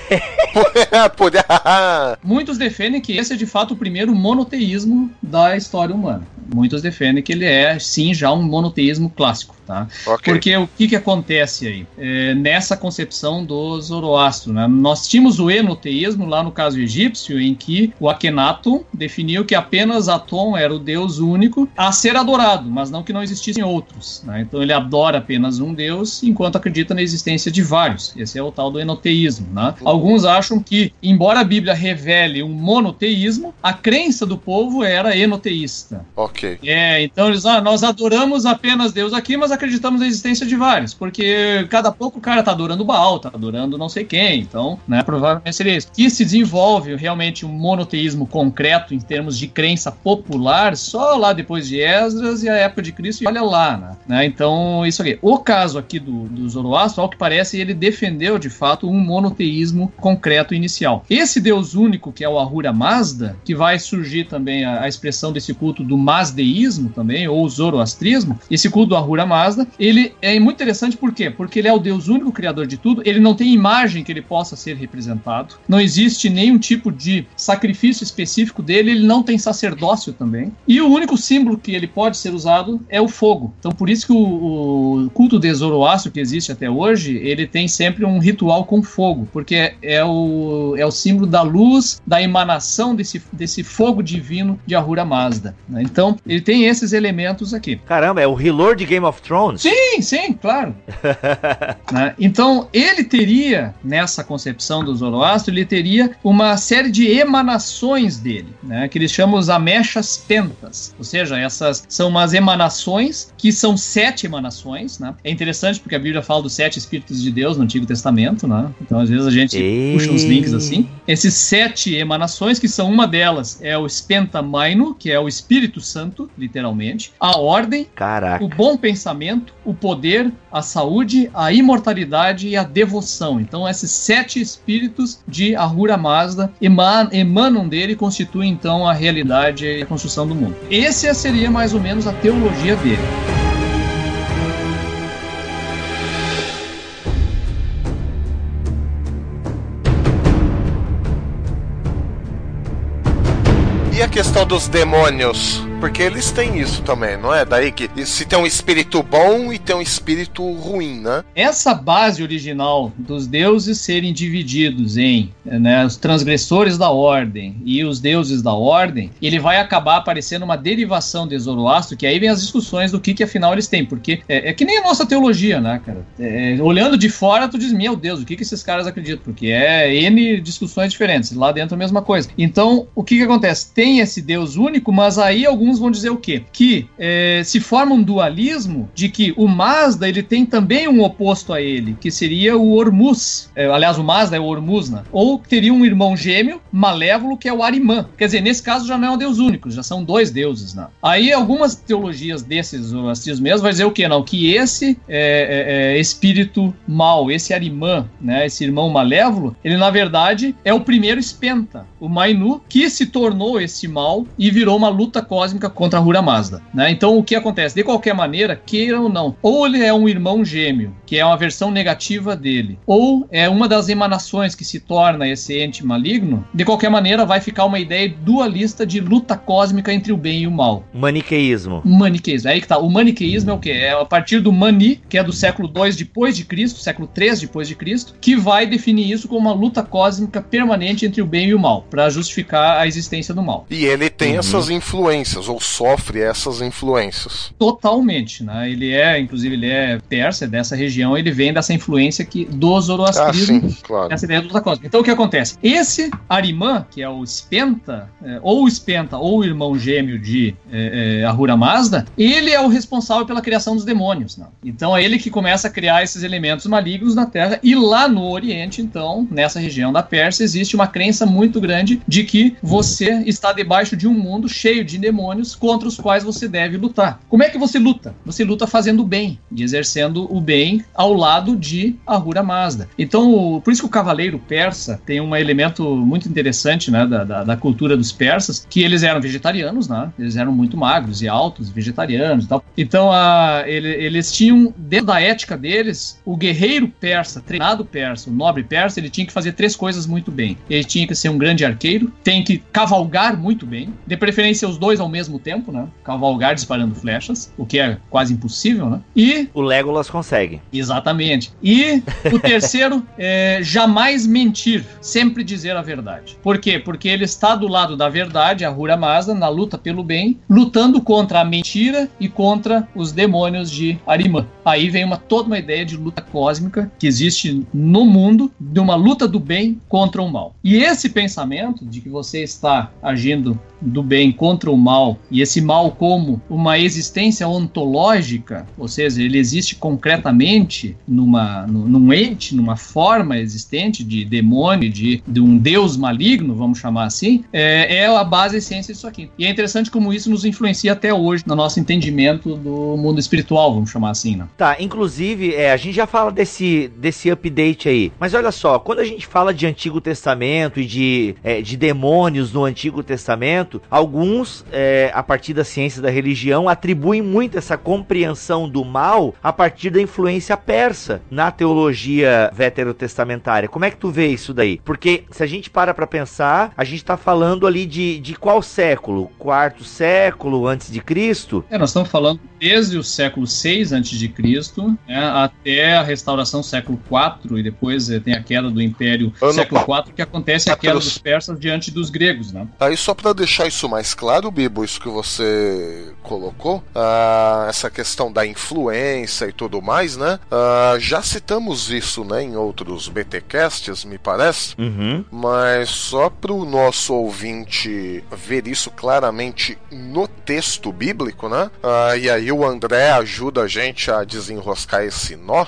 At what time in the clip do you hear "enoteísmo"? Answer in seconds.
15.49-16.25, 28.79-29.47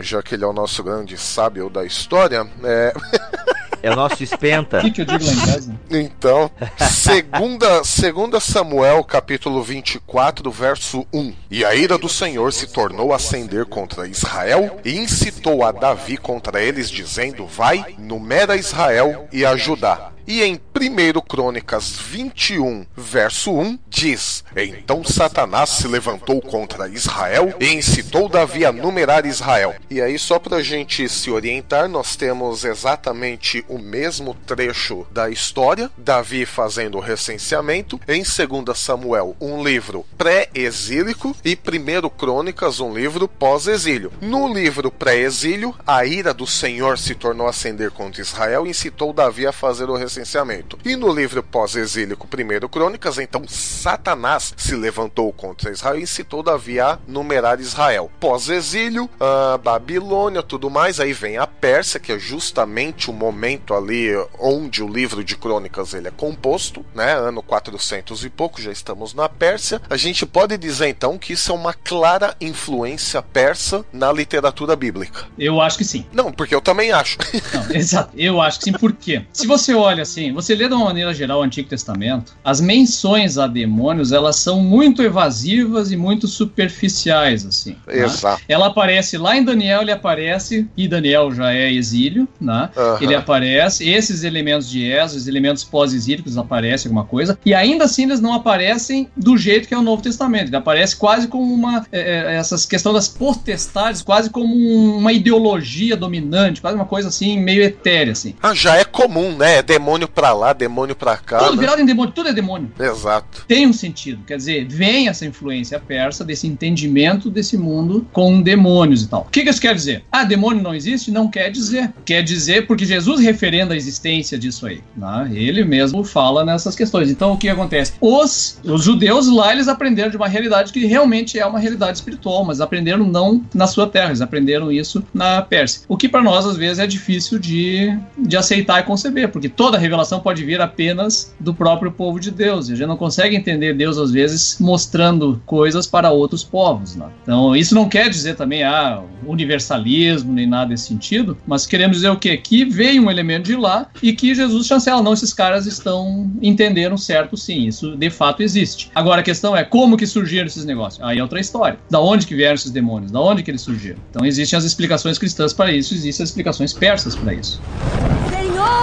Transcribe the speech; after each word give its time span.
já 0.00 0.22
que 0.22 0.34
ele 0.34 0.44
é 0.44 0.46
o 0.46 0.52
nosso 0.52 0.82
grande 0.82 1.18
sábio 1.18 1.68
da 1.68 1.84
história. 1.84 2.46
É... 2.62 2.92
É 3.82 3.90
o 3.90 3.96
nosso 3.96 4.22
espenta. 4.22 4.78
O 4.78 4.80
que, 4.82 4.90
que 4.90 5.00
eu 5.02 5.04
digo 5.04 5.24
lá 5.24 5.32
em 5.32 5.40
casa? 5.40 5.80
Então, 5.90 6.50
segunda, 6.78 7.84
segunda 7.84 8.40
Samuel, 8.40 9.02
capítulo 9.04 9.62
24, 9.62 10.50
verso 10.50 11.06
1. 11.12 11.32
E 11.50 11.64
a 11.64 11.74
ira 11.74 11.96
do 11.96 12.08
Senhor 12.08 12.52
se 12.52 12.66
tornou 12.66 13.12
acender 13.12 13.64
contra 13.66 14.08
Israel 14.08 14.78
e 14.84 14.98
incitou 14.98 15.64
a 15.64 15.72
Davi 15.72 16.16
contra 16.16 16.62
eles, 16.62 16.90
dizendo: 16.90 17.46
Vai, 17.46 17.94
numera 17.98 18.56
Israel 18.56 19.28
e 19.32 19.44
a 19.44 19.56
Judá 19.56 20.12
e 20.28 20.42
em 20.42 20.60
1 20.78 21.20
Crônicas 21.22 21.98
21, 21.98 22.84
verso 22.94 23.50
1, 23.50 23.78
diz: 23.88 24.44
Então 24.54 25.02
Satanás 25.02 25.70
se 25.70 25.88
levantou 25.88 26.42
contra 26.42 26.86
Israel 26.86 27.54
e 27.58 27.72
incitou 27.72 28.28
Davi 28.28 28.66
a 28.66 28.70
numerar 28.70 29.24
Israel. 29.24 29.74
E 29.88 30.02
aí, 30.02 30.18
só 30.18 30.38
para 30.38 30.58
a 30.58 30.62
gente 30.62 31.08
se 31.08 31.30
orientar, 31.30 31.88
nós 31.88 32.14
temos 32.14 32.62
exatamente 32.62 33.64
o 33.68 33.78
mesmo 33.78 34.34
trecho 34.46 35.06
da 35.10 35.30
história: 35.30 35.90
Davi 35.96 36.44
fazendo 36.44 36.98
o 36.98 37.00
recenseamento, 37.00 37.98
em 38.06 38.22
2 38.22 38.78
Samuel, 38.78 39.34
um 39.40 39.64
livro 39.64 40.04
pré-exílico, 40.18 41.34
e 41.42 41.56
1 41.56 42.08
Crônicas, 42.10 42.80
um 42.80 42.92
livro 42.92 43.26
pós-exílio. 43.26 44.12
No 44.20 44.52
livro 44.52 44.90
pré-exílio, 44.90 45.74
a 45.86 46.04
ira 46.04 46.34
do 46.34 46.46
Senhor 46.46 46.98
se 46.98 47.14
tornou 47.14 47.48
ascender 47.48 47.90
contra 47.90 48.20
Israel 48.20 48.66
e 48.66 48.70
incitou 48.70 49.14
Davi 49.14 49.46
a 49.46 49.52
fazer 49.52 49.88
o 49.88 49.96
recenseamento 49.96 50.17
licenciamento. 50.18 50.78
E 50.84 50.96
no 50.96 51.12
livro 51.12 51.42
pós-exílico, 51.42 52.26
primeiro 52.26 52.68
Crônicas, 52.68 53.18
então 53.18 53.42
Satanás 53.46 54.52
se 54.56 54.74
levantou 54.74 55.32
contra 55.32 55.70
Israel 55.70 55.98
e 55.98 56.02
incitou 56.02 56.42
Davi 56.42 56.80
a 56.80 56.98
numerar 57.06 57.60
Israel. 57.60 58.10
Pós-exílio, 58.18 59.08
a 59.20 59.58
Babilônia, 59.58 60.42
tudo 60.42 60.68
mais, 60.68 60.98
aí 61.00 61.12
vem 61.12 61.38
a 61.38 61.46
Pérsia, 61.46 62.00
que 62.00 62.12
é 62.12 62.18
justamente 62.18 63.10
o 63.10 63.12
momento 63.12 63.74
ali 63.74 64.08
onde 64.38 64.82
o 64.82 64.88
livro 64.88 65.22
de 65.22 65.36
Crônicas 65.36 65.94
ele 65.94 66.08
é 66.08 66.12
composto, 66.12 66.84
né? 66.94 67.12
Ano 67.12 67.42
400 67.42 68.24
e 68.24 68.30
pouco, 68.30 68.60
já 68.60 68.72
estamos 68.72 69.14
na 69.14 69.28
Pérsia. 69.28 69.80
A 69.88 69.96
gente 69.96 70.26
pode 70.26 70.56
dizer 70.58 70.88
então 70.88 71.18
que 71.18 71.32
isso 71.32 71.52
é 71.52 71.54
uma 71.54 71.72
clara 71.72 72.34
influência 72.40 73.22
persa 73.22 73.84
na 73.92 74.12
literatura 74.12 74.74
bíblica. 74.74 75.26
Eu 75.38 75.60
acho 75.60 75.78
que 75.78 75.84
sim. 75.84 76.06
Não, 76.12 76.32
porque 76.32 76.54
eu 76.54 76.60
também 76.60 76.90
acho. 76.90 77.18
Não, 77.52 77.74
exato. 77.74 78.10
Eu 78.16 78.40
acho 78.40 78.58
que 78.58 78.64
sim, 78.64 78.72
por 78.72 78.92
quê? 78.92 79.24
Se 79.32 79.46
você 79.46 79.74
olha 79.74 80.04
assim, 80.10 80.32
você 80.32 80.54
lê 80.54 80.68
de 80.68 80.74
uma 80.74 80.86
maneira 80.86 81.12
geral 81.14 81.40
o 81.40 81.42
Antigo 81.42 81.68
Testamento, 81.68 82.34
as 82.44 82.60
menções 82.60 83.38
a 83.38 83.46
demônios, 83.46 84.12
elas 84.12 84.36
são 84.36 84.60
muito 84.60 85.02
evasivas 85.02 85.92
e 85.92 85.96
muito 85.96 86.26
superficiais, 86.26 87.46
assim. 87.46 87.76
Né? 87.86 88.04
Exato. 88.04 88.42
Ela 88.48 88.66
aparece 88.68 89.16
lá 89.16 89.36
em 89.36 89.44
Daniel, 89.44 89.82
ele 89.82 89.92
aparece, 89.92 90.68
e 90.76 90.88
Daniel 90.88 91.32
já 91.32 91.52
é 91.52 91.72
exílio, 91.72 92.28
né? 92.40 92.70
Uhum. 92.76 93.02
Ele 93.02 93.14
aparece, 93.14 93.88
esses 93.88 94.24
elementos 94.24 94.68
de 94.68 94.88
os 94.98 95.28
elementos 95.28 95.64
pós-exílicos 95.64 96.38
aparecem 96.38 96.88
alguma 96.88 97.04
coisa, 97.04 97.38
e 97.44 97.54
ainda 97.54 97.84
assim 97.84 98.04
eles 98.04 98.20
não 98.20 98.32
aparecem 98.32 99.08
do 99.16 99.36
jeito 99.36 99.68
que 99.68 99.74
é 99.74 99.78
o 99.78 99.82
Novo 99.82 100.02
Testamento. 100.02 100.48
Ele 100.48 100.56
aparece 100.56 100.96
quase 100.96 101.28
como 101.28 101.52
uma, 101.52 101.86
é, 101.92 102.00
é 102.00 102.34
essas 102.36 102.64
questões 102.64 102.94
das 102.94 103.08
potestades, 103.08 104.02
quase 104.02 104.30
como 104.30 104.54
uma 104.54 105.12
ideologia 105.12 105.96
dominante, 105.96 106.60
quase 106.60 106.76
uma 106.76 106.86
coisa 106.86 107.08
assim, 107.08 107.38
meio 107.38 107.62
etérea, 107.62 108.12
assim. 108.12 108.34
Ah, 108.42 108.54
já 108.54 108.76
é 108.76 108.84
comum, 108.84 109.36
né? 109.36 109.62
Demônio 109.62 109.87
demônio 109.88 110.08
pra 110.08 110.32
lá, 110.34 110.52
demônio 110.52 110.94
pra 110.94 111.16
cá. 111.16 111.38
Tudo 111.38 111.56
né? 111.56 111.60
virado 111.60 111.80
em 111.80 111.86
demônio, 111.86 112.12
tudo 112.12 112.28
é 112.28 112.32
demônio. 112.32 112.70
Exato. 112.78 113.44
Tem 113.48 113.66
um 113.66 113.72
sentido. 113.72 114.22
Quer 114.26 114.36
dizer, 114.36 114.68
vem 114.68 115.08
essa 115.08 115.24
influência 115.24 115.80
persa 115.80 116.24
desse 116.24 116.46
entendimento 116.46 117.30
desse 117.30 117.56
mundo 117.56 118.06
com 118.12 118.42
demônios 118.42 119.02
e 119.02 119.08
tal. 119.08 119.22
O 119.22 119.30
que, 119.30 119.42
que 119.42 119.50
isso 119.50 119.60
quer 119.60 119.74
dizer? 119.74 120.04
Ah, 120.12 120.24
demônio 120.24 120.62
não 120.62 120.74
existe? 120.74 121.10
Não 121.10 121.28
quer 121.28 121.50
dizer. 121.50 121.92
Quer 122.04 122.22
dizer 122.22 122.66
porque 122.66 122.84
Jesus 122.84 123.20
referenda 123.20 123.72
a 123.72 123.76
existência 123.76 124.38
disso 124.38 124.66
aí. 124.66 124.82
Né? 124.94 125.30
Ele 125.32 125.64
mesmo 125.64 126.04
fala 126.04 126.44
nessas 126.44 126.76
questões. 126.76 127.10
Então 127.10 127.32
o 127.32 127.38
que 127.38 127.48
acontece? 127.48 127.94
Os, 128.00 128.60
os 128.64 128.84
judeus 128.84 129.28
lá, 129.28 129.52
eles 129.52 129.68
aprenderam 129.68 130.10
de 130.10 130.16
uma 130.16 130.28
realidade 130.28 130.72
que 130.72 130.84
realmente 130.84 131.38
é 131.38 131.46
uma 131.46 131.58
realidade 131.58 131.98
espiritual, 131.98 132.44
mas 132.44 132.60
aprenderam 132.60 133.06
não 133.06 133.42
na 133.54 133.66
sua 133.66 133.86
terra, 133.86 134.08
eles 134.08 134.20
aprenderam 134.20 134.70
isso 134.70 135.02
na 135.14 135.40
Pérsia. 135.40 135.82
O 135.88 135.96
que 135.96 136.08
para 136.08 136.22
nós 136.22 136.44
às 136.44 136.56
vezes 136.56 136.78
é 136.78 136.86
difícil 136.86 137.38
de, 137.38 137.96
de 138.18 138.36
aceitar 138.36 138.80
e 138.80 138.82
conceber, 138.82 139.28
porque 139.30 139.48
toda 139.48 139.77
revelação 139.78 140.20
pode 140.20 140.44
vir 140.44 140.60
apenas 140.60 141.34
do 141.38 141.54
próprio 141.54 141.90
povo 141.90 142.18
de 142.18 142.30
Deus. 142.30 142.68
E 142.68 142.72
a 142.72 142.76
gente 142.76 142.86
não 142.86 142.96
consegue 142.96 143.36
entender 143.36 143.74
Deus, 143.74 143.98
às 143.98 144.10
vezes, 144.10 144.58
mostrando 144.60 145.40
coisas 145.46 145.86
para 145.86 146.10
outros 146.10 146.44
povos. 146.44 146.96
Né? 146.96 147.06
Então, 147.22 147.54
isso 147.56 147.74
não 147.74 147.88
quer 147.88 148.08
dizer 148.08 148.36
também 148.36 148.62
ah, 148.62 149.02
universalismo 149.26 150.32
nem 150.32 150.46
nada 150.46 150.70
desse 150.70 150.86
sentido, 150.86 151.36
mas 151.46 151.66
queremos 151.66 151.98
dizer 151.98 152.10
o 152.10 152.16
quê? 152.16 152.36
Que 152.36 152.64
veio 152.64 153.02
um 153.02 153.10
elemento 153.10 153.46
de 153.46 153.56
lá 153.56 153.86
e 154.02 154.12
que 154.12 154.34
Jesus 154.34 154.66
chancela. 154.66 155.02
Não, 155.02 155.12
esses 155.12 155.32
caras 155.32 155.66
estão 155.66 156.30
entenderam 156.42 156.96
certo, 156.96 157.36
sim. 157.36 157.66
Isso 157.66 157.96
de 157.96 158.10
fato 158.10 158.42
existe. 158.42 158.90
Agora 158.94 159.20
a 159.20 159.24
questão 159.24 159.56
é 159.56 159.64
como 159.64 159.96
que 159.96 160.06
surgiram 160.06 160.46
esses 160.46 160.64
negócios? 160.64 161.02
Aí 161.04 161.18
é 161.18 161.22
outra 161.22 161.40
história. 161.40 161.78
Da 161.90 162.00
onde 162.00 162.26
que 162.26 162.34
vieram 162.34 162.54
esses 162.54 162.70
demônios? 162.70 163.10
Da 163.10 163.20
onde 163.20 163.42
que 163.42 163.50
eles 163.50 163.62
surgiram? 163.62 163.98
Então 164.10 164.24
existem 164.24 164.56
as 164.56 164.64
explicações 164.64 165.18
cristãs 165.18 165.52
para 165.52 165.72
isso, 165.72 165.94
existem 165.94 166.24
as 166.24 166.30
explicações 166.30 166.72
persas 166.72 167.14
para 167.14 167.34
isso. 167.34 167.60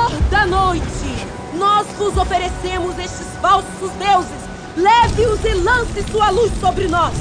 Senhor 0.05 0.21
da 0.29 0.45
noite, 0.45 1.27
nós 1.55 1.87
vos 1.97 2.15
oferecemos 2.15 2.97
estes 2.99 3.27
falsos 3.41 3.91
deuses. 3.97 4.45
Leve-os 4.77 5.43
e 5.43 5.53
lance 5.53 6.03
sua 6.11 6.29
luz 6.29 6.51
sobre 6.59 6.87
nós 6.87 7.13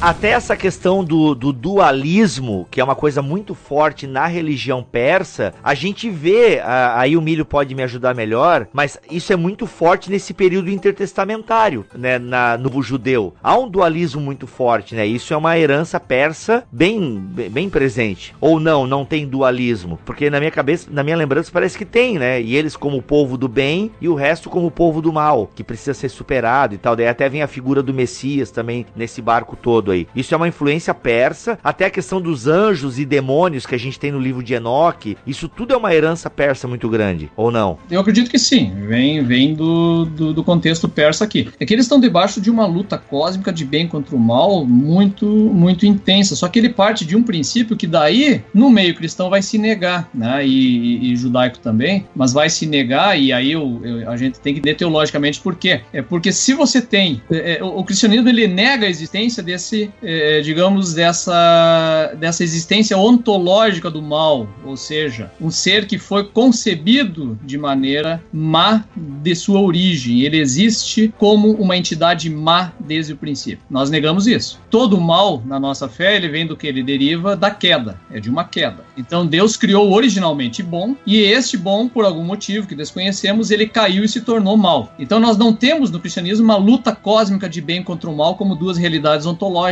até 0.00 0.30
essa 0.30 0.56
questão 0.56 1.02
do, 1.02 1.34
do, 1.34 1.52
dualismo, 1.52 2.66
que 2.70 2.80
é 2.80 2.84
uma 2.84 2.94
coisa 2.94 3.22
muito 3.22 3.54
forte 3.54 4.06
na 4.06 4.26
religião 4.26 4.82
persa, 4.82 5.54
a 5.62 5.74
gente 5.74 6.10
vê, 6.10 6.60
a, 6.60 7.00
aí 7.00 7.16
o 7.16 7.22
Milho 7.22 7.44
pode 7.44 7.74
me 7.74 7.82
ajudar 7.82 8.14
melhor, 8.14 8.68
mas 8.72 8.98
isso 9.10 9.32
é 9.32 9.36
muito 9.36 9.66
forte 9.66 10.10
nesse 10.10 10.34
período 10.34 10.70
intertestamentário, 10.70 11.86
né, 11.94 12.18
na, 12.18 12.58
no 12.58 12.82
judeu. 12.82 13.34
Há 13.42 13.56
um 13.56 13.68
dualismo 13.68 14.20
muito 14.20 14.46
forte, 14.46 14.94
né? 14.94 15.06
Isso 15.06 15.32
é 15.32 15.36
uma 15.36 15.58
herança 15.58 15.98
persa 15.98 16.64
bem, 16.70 17.18
bem, 17.50 17.70
presente. 17.70 18.34
Ou 18.40 18.60
não, 18.60 18.86
não 18.86 19.04
tem 19.04 19.26
dualismo, 19.26 19.98
porque 20.04 20.28
na 20.28 20.38
minha 20.38 20.50
cabeça, 20.50 20.88
na 20.90 21.02
minha 21.02 21.16
lembrança 21.16 21.50
parece 21.50 21.78
que 21.78 21.84
tem, 21.84 22.18
né? 22.18 22.40
E 22.40 22.54
eles 22.54 22.76
como 22.76 22.98
o 22.98 23.02
povo 23.02 23.38
do 23.38 23.48
bem 23.48 23.90
e 24.00 24.08
o 24.08 24.14
resto 24.14 24.50
como 24.50 24.66
o 24.66 24.70
povo 24.70 25.00
do 25.00 25.12
mal, 25.12 25.50
que 25.54 25.64
precisa 25.64 25.94
ser 25.94 26.10
superado 26.10 26.74
e 26.74 26.78
tal. 26.78 26.94
Daí 26.94 27.08
até 27.08 27.28
vem 27.28 27.42
a 27.42 27.48
figura 27.48 27.82
do 27.82 27.94
Messias 27.94 28.50
também 28.50 28.86
nesse 28.94 29.22
barco 29.22 29.56
todo 29.56 29.85
todo 29.86 29.92
aí. 29.92 30.08
Isso 30.14 30.34
é 30.34 30.36
uma 30.36 30.48
influência 30.48 30.92
persa, 30.92 31.58
até 31.62 31.86
a 31.86 31.90
questão 31.90 32.20
dos 32.20 32.46
anjos 32.48 32.98
e 32.98 33.04
demônios 33.04 33.64
que 33.64 33.74
a 33.74 33.78
gente 33.78 33.98
tem 33.98 34.10
no 34.10 34.18
livro 34.18 34.42
de 34.42 34.54
Enoque, 34.54 35.16
isso 35.26 35.48
tudo 35.48 35.72
é 35.72 35.76
uma 35.76 35.94
herança 35.94 36.28
persa 36.28 36.66
muito 36.66 36.88
grande, 36.88 37.30
ou 37.36 37.50
não? 37.50 37.78
Eu 37.90 38.00
acredito 38.00 38.30
que 38.30 38.38
sim, 38.38 38.72
vem, 38.88 39.22
vem 39.22 39.54
do, 39.54 40.04
do, 40.04 40.34
do 40.34 40.44
contexto 40.44 40.88
persa 40.88 41.24
aqui. 41.24 41.48
É 41.60 41.64
que 41.64 41.72
eles 41.72 41.84
estão 41.84 42.00
debaixo 42.00 42.40
de 42.40 42.50
uma 42.50 42.66
luta 42.66 42.98
cósmica 42.98 43.52
de 43.52 43.64
bem 43.64 43.86
contra 43.86 44.16
o 44.16 44.18
mal 44.18 44.64
muito, 44.66 45.26
muito 45.26 45.86
intensa, 45.86 46.34
só 46.34 46.48
que 46.48 46.58
ele 46.58 46.70
parte 46.70 47.04
de 47.04 47.16
um 47.16 47.22
princípio 47.22 47.76
que 47.76 47.86
daí, 47.86 48.42
no 48.52 48.68
meio 48.68 48.94
cristão, 48.94 49.30
vai 49.30 49.42
se 49.42 49.56
negar, 49.58 50.08
né, 50.12 50.44
e, 50.46 50.50
e, 50.50 51.12
e 51.12 51.16
judaico 51.16 51.58
também, 51.58 52.06
mas 52.14 52.32
vai 52.32 52.50
se 52.50 52.66
negar, 52.66 53.18
e 53.18 53.32
aí 53.32 53.52
eu, 53.52 53.80
eu, 53.84 54.10
a 54.10 54.16
gente 54.16 54.40
tem 54.40 54.54
que 54.54 54.60
ver 54.60 54.74
teologicamente 54.74 55.40
por 55.40 55.54
quê. 55.54 55.82
É 55.92 56.02
porque 56.02 56.32
se 56.32 56.54
você 56.54 56.80
tem, 56.80 57.22
é, 57.30 57.58
é 57.58 57.64
o, 57.64 57.78
o 57.78 57.84
cristianismo 57.84 58.28
ele 58.28 58.46
nega 58.48 58.86
a 58.86 58.88
existência 58.88 59.42
desse 59.42 59.75
é, 60.02 60.40
digamos, 60.40 60.94
dessa, 60.94 62.14
dessa 62.18 62.42
existência 62.42 62.96
ontológica 62.96 63.90
do 63.90 64.02
mal, 64.02 64.48
ou 64.64 64.76
seja, 64.76 65.30
um 65.40 65.50
ser 65.50 65.86
que 65.86 65.98
foi 65.98 66.24
concebido 66.24 67.38
de 67.44 67.58
maneira 67.58 68.22
má 68.32 68.84
de 68.96 69.34
sua 69.34 69.60
origem. 69.60 70.22
Ele 70.22 70.38
existe 70.38 71.12
como 71.18 71.52
uma 71.52 71.76
entidade 71.76 72.30
má 72.30 72.72
desde 72.80 73.12
o 73.12 73.16
princípio. 73.16 73.64
Nós 73.70 73.90
negamos 73.90 74.26
isso. 74.26 74.60
Todo 74.70 75.00
mal 75.00 75.42
na 75.44 75.58
nossa 75.58 75.88
fé, 75.88 76.16
ele 76.16 76.28
vem 76.28 76.46
do 76.46 76.56
que? 76.56 76.66
Ele 76.66 76.82
deriva 76.82 77.36
da 77.36 77.50
queda, 77.50 77.98
é 78.10 78.20
de 78.20 78.30
uma 78.30 78.44
queda. 78.44 78.84
Então 78.96 79.26
Deus 79.26 79.56
criou 79.56 79.92
originalmente 79.92 80.62
bom, 80.62 80.96
e 81.06 81.18
este 81.18 81.56
bom, 81.56 81.88
por 81.88 82.04
algum 82.04 82.24
motivo 82.24 82.66
que 82.66 82.74
desconhecemos, 82.74 83.50
ele 83.50 83.66
caiu 83.66 84.04
e 84.04 84.08
se 84.08 84.20
tornou 84.20 84.56
mal. 84.56 84.92
Então 84.98 85.20
nós 85.20 85.36
não 85.36 85.52
temos 85.52 85.90
no 85.90 86.00
cristianismo 86.00 86.44
uma 86.44 86.56
luta 86.56 86.94
cósmica 86.94 87.48
de 87.48 87.60
bem 87.60 87.82
contra 87.82 88.08
o 88.08 88.16
mal 88.16 88.36
como 88.36 88.54
duas 88.54 88.76
realidades 88.76 89.26
ontológicas 89.26 89.65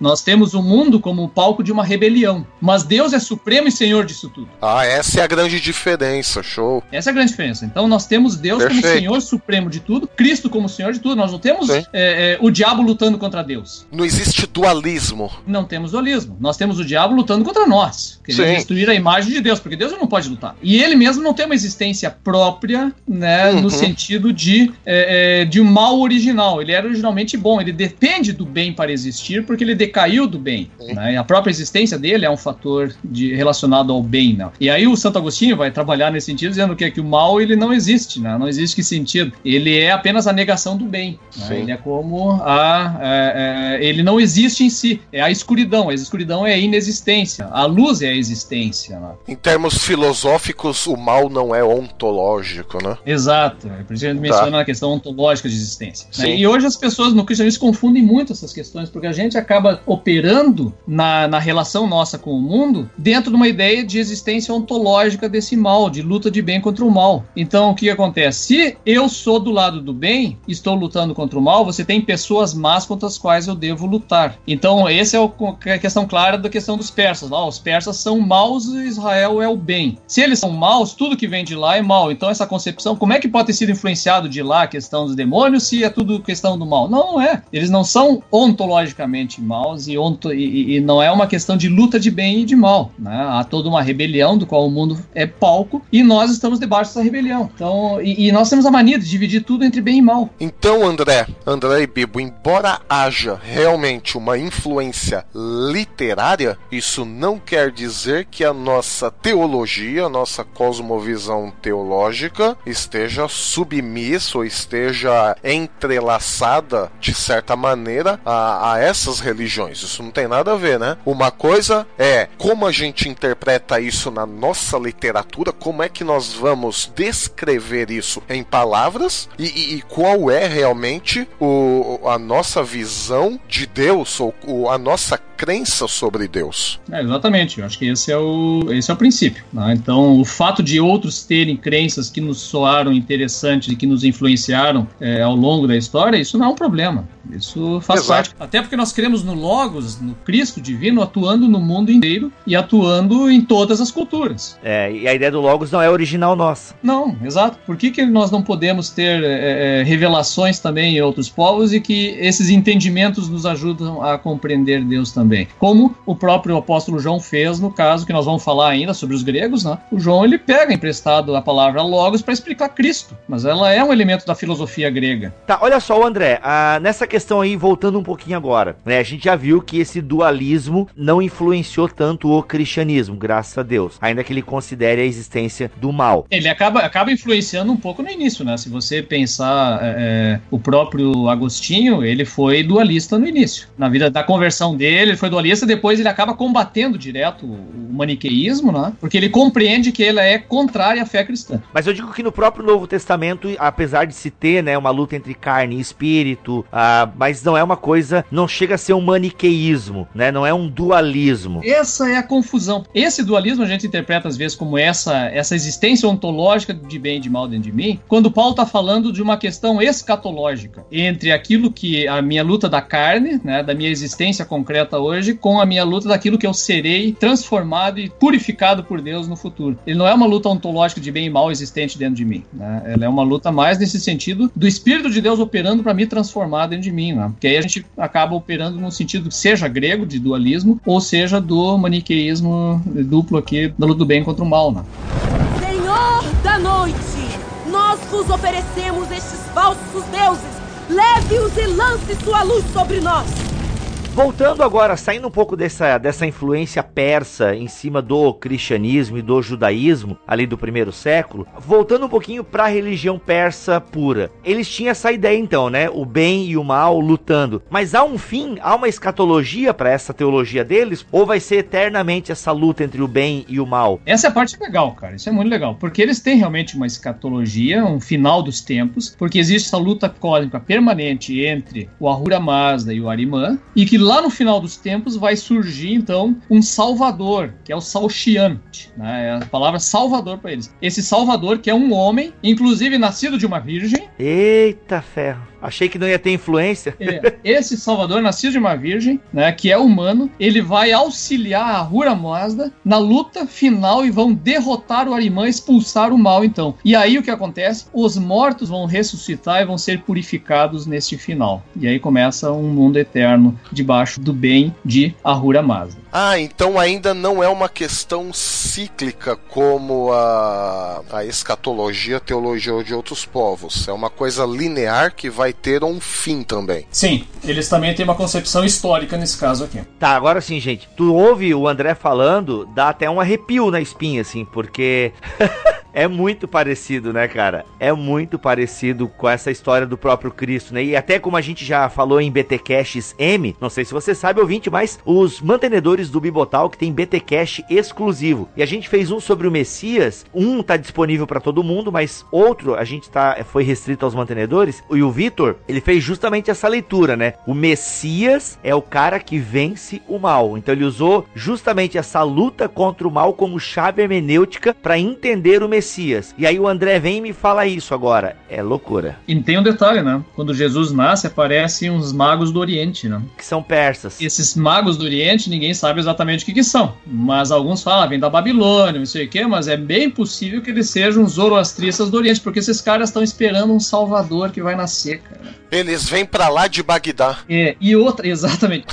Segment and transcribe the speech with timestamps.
[0.00, 3.72] Nós temos o mundo como o palco de uma rebelião, mas Deus é supremo e
[3.72, 4.48] senhor disso tudo.
[4.60, 6.82] Ah, essa é a grande diferença, show.
[6.90, 7.64] Essa é a grande diferença.
[7.64, 8.82] Então nós temos Deus Perfeito.
[8.82, 11.16] como senhor supremo de tudo, Cristo como senhor de tudo.
[11.16, 13.86] Nós não temos é, é, o diabo lutando contra Deus.
[13.90, 15.30] Não existe dualismo.
[15.46, 16.36] Não temos dualismo.
[16.40, 18.54] Nós temos o diabo lutando contra nós, querendo Sim.
[18.54, 20.56] destruir a imagem de Deus, porque Deus não pode lutar.
[20.62, 23.62] E ele mesmo não tem uma existência própria, né, uhum.
[23.62, 26.60] no sentido de, é, é, de um mal original.
[26.60, 30.38] Ele era originalmente bom, ele depende do bem para existir existir porque ele decaiu do
[30.38, 30.70] bem.
[30.80, 31.16] Né?
[31.16, 34.34] a própria existência dele é um fator de, relacionado ao bem.
[34.34, 34.50] Né?
[34.60, 37.54] E aí o Santo Agostinho vai trabalhar nesse sentido, dizendo que, que o mal ele
[37.54, 38.36] não existe, né?
[38.36, 39.32] não existe que sentido.
[39.44, 41.18] Ele é apenas a negação do bem.
[41.36, 41.60] Né?
[41.60, 42.98] Ele é como a.
[43.00, 45.88] É, é, ele não existe em si, é a escuridão.
[45.88, 47.46] A escuridão é a inexistência.
[47.46, 48.98] A luz é a existência.
[48.98, 49.12] Né?
[49.28, 52.96] Em termos filosóficos, o mal não é ontológico, né?
[53.06, 53.68] Exato.
[53.68, 54.22] É por isso a gente tá.
[54.22, 56.08] menciona a questão ontológica de existência.
[56.18, 56.36] Né?
[56.36, 60.74] E hoje as pessoas no cristianismo confundem muito essas questões, porque a gente acaba operando
[60.86, 65.56] na, na relação nossa com o mundo dentro de uma ideia de existência ontológica desse
[65.56, 67.24] mal, de luta de bem contra o mal.
[67.36, 68.46] Então, o que acontece?
[68.46, 72.54] Se eu sou do lado do bem, estou lutando contra o mal, você tem pessoas
[72.54, 74.38] más contra as quais eu devo lutar.
[74.46, 77.30] Então, essa é a questão clara da questão dos persas.
[77.30, 79.98] Lá, os persas são maus e Israel é o bem.
[80.06, 82.10] Se eles são maus, tudo que vem de lá é mal.
[82.10, 85.14] Então, essa concepção, como é que pode ter sido influenciado de lá a questão dos
[85.14, 86.88] demônios se é tudo questão do mal?
[86.88, 87.42] Não, não é.
[87.52, 89.01] Eles não são ontologicamente
[89.40, 92.56] maus e, onto, e, e não é uma questão de luta de bem e de
[92.56, 92.92] mal.
[92.98, 93.14] Né?
[93.28, 97.02] Há toda uma rebelião do qual o mundo é palco e nós estamos debaixo dessa
[97.02, 97.50] rebelião.
[97.54, 100.30] Então, e, e nós temos a mania de dividir tudo entre bem e mal.
[100.40, 108.26] Então, André, André e Bibo, embora haja realmente uma influência literária, isso não quer dizer
[108.30, 117.56] que a nossa teologia, a nossa cosmovisão teológica esteja submissa ou esteja entrelaçada de certa
[117.56, 119.82] maneira a, a essas religiões.
[119.82, 120.96] Isso não tem nada a ver, né?
[121.04, 126.32] Uma coisa é como a gente interpreta isso na nossa literatura, como é que nós
[126.32, 133.40] vamos descrever isso em palavras e, e, e qual é realmente o, a nossa visão
[133.48, 136.78] de Deus ou a nossa crença sobre Deus.
[136.88, 139.42] É, exatamente, eu acho que esse é o, esse é o princípio.
[139.52, 139.74] Né?
[139.76, 144.86] Então, o fato de outros terem crenças que nos soaram interessantes e que nos influenciaram
[145.00, 147.08] é, ao longo da história, isso não é um problema.
[147.28, 148.30] Isso faz Exato.
[148.30, 148.34] parte.
[148.38, 153.28] Até porque nós cremos no Logos, no Cristo divino, atuando no mundo inteiro e atuando
[153.28, 154.56] em todas as culturas.
[154.62, 156.74] É, e a ideia do Logos não é original nossa.
[156.80, 157.58] Não, exato.
[157.66, 161.80] Por que, que nós não podemos ter é, é, revelações também em outros povos e
[161.80, 165.31] que esses entendimentos nos ajudam a compreender Deus também?
[165.58, 169.22] Como o próprio apóstolo João fez no caso que nós vamos falar ainda sobre os
[169.22, 169.78] gregos, né?
[169.90, 173.92] O João ele pega emprestado a palavra Logos para explicar Cristo, mas ela é um
[173.92, 175.34] elemento da filosofia grega.
[175.46, 178.98] Tá, olha só, André, ah, nessa questão aí, voltando um pouquinho agora, né?
[178.98, 183.96] A gente já viu que esse dualismo não influenciou tanto o cristianismo, graças a Deus,
[184.00, 186.26] ainda que ele considere a existência do mal.
[186.30, 188.56] Ele acaba, acaba influenciando um pouco no início, né?
[188.56, 193.68] Se você pensar é, é, o próprio Agostinho, ele foi dualista no início.
[193.76, 198.72] Na vida da conversão dele, ele foi dualista, depois ele acaba combatendo direto o maniqueísmo,
[198.72, 198.92] né?
[198.98, 201.62] Porque ele compreende que ela é contrária à fé cristã.
[201.72, 205.14] Mas eu digo que no próprio Novo Testamento, apesar de se ter, né, uma luta
[205.14, 209.00] entre carne e espírito, ah, mas não é uma coisa, não chega a ser um
[209.00, 210.32] maniqueísmo, né?
[210.32, 211.60] Não é um dualismo.
[211.62, 212.84] Essa é a confusão.
[212.92, 217.20] Esse dualismo a gente interpreta às vezes como essa, essa existência ontológica de bem e
[217.20, 221.70] de mal dentro de mim, quando Paulo está falando de uma questão escatológica entre aquilo
[221.70, 225.84] que a minha luta da carne, né, da minha existência concreta hoje, com a minha
[225.84, 229.78] luta daquilo que eu serei transformado e purificado por Deus no futuro.
[229.86, 232.44] Ele não é uma luta ontológica de bem e mal existente dentro de mim.
[232.52, 232.82] Né?
[232.86, 236.66] Ela é uma luta mais nesse sentido do Espírito de Deus operando para me transformar
[236.66, 237.28] dentro de mim, né?
[237.32, 241.76] Porque aí a gente acaba operando no sentido seja grego de dualismo ou seja do
[241.78, 244.84] maniqueísmo duplo aqui da luta do bem contra o mal, né?
[245.58, 246.96] Senhor da noite,
[247.70, 250.62] nós vos oferecemos estes falsos deuses.
[250.88, 253.51] Leve-os e lance sua luz sobre nós.
[254.14, 259.40] Voltando agora, saindo um pouco dessa, dessa influência persa em cima do cristianismo e do
[259.40, 264.30] judaísmo, ali do primeiro século, voltando um pouquinho para a religião persa pura.
[264.44, 265.88] Eles tinham essa ideia então, né?
[265.88, 267.62] O bem e o mal lutando.
[267.70, 271.06] Mas há um fim, há uma escatologia para essa teologia deles?
[271.10, 273.98] Ou vai ser eternamente essa luta entre o bem e o mal?
[274.04, 275.16] Essa é a parte legal, cara.
[275.16, 275.76] Isso é muito legal.
[275.76, 280.60] Porque eles têm realmente uma escatologia, um final dos tempos, porque existe essa luta cósmica
[280.60, 285.16] permanente entre o Ahura Mazda e o Arimã, e que lá no final dos tempos
[285.16, 289.28] vai surgir então um salvador, que é o Salchiante, né?
[289.28, 290.74] É a palavra salvador para eles.
[290.82, 294.08] Esse salvador que é um homem, inclusive nascido de uma virgem.
[294.18, 295.51] Eita ferro.
[295.62, 296.96] Achei que não ia ter influência.
[296.98, 301.88] É, esse Salvador, nascido de uma virgem, né, que é humano, ele vai auxiliar a
[301.88, 306.74] Hura Mazda na luta final e vão derrotar o Arimã, expulsar o mal, então.
[306.84, 307.86] E aí o que acontece?
[307.92, 311.64] Os mortos vão ressuscitar e vão ser purificados neste final.
[311.76, 316.01] E aí começa um mundo eterno debaixo do bem de Ahura Mazda.
[316.12, 322.92] Ah, então ainda não é uma questão cíclica como a, a escatologia, a teologia de
[322.92, 323.88] outros povos.
[323.88, 326.86] É uma coisa linear que vai ter um fim também.
[326.90, 329.80] Sim, eles também têm uma concepção histórica nesse caso aqui.
[329.98, 330.86] Tá, agora sim, gente.
[330.94, 335.12] Tu ouve o André falando, dá até um arrepio na espinha, assim, porque.
[335.92, 337.64] é muito parecido, né, cara?
[337.78, 340.82] É muito parecido com essa história do próprio Cristo, né?
[340.82, 344.40] E até como a gente já falou em BTcasts M, não sei se você sabe,
[344.40, 348.48] ouvinte, mas os mantenedores do Bibotal que tem BTcast exclusivo.
[348.56, 352.24] E a gente fez um sobre o Messias, um tá disponível para todo mundo, mas
[352.30, 354.82] outro a gente tá foi restrito aos mantenedores.
[354.90, 357.34] E o Vitor, ele fez justamente essa leitura, né?
[357.46, 360.56] O Messias é o cara que vence o mal.
[360.56, 365.68] Então ele usou justamente essa luta contra o mal como chave hermenêutica para entender o
[365.68, 366.34] Messias.
[366.38, 368.36] E aí o André vem e me fala isso agora.
[368.48, 369.16] É loucura.
[369.26, 370.22] E tem um detalhe, né?
[370.34, 373.20] Quando Jesus nasce, aparecem uns magos do Oriente, né?
[373.36, 374.20] Que são persas.
[374.20, 376.96] Esses magos do Oriente, ninguém sabe exatamente o que, que são.
[377.06, 380.62] Mas alguns falam, ah, vem da Babilônia, não sei o quê, mas é bem possível
[380.62, 384.74] que eles sejam zoroastristas do Oriente, porque esses caras estão esperando um salvador que vai
[384.74, 385.54] nascer, cara.
[385.70, 387.38] Eles vêm para lá de Bagdá.
[387.48, 388.86] É, e outra, exatamente.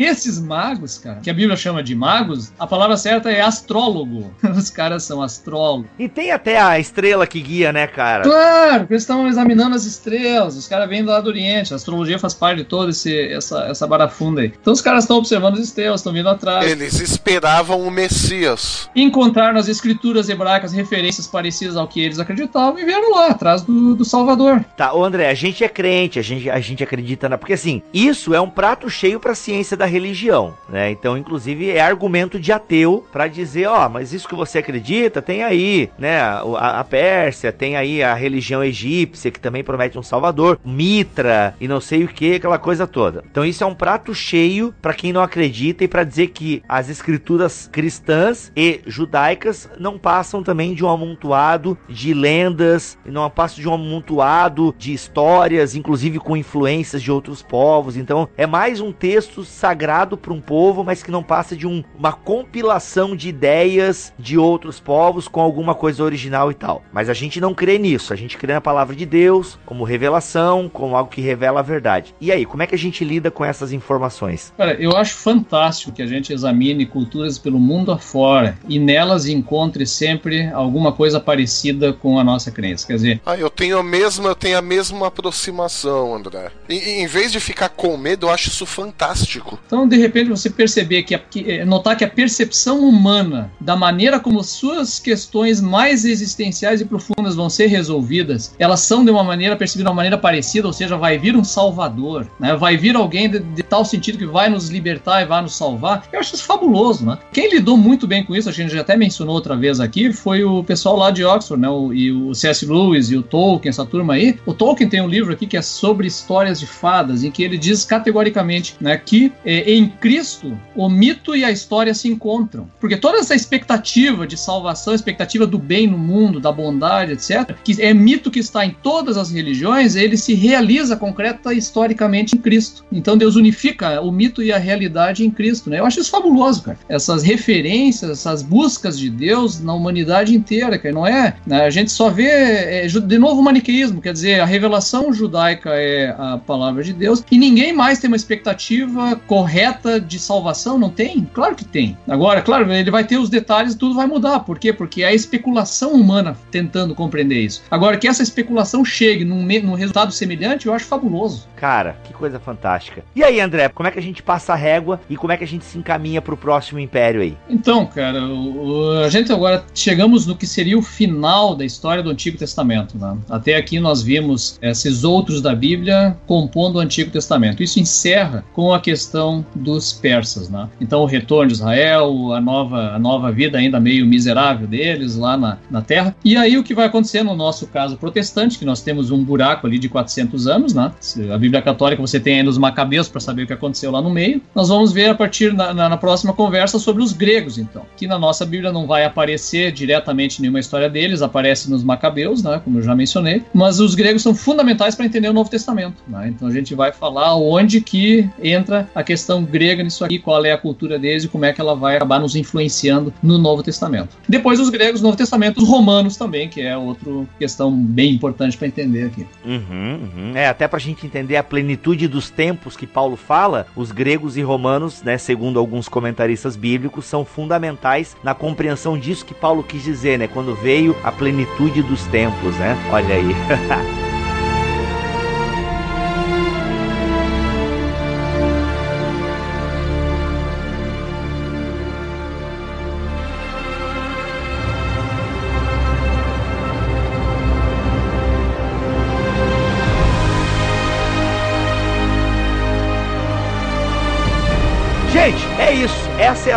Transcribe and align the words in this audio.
Esses 0.00 0.40
magos, 0.40 0.96
cara, 0.96 1.20
que 1.20 1.28
a 1.28 1.34
Bíblia 1.34 1.54
chama 1.56 1.82
de 1.82 1.94
magos, 1.94 2.50
a 2.58 2.66
palavra 2.66 2.96
certa 2.96 3.30
é 3.30 3.42
astrólogo. 3.42 4.32
Os 4.56 4.70
caras 4.70 5.02
são 5.02 5.20
astrólogos. 5.20 5.90
E 5.98 6.08
tem 6.08 6.30
até 6.30 6.58
a 6.58 6.78
estrela 6.78 7.26
que 7.26 7.38
guia, 7.38 7.70
né, 7.70 7.86
cara? 7.86 8.22
Claro, 8.22 8.86
eles 8.88 9.02
estão 9.02 9.28
examinando 9.28 9.76
as 9.76 9.84
estrelas. 9.84 10.56
Os 10.56 10.66
caras 10.66 10.88
vêm 10.88 11.04
do 11.04 11.10
lado 11.10 11.24
do 11.24 11.28
Oriente. 11.28 11.74
A 11.74 11.76
astrologia 11.76 12.18
faz 12.18 12.32
parte 12.32 12.58
de 12.58 12.64
toda 12.64 12.90
essa, 12.90 13.66
essa 13.68 13.86
barafunda 13.86 14.40
aí. 14.40 14.54
Então 14.58 14.72
os 14.72 14.80
caras 14.80 15.04
estão 15.04 15.18
observando 15.18 15.54
as 15.54 15.60
estrelas, 15.60 16.00
estão 16.00 16.14
vindo 16.14 16.30
atrás. 16.30 16.64
Eles 16.64 16.98
esperavam 16.98 17.86
o 17.86 17.90
Messias. 17.90 18.88
Encontraram 18.96 19.52
nas 19.52 19.68
escrituras 19.68 20.30
hebraicas 20.30 20.72
referências 20.72 21.26
parecidas 21.26 21.76
ao 21.76 21.86
que 21.86 22.00
eles 22.00 22.18
acreditavam 22.18 22.78
e 22.78 22.86
vieram 22.86 23.12
lá, 23.12 23.26
atrás 23.26 23.60
do, 23.60 23.94
do 23.94 24.04
Salvador. 24.06 24.64
Tá, 24.78 24.94
ô 24.94 25.04
André, 25.04 25.28
a 25.28 25.34
gente 25.34 25.62
é 25.62 25.68
crente, 25.68 26.18
a 26.18 26.22
gente, 26.22 26.48
a 26.48 26.58
gente 26.58 26.82
acredita 26.82 27.28
na. 27.28 27.36
Porque 27.36 27.52
assim, 27.52 27.82
isso 27.92 28.34
é 28.34 28.40
um 28.40 28.48
prato 28.48 28.88
cheio 28.88 29.20
pra 29.20 29.34
ciência 29.34 29.76
da 29.76 29.89
religião, 29.90 30.54
né? 30.68 30.90
Então, 30.90 31.18
inclusive, 31.18 31.70
é 31.70 31.80
argumento 31.80 32.38
de 32.38 32.52
ateu 32.52 33.04
para 33.12 33.26
dizer, 33.26 33.66
ó, 33.66 33.86
oh, 33.86 33.88
mas 33.88 34.12
isso 34.12 34.28
que 34.28 34.34
você 34.34 34.58
acredita 34.58 35.20
tem 35.20 35.42
aí, 35.42 35.90
né? 35.98 36.20
A, 36.20 36.80
a, 36.80 36.84
Pérsia, 36.84 37.52
tem 37.52 37.76
aí 37.76 38.02
a 38.02 38.14
religião 38.14 38.64
egípcia 38.64 39.30
que 39.30 39.40
também 39.40 39.62
promete 39.62 39.98
um 39.98 40.02
salvador, 40.02 40.58
Mitra 40.64 41.54
e 41.60 41.68
não 41.68 41.80
sei 41.80 42.04
o 42.04 42.08
que, 42.08 42.36
aquela 42.36 42.58
coisa 42.58 42.86
toda. 42.86 43.24
Então, 43.30 43.44
isso 43.44 43.62
é 43.62 43.66
um 43.66 43.74
prato 43.74 44.14
cheio 44.14 44.74
para 44.80 44.94
quem 44.94 45.12
não 45.12 45.22
acredita 45.22 45.84
e 45.84 45.88
para 45.88 46.04
dizer 46.04 46.28
que 46.28 46.62
as 46.68 46.88
escrituras 46.88 47.68
cristãs 47.70 48.52
e 48.56 48.80
judaicas 48.86 49.68
não 49.78 49.98
passam 49.98 50.42
também 50.42 50.74
de 50.74 50.84
um 50.84 50.88
amontoado 50.88 51.76
de 51.88 52.14
lendas, 52.14 52.98
não 53.04 53.28
passam 53.28 53.60
de 53.60 53.68
um 53.68 53.74
amontoado 53.74 54.74
de 54.78 54.92
histórias, 54.92 55.74
inclusive 55.74 56.18
com 56.18 56.36
influências 56.36 57.02
de 57.02 57.10
outros 57.10 57.42
povos. 57.42 57.96
Então, 57.96 58.28
é 58.36 58.46
mais 58.46 58.80
um 58.80 58.92
texto 58.92 59.44
sagrado 59.44 59.69
sagrado 59.70 60.16
para 60.16 60.32
um 60.32 60.40
povo, 60.40 60.82
mas 60.82 61.00
que 61.00 61.12
não 61.12 61.22
passa 61.22 61.56
de 61.56 61.64
um, 61.64 61.84
uma 61.96 62.12
compilação 62.12 63.14
de 63.14 63.28
ideias 63.28 64.12
de 64.18 64.36
outros 64.36 64.80
povos 64.80 65.28
com 65.28 65.40
alguma 65.40 65.76
coisa 65.76 66.02
original 66.02 66.50
e 66.50 66.54
tal. 66.54 66.82
Mas 66.92 67.08
a 67.08 67.14
gente 67.14 67.40
não 67.40 67.54
crê 67.54 67.78
nisso, 67.78 68.12
a 68.12 68.16
gente 68.16 68.36
crê 68.36 68.52
na 68.52 68.60
palavra 68.60 68.96
de 68.96 69.06
Deus 69.06 69.60
como 69.64 69.84
revelação, 69.84 70.68
como 70.68 70.96
algo 70.96 71.08
que 71.08 71.20
revela 71.20 71.60
a 71.60 71.62
verdade. 71.62 72.12
E 72.20 72.32
aí, 72.32 72.44
como 72.44 72.64
é 72.64 72.66
que 72.66 72.74
a 72.74 72.78
gente 72.78 73.04
lida 73.04 73.30
com 73.30 73.44
essas 73.44 73.72
informações? 73.72 74.52
Cara, 74.56 74.74
eu 74.74 74.96
acho 74.96 75.14
fantástico 75.14 75.92
que 75.92 76.02
a 76.02 76.06
gente 76.06 76.32
examine 76.32 76.84
culturas 76.84 77.38
pelo 77.38 77.60
mundo 77.60 77.92
afora 77.92 78.58
e 78.68 78.76
nelas 78.76 79.26
encontre 79.26 79.86
sempre 79.86 80.48
alguma 80.48 80.90
coisa 80.90 81.20
parecida 81.20 81.92
com 81.92 82.18
a 82.18 82.24
nossa 82.24 82.50
crença. 82.50 82.88
Quer 82.88 82.94
dizer, 82.94 83.20
ah, 83.24 83.36
eu 83.36 83.48
tenho 83.48 83.78
a 83.78 83.84
mesma, 83.84 84.30
eu 84.30 84.34
tenho 84.34 84.58
a 84.58 84.62
mesma 84.62 85.06
aproximação, 85.06 86.12
André. 86.12 86.50
E, 86.68 86.74
em 86.74 87.06
vez 87.06 87.30
de 87.30 87.38
ficar 87.38 87.68
com 87.68 87.96
medo, 87.96 88.26
eu 88.26 88.30
acho 88.30 88.48
isso 88.48 88.66
fantástico. 88.66 89.59
Então, 89.66 89.86
de 89.86 89.96
repente, 89.96 90.28
você 90.28 90.50
perceber 90.50 91.04
que, 91.04 91.14
a, 91.14 91.18
que, 91.18 91.50
é, 91.50 91.64
notar 91.64 91.96
que 91.96 92.04
a 92.04 92.08
percepção 92.08 92.80
humana 92.80 93.50
da 93.60 93.76
maneira 93.76 94.18
como 94.18 94.42
suas 94.42 94.98
questões 94.98 95.60
mais 95.60 96.04
existenciais 96.04 96.80
e 96.80 96.84
profundas 96.84 97.36
vão 97.36 97.48
ser 97.48 97.66
resolvidas, 97.66 98.54
elas 98.58 98.80
são 98.80 99.04
de 99.04 99.10
uma 99.10 99.22
maneira 99.22 99.56
percebidas 99.56 99.84
de 99.84 99.88
uma 99.88 99.94
maneira 99.94 100.18
parecida, 100.18 100.66
ou 100.66 100.72
seja, 100.72 100.96
vai 100.96 101.18
vir 101.18 101.36
um 101.36 101.44
salvador, 101.44 102.26
né? 102.38 102.56
Vai 102.56 102.76
vir 102.76 102.96
alguém 102.96 103.30
de, 103.30 103.38
de, 103.38 103.62
tal 103.62 103.84
sentido 103.84 104.18
que 104.18 104.26
vai 104.26 104.48
nos 104.48 104.68
libertar 104.68 105.22
e 105.22 105.26
vai 105.26 105.40
nos 105.40 105.56
salvar. 105.56 106.04
Eu 106.12 106.20
acho 106.20 106.34
isso 106.34 106.44
fabuloso, 106.44 107.06
né? 107.06 107.18
Quem 107.32 107.50
lidou 107.50 107.76
muito 107.76 108.06
bem 108.06 108.24
com 108.24 108.34
isso, 108.34 108.48
a 108.48 108.52
gente 108.52 108.72
já 108.72 108.80
até 108.80 108.96
mencionou 108.96 109.34
outra 109.34 109.56
vez 109.56 109.78
aqui, 109.78 110.12
foi 110.12 110.42
o 110.42 110.64
pessoal 110.64 110.96
lá 110.96 111.10
de 111.10 111.24
Oxford, 111.24 111.62
né? 111.62 111.68
O, 111.68 111.92
e 111.92 112.10
o 112.10 112.34
C.S. 112.34 112.66
Lewis 112.66 113.10
e 113.10 113.16
o 113.16 113.22
Tolkien, 113.22 113.70
essa 113.70 113.86
turma 113.86 114.14
aí. 114.14 114.38
O 114.44 114.52
Tolkien 114.52 114.88
tem 114.88 115.00
um 115.00 115.08
livro 115.08 115.32
aqui 115.32 115.46
que 115.46 115.56
é 115.56 115.62
sobre 115.62 116.06
histórias 116.06 116.58
de 116.58 116.66
fadas, 116.66 117.22
em 117.22 117.30
que 117.30 117.42
ele 117.42 117.56
diz 117.56 117.84
categoricamente, 117.84 118.76
né, 118.80 118.96
que 118.96 119.32
é, 119.50 119.68
em 119.68 119.88
Cristo, 119.88 120.56
o 120.76 120.88
mito 120.88 121.34
e 121.34 121.44
a 121.44 121.50
história 121.50 121.92
se 121.92 122.06
encontram. 122.06 122.70
Porque 122.78 122.96
toda 122.96 123.18
essa 123.18 123.34
expectativa 123.34 124.24
de 124.24 124.36
salvação, 124.36 124.94
expectativa 124.94 125.44
do 125.44 125.58
bem 125.58 125.88
no 125.88 125.98
mundo, 125.98 126.38
da 126.38 126.52
bondade, 126.52 127.12
etc., 127.14 127.56
que 127.64 127.82
é 127.82 127.92
mito 127.92 128.30
que 128.30 128.38
está 128.38 128.64
em 128.64 128.70
todas 128.70 129.16
as 129.16 129.32
religiões, 129.32 129.96
ele 129.96 130.16
se 130.16 130.34
realiza 130.34 130.96
concreta 130.96 131.52
historicamente 131.52 132.36
em 132.36 132.38
Cristo. 132.38 132.84
Então 132.92 133.18
Deus 133.18 133.34
unifica 133.34 134.00
o 134.00 134.12
mito 134.12 134.40
e 134.40 134.52
a 134.52 134.58
realidade 134.58 135.26
em 135.26 135.30
Cristo. 135.32 135.68
Né? 135.68 135.80
Eu 135.80 135.84
acho 135.84 135.98
isso 135.98 136.12
fabuloso, 136.12 136.62
cara. 136.62 136.78
Essas 136.88 137.24
referências, 137.24 138.08
essas 138.08 138.42
buscas 138.42 138.96
de 138.96 139.10
Deus 139.10 139.58
na 139.58 139.74
humanidade 139.74 140.32
inteira, 140.32 140.78
que 140.78 140.92
não 140.92 141.04
é. 141.04 141.34
Né? 141.44 141.62
A 141.62 141.70
gente 141.70 141.90
só 141.90 142.08
vê, 142.08 142.28
é, 142.28 142.86
de 142.86 143.18
novo, 143.18 143.40
o 143.40 143.44
maniqueísmo, 143.44 144.00
quer 144.00 144.12
dizer, 144.12 144.40
a 144.40 144.44
revelação 144.44 145.12
judaica 145.12 145.70
é 145.70 146.14
a 146.16 146.38
palavra 146.38 146.84
de 146.84 146.92
Deus 146.92 147.24
e 147.32 147.36
ninguém 147.36 147.72
mais 147.72 147.98
tem 147.98 148.06
uma 148.06 148.16
expectativa 148.16 149.16
correta 149.26 149.39
correta 149.40 149.98
de 149.98 150.18
salvação? 150.18 150.78
Não 150.78 150.90
tem? 150.90 151.26
Claro 151.32 151.54
que 151.54 151.64
tem. 151.64 151.96
Agora, 152.06 152.42
claro, 152.42 152.70
ele 152.70 152.90
vai 152.90 153.04
ter 153.04 153.16
os 153.16 153.30
detalhes 153.30 153.72
e 153.72 153.78
tudo 153.78 153.94
vai 153.94 154.06
mudar. 154.06 154.40
Por 154.40 154.58
quê? 154.58 154.70
Porque 154.70 155.02
é 155.02 155.06
a 155.06 155.14
especulação 155.14 155.92
humana 155.92 156.36
tentando 156.50 156.94
compreender 156.94 157.40
isso. 157.40 157.62
Agora, 157.70 157.96
que 157.96 158.06
essa 158.06 158.22
especulação 158.22 158.84
chegue 158.84 159.24
num, 159.24 159.42
num 159.42 159.74
resultado 159.74 160.12
semelhante, 160.12 160.66
eu 160.66 160.74
acho 160.74 160.84
fabuloso. 160.84 161.48
Cara, 161.56 161.96
que 162.04 162.12
coisa 162.12 162.38
fantástica. 162.38 163.02
E 163.16 163.24
aí, 163.24 163.40
André, 163.40 163.68
como 163.70 163.88
é 163.88 163.90
que 163.90 163.98
a 163.98 164.02
gente 164.02 164.22
passa 164.22 164.52
a 164.52 164.56
régua 164.56 165.00
e 165.08 165.16
como 165.16 165.32
é 165.32 165.36
que 165.36 165.44
a 165.44 165.46
gente 165.46 165.64
se 165.64 165.78
encaminha 165.78 166.20
para 166.20 166.34
o 166.34 166.36
próximo 166.36 166.78
império 166.78 167.22
aí? 167.22 167.36
Então, 167.48 167.86
cara, 167.86 168.22
o, 168.26 169.02
a 169.02 169.08
gente 169.08 169.32
agora 169.32 169.64
chegamos 169.74 170.26
no 170.26 170.36
que 170.36 170.46
seria 170.46 170.78
o 170.78 170.82
final 170.82 171.54
da 171.54 171.64
história 171.64 172.02
do 172.02 172.10
Antigo 172.10 172.36
Testamento. 172.36 172.98
Né? 172.98 173.16
Até 173.30 173.56
aqui 173.56 173.80
nós 173.80 174.02
vimos 174.02 174.58
esses 174.60 175.02
outros 175.02 175.40
da 175.40 175.54
Bíblia 175.54 176.16
compondo 176.26 176.76
o 176.76 176.78
Antigo 176.78 177.10
Testamento. 177.10 177.62
Isso 177.62 177.80
encerra 177.80 178.44
com 178.52 178.74
a 178.74 178.80
questão 178.80 179.29
dos 179.54 179.92
persas, 179.92 180.48
né? 180.48 180.68
Então 180.80 181.00
o 181.00 181.06
retorno 181.06 181.48
de 181.48 181.54
Israel, 181.54 182.32
a 182.32 182.40
nova, 182.40 182.94
a 182.94 182.98
nova 182.98 183.30
vida 183.30 183.58
ainda 183.58 183.78
meio 183.80 184.06
miserável 184.06 184.66
deles 184.66 185.16
lá 185.16 185.36
na, 185.36 185.58
na 185.70 185.82
terra. 185.82 186.14
E 186.24 186.36
aí 186.36 186.58
o 186.58 186.64
que 186.64 186.74
vai 186.74 186.86
acontecer 186.86 187.22
no 187.22 187.34
nosso 187.34 187.66
caso 187.66 187.96
protestante, 187.96 188.58
que 188.58 188.64
nós 188.64 188.82
temos 188.82 189.10
um 189.10 189.22
buraco 189.22 189.66
ali 189.66 189.78
de 189.78 189.88
400 189.88 190.46
anos, 190.46 190.74
né? 190.74 190.92
A 191.32 191.38
Bíblia 191.38 191.62
Católica 191.62 192.00
você 192.00 192.18
tem 192.18 192.38
ainda 192.38 192.50
os 192.50 192.58
macabeus 192.58 193.08
para 193.08 193.20
saber 193.20 193.44
o 193.44 193.46
que 193.46 193.52
aconteceu 193.52 193.90
lá 193.90 194.00
no 194.00 194.10
meio. 194.10 194.40
Nós 194.54 194.68
vamos 194.68 194.92
ver 194.92 195.10
a 195.10 195.14
partir 195.14 195.52
na, 195.52 195.72
na, 195.72 195.88
na, 195.88 195.96
próxima 195.96 196.32
conversa 196.32 196.78
sobre 196.78 197.02
os 197.02 197.12
gregos, 197.12 197.58
então. 197.58 197.82
Que 197.96 198.06
na 198.06 198.18
nossa 198.18 198.44
Bíblia 198.44 198.72
não 198.72 198.86
vai 198.86 199.04
aparecer 199.04 199.72
diretamente 199.72 200.40
nenhuma 200.40 200.60
história 200.60 200.88
deles, 200.88 201.22
aparece 201.22 201.70
nos 201.70 201.84
macabeus, 201.84 202.42
né? 202.42 202.60
Como 202.64 202.78
eu 202.78 202.82
já 202.82 202.94
mencionei. 202.94 203.42
Mas 203.52 203.80
os 203.80 203.94
gregos 203.94 204.22
são 204.22 204.34
fundamentais 204.34 204.94
para 204.94 205.06
entender 205.06 205.28
o 205.28 205.32
Novo 205.32 205.50
Testamento, 205.50 206.02
né? 206.08 206.28
Então 206.28 206.48
a 206.48 206.52
gente 206.52 206.74
vai 206.74 206.92
falar 206.92 207.36
onde 207.36 207.80
que 207.80 208.28
entra 208.42 208.88
a 208.94 209.02
questão 209.02 209.19
questão 209.20 209.44
grega 209.44 209.82
nisso 209.82 210.02
aqui, 210.02 210.18
qual 210.18 210.44
é 210.44 210.52
a 210.52 210.56
cultura 210.56 210.98
deles 210.98 211.24
e 211.24 211.28
como 211.28 211.44
é 211.44 211.52
que 211.52 211.60
ela 211.60 211.74
vai 211.74 211.96
acabar 211.96 212.18
nos 212.18 212.34
influenciando 212.34 213.12
no 213.22 213.36
Novo 213.36 213.62
Testamento. 213.62 214.16
Depois 214.26 214.58
os 214.58 214.70
gregos, 214.70 215.02
Novo 215.02 215.16
Testamento, 215.16 215.62
os 215.62 215.68
romanos 215.68 216.16
também, 216.16 216.48
que 216.48 216.62
é 216.62 216.76
outra 216.76 217.10
questão 217.38 217.70
bem 217.70 218.14
importante 218.14 218.56
para 218.56 218.66
entender 218.66 219.04
aqui. 219.04 219.26
Uhum, 219.44 220.00
uhum. 220.16 220.32
É, 220.34 220.48
até 220.48 220.66
para 220.66 220.78
a 220.78 220.80
gente 220.80 221.04
entender 221.06 221.36
a 221.36 221.42
plenitude 221.42 222.08
dos 222.08 222.30
tempos 222.30 222.76
que 222.76 222.86
Paulo 222.86 223.16
fala, 223.16 223.66
os 223.76 223.92
gregos 223.92 224.36
e 224.36 224.42
romanos, 224.42 225.02
né, 225.02 225.18
segundo 225.18 225.58
alguns 225.58 225.88
comentaristas 225.88 226.56
bíblicos, 226.56 227.04
são 227.04 227.24
fundamentais 227.24 228.16
na 228.24 228.34
compreensão 228.34 228.98
disso 228.98 229.26
que 229.26 229.34
Paulo 229.34 229.62
quis 229.62 229.84
dizer, 229.84 230.18
né, 230.18 230.26
quando 230.26 230.54
veio 230.54 230.96
a 231.04 231.12
plenitude 231.12 231.82
dos 231.82 232.04
tempos, 232.06 232.56
né? 232.56 232.76
Olha 232.90 233.14
aí. 233.14 234.00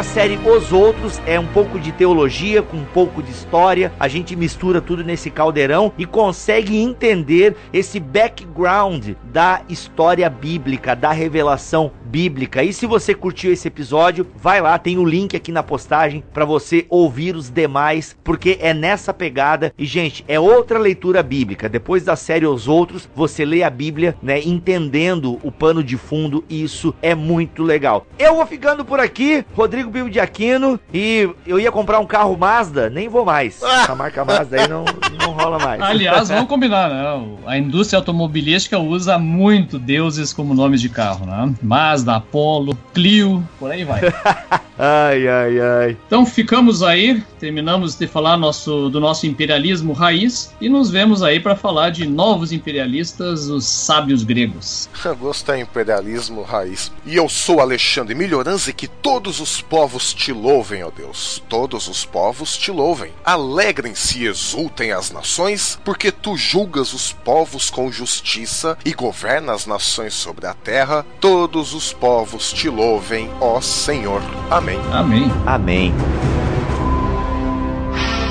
série 0.03 0.37
Os 0.37 0.73
Outros, 0.73 1.21
é 1.25 1.39
um 1.39 1.47
pouco 1.47 1.79
de 1.79 1.91
teologia 1.91 2.61
com 2.61 2.77
um 2.77 2.85
pouco 2.85 3.23
de 3.23 3.31
história. 3.31 3.91
A 3.99 4.07
gente 4.07 4.35
mistura 4.35 4.81
tudo 4.81 5.03
nesse 5.03 5.29
caldeirão 5.29 5.93
e 5.97 6.05
consegue 6.05 6.77
entender 6.77 7.55
esse 7.71 7.99
background 7.99 9.11
da 9.23 9.61
história 9.69 10.29
bíblica, 10.29 10.95
da 10.95 11.11
revelação 11.11 11.91
bíblica. 12.03 12.63
E 12.63 12.73
se 12.73 12.85
você 12.85 13.15
curtiu 13.15 13.51
esse 13.51 13.67
episódio, 13.67 14.27
vai 14.35 14.61
lá, 14.61 14.77
tem 14.77 14.97
o 14.97 15.05
link 15.05 15.35
aqui 15.35 15.51
na 15.51 15.63
postagem 15.63 16.23
para 16.33 16.45
você 16.45 16.85
ouvir 16.89 17.35
os 17.35 17.49
demais, 17.49 18.15
porque 18.23 18.57
é 18.61 18.73
nessa 18.73 19.13
pegada. 19.13 19.73
E 19.77 19.85
gente, 19.85 20.23
é 20.27 20.39
outra 20.39 20.77
leitura 20.77 21.23
bíblica. 21.23 21.69
Depois 21.69 22.03
da 22.03 22.15
série 22.15 22.45
Os 22.45 22.67
Outros, 22.67 23.09
você 23.15 23.45
lê 23.45 23.63
a 23.63 23.69
Bíblia, 23.69 24.15
né, 24.21 24.41
entendendo 24.41 25.39
o 25.41 25.51
pano 25.51 25.83
de 25.83 25.97
fundo, 25.97 26.43
e 26.49 26.61
isso 26.61 26.93
é 27.01 27.15
muito 27.15 27.63
legal. 27.63 28.05
Eu 28.19 28.35
vou 28.35 28.45
ficando 28.45 28.83
por 28.83 28.99
aqui. 28.99 29.45
Rodrigo 29.53 29.92
Bibo 29.93 30.09
de 30.09 30.19
Aquino 30.19 30.79
e 30.93 31.29
eu 31.45 31.59
ia 31.59 31.71
comprar 31.71 31.99
um 31.99 32.05
carro 32.05 32.35
Mazda, 32.37 32.89
nem 32.89 33.07
vou 33.07 33.23
mais. 33.23 33.61
Ah. 33.63 33.91
A 33.91 33.95
marca 33.95 34.25
Mazda 34.25 34.61
aí 34.61 34.67
não, 34.67 34.83
não 35.21 35.31
rola 35.31 35.59
mais. 35.59 35.81
Aliás, 35.81 36.29
vamos 36.29 36.47
combinar, 36.47 36.89
né? 36.89 37.37
A 37.45 37.57
indústria 37.57 37.99
automobilística 37.99 38.77
usa 38.79 39.17
muito 39.17 39.77
deuses 39.77 40.33
como 40.33 40.53
nomes 40.53 40.81
de 40.81 40.89
carro, 40.89 41.25
né? 41.25 41.53
Mazda, 41.61 42.15
Apollo, 42.15 42.77
Clio, 42.93 43.47
por 43.59 43.71
aí 43.71 43.83
vai. 43.83 44.01
ai, 44.77 45.27
ai, 45.27 45.59
ai. 45.59 45.97
Então 46.07 46.25
ficamos 46.25 46.83
aí, 46.83 47.23
terminamos 47.39 47.95
de 47.95 48.07
falar 48.07 48.37
nosso, 48.37 48.89
do 48.89 48.99
nosso 48.99 49.25
imperialismo 49.25 49.93
raiz 49.93 50.53
e 50.59 50.69
nos 50.69 50.89
vemos 50.89 51.23
aí 51.23 51.39
para 51.39 51.55
falar 51.55 51.89
de 51.89 52.05
novos 52.05 52.51
imperialistas, 52.51 53.47
os 53.47 53.65
sábios 53.65 54.23
gregos. 54.23 54.89
Eu 55.03 55.15
gostei 55.15 55.61
imperialismo 55.61 56.41
raiz. 56.43 56.91
E 57.05 57.15
eu 57.15 57.27
sou 57.29 57.59
Alexandre 57.59 58.15
Melhorança 58.15 58.69
e 58.69 58.73
que 58.73 58.87
todos 58.87 59.39
os 59.39 59.61
povos 59.61 60.13
te 60.13 60.31
louvem, 60.31 60.83
ó 60.83 60.91
Deus. 60.91 61.41
Todos 61.47 61.87
os 61.87 62.05
povos 62.05 62.57
te 62.57 62.71
louvem. 62.71 63.11
Alegrem-se 63.23 64.19
e 64.19 64.27
exultem 64.27 64.91
as 64.91 65.11
nações, 65.11 65.79
porque 65.83 66.11
tu 66.11 66.35
julgas 66.35 66.93
os 66.93 67.11
povos 67.11 67.69
com 67.69 67.91
justiça 67.91 68.77
e 68.85 68.93
governas 68.93 69.53
as 69.53 69.65
nações 69.67 70.13
sobre 70.13 70.47
a 70.47 70.53
terra. 70.53 71.05
Todos 71.19 71.73
os 71.73 71.93
povos 71.93 72.51
te 72.51 72.67
louvem, 72.67 73.29
ó 73.39 73.61
Senhor. 73.61 74.21
Amém. 74.49 74.62
Amém. 74.63 75.31
Amém. 75.45 75.93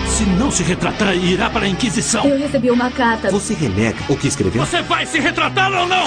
Se 0.06 0.24
não 0.24 0.50
se 0.50 0.62
retratar, 0.62 1.14
irá 1.14 1.50
para 1.50 1.66
a 1.66 1.68
Inquisição. 1.68 2.24
Eu 2.24 2.38
recebi 2.38 2.70
uma 2.70 2.90
carta. 2.90 3.30
Você 3.30 3.52
renega 3.52 3.98
o 4.08 4.16
que 4.16 4.28
escreveu? 4.28 4.64
Você 4.64 4.80
vai 4.80 5.04
se 5.04 5.20
retratar 5.20 5.70
ou 5.72 5.86
não? 5.86 6.06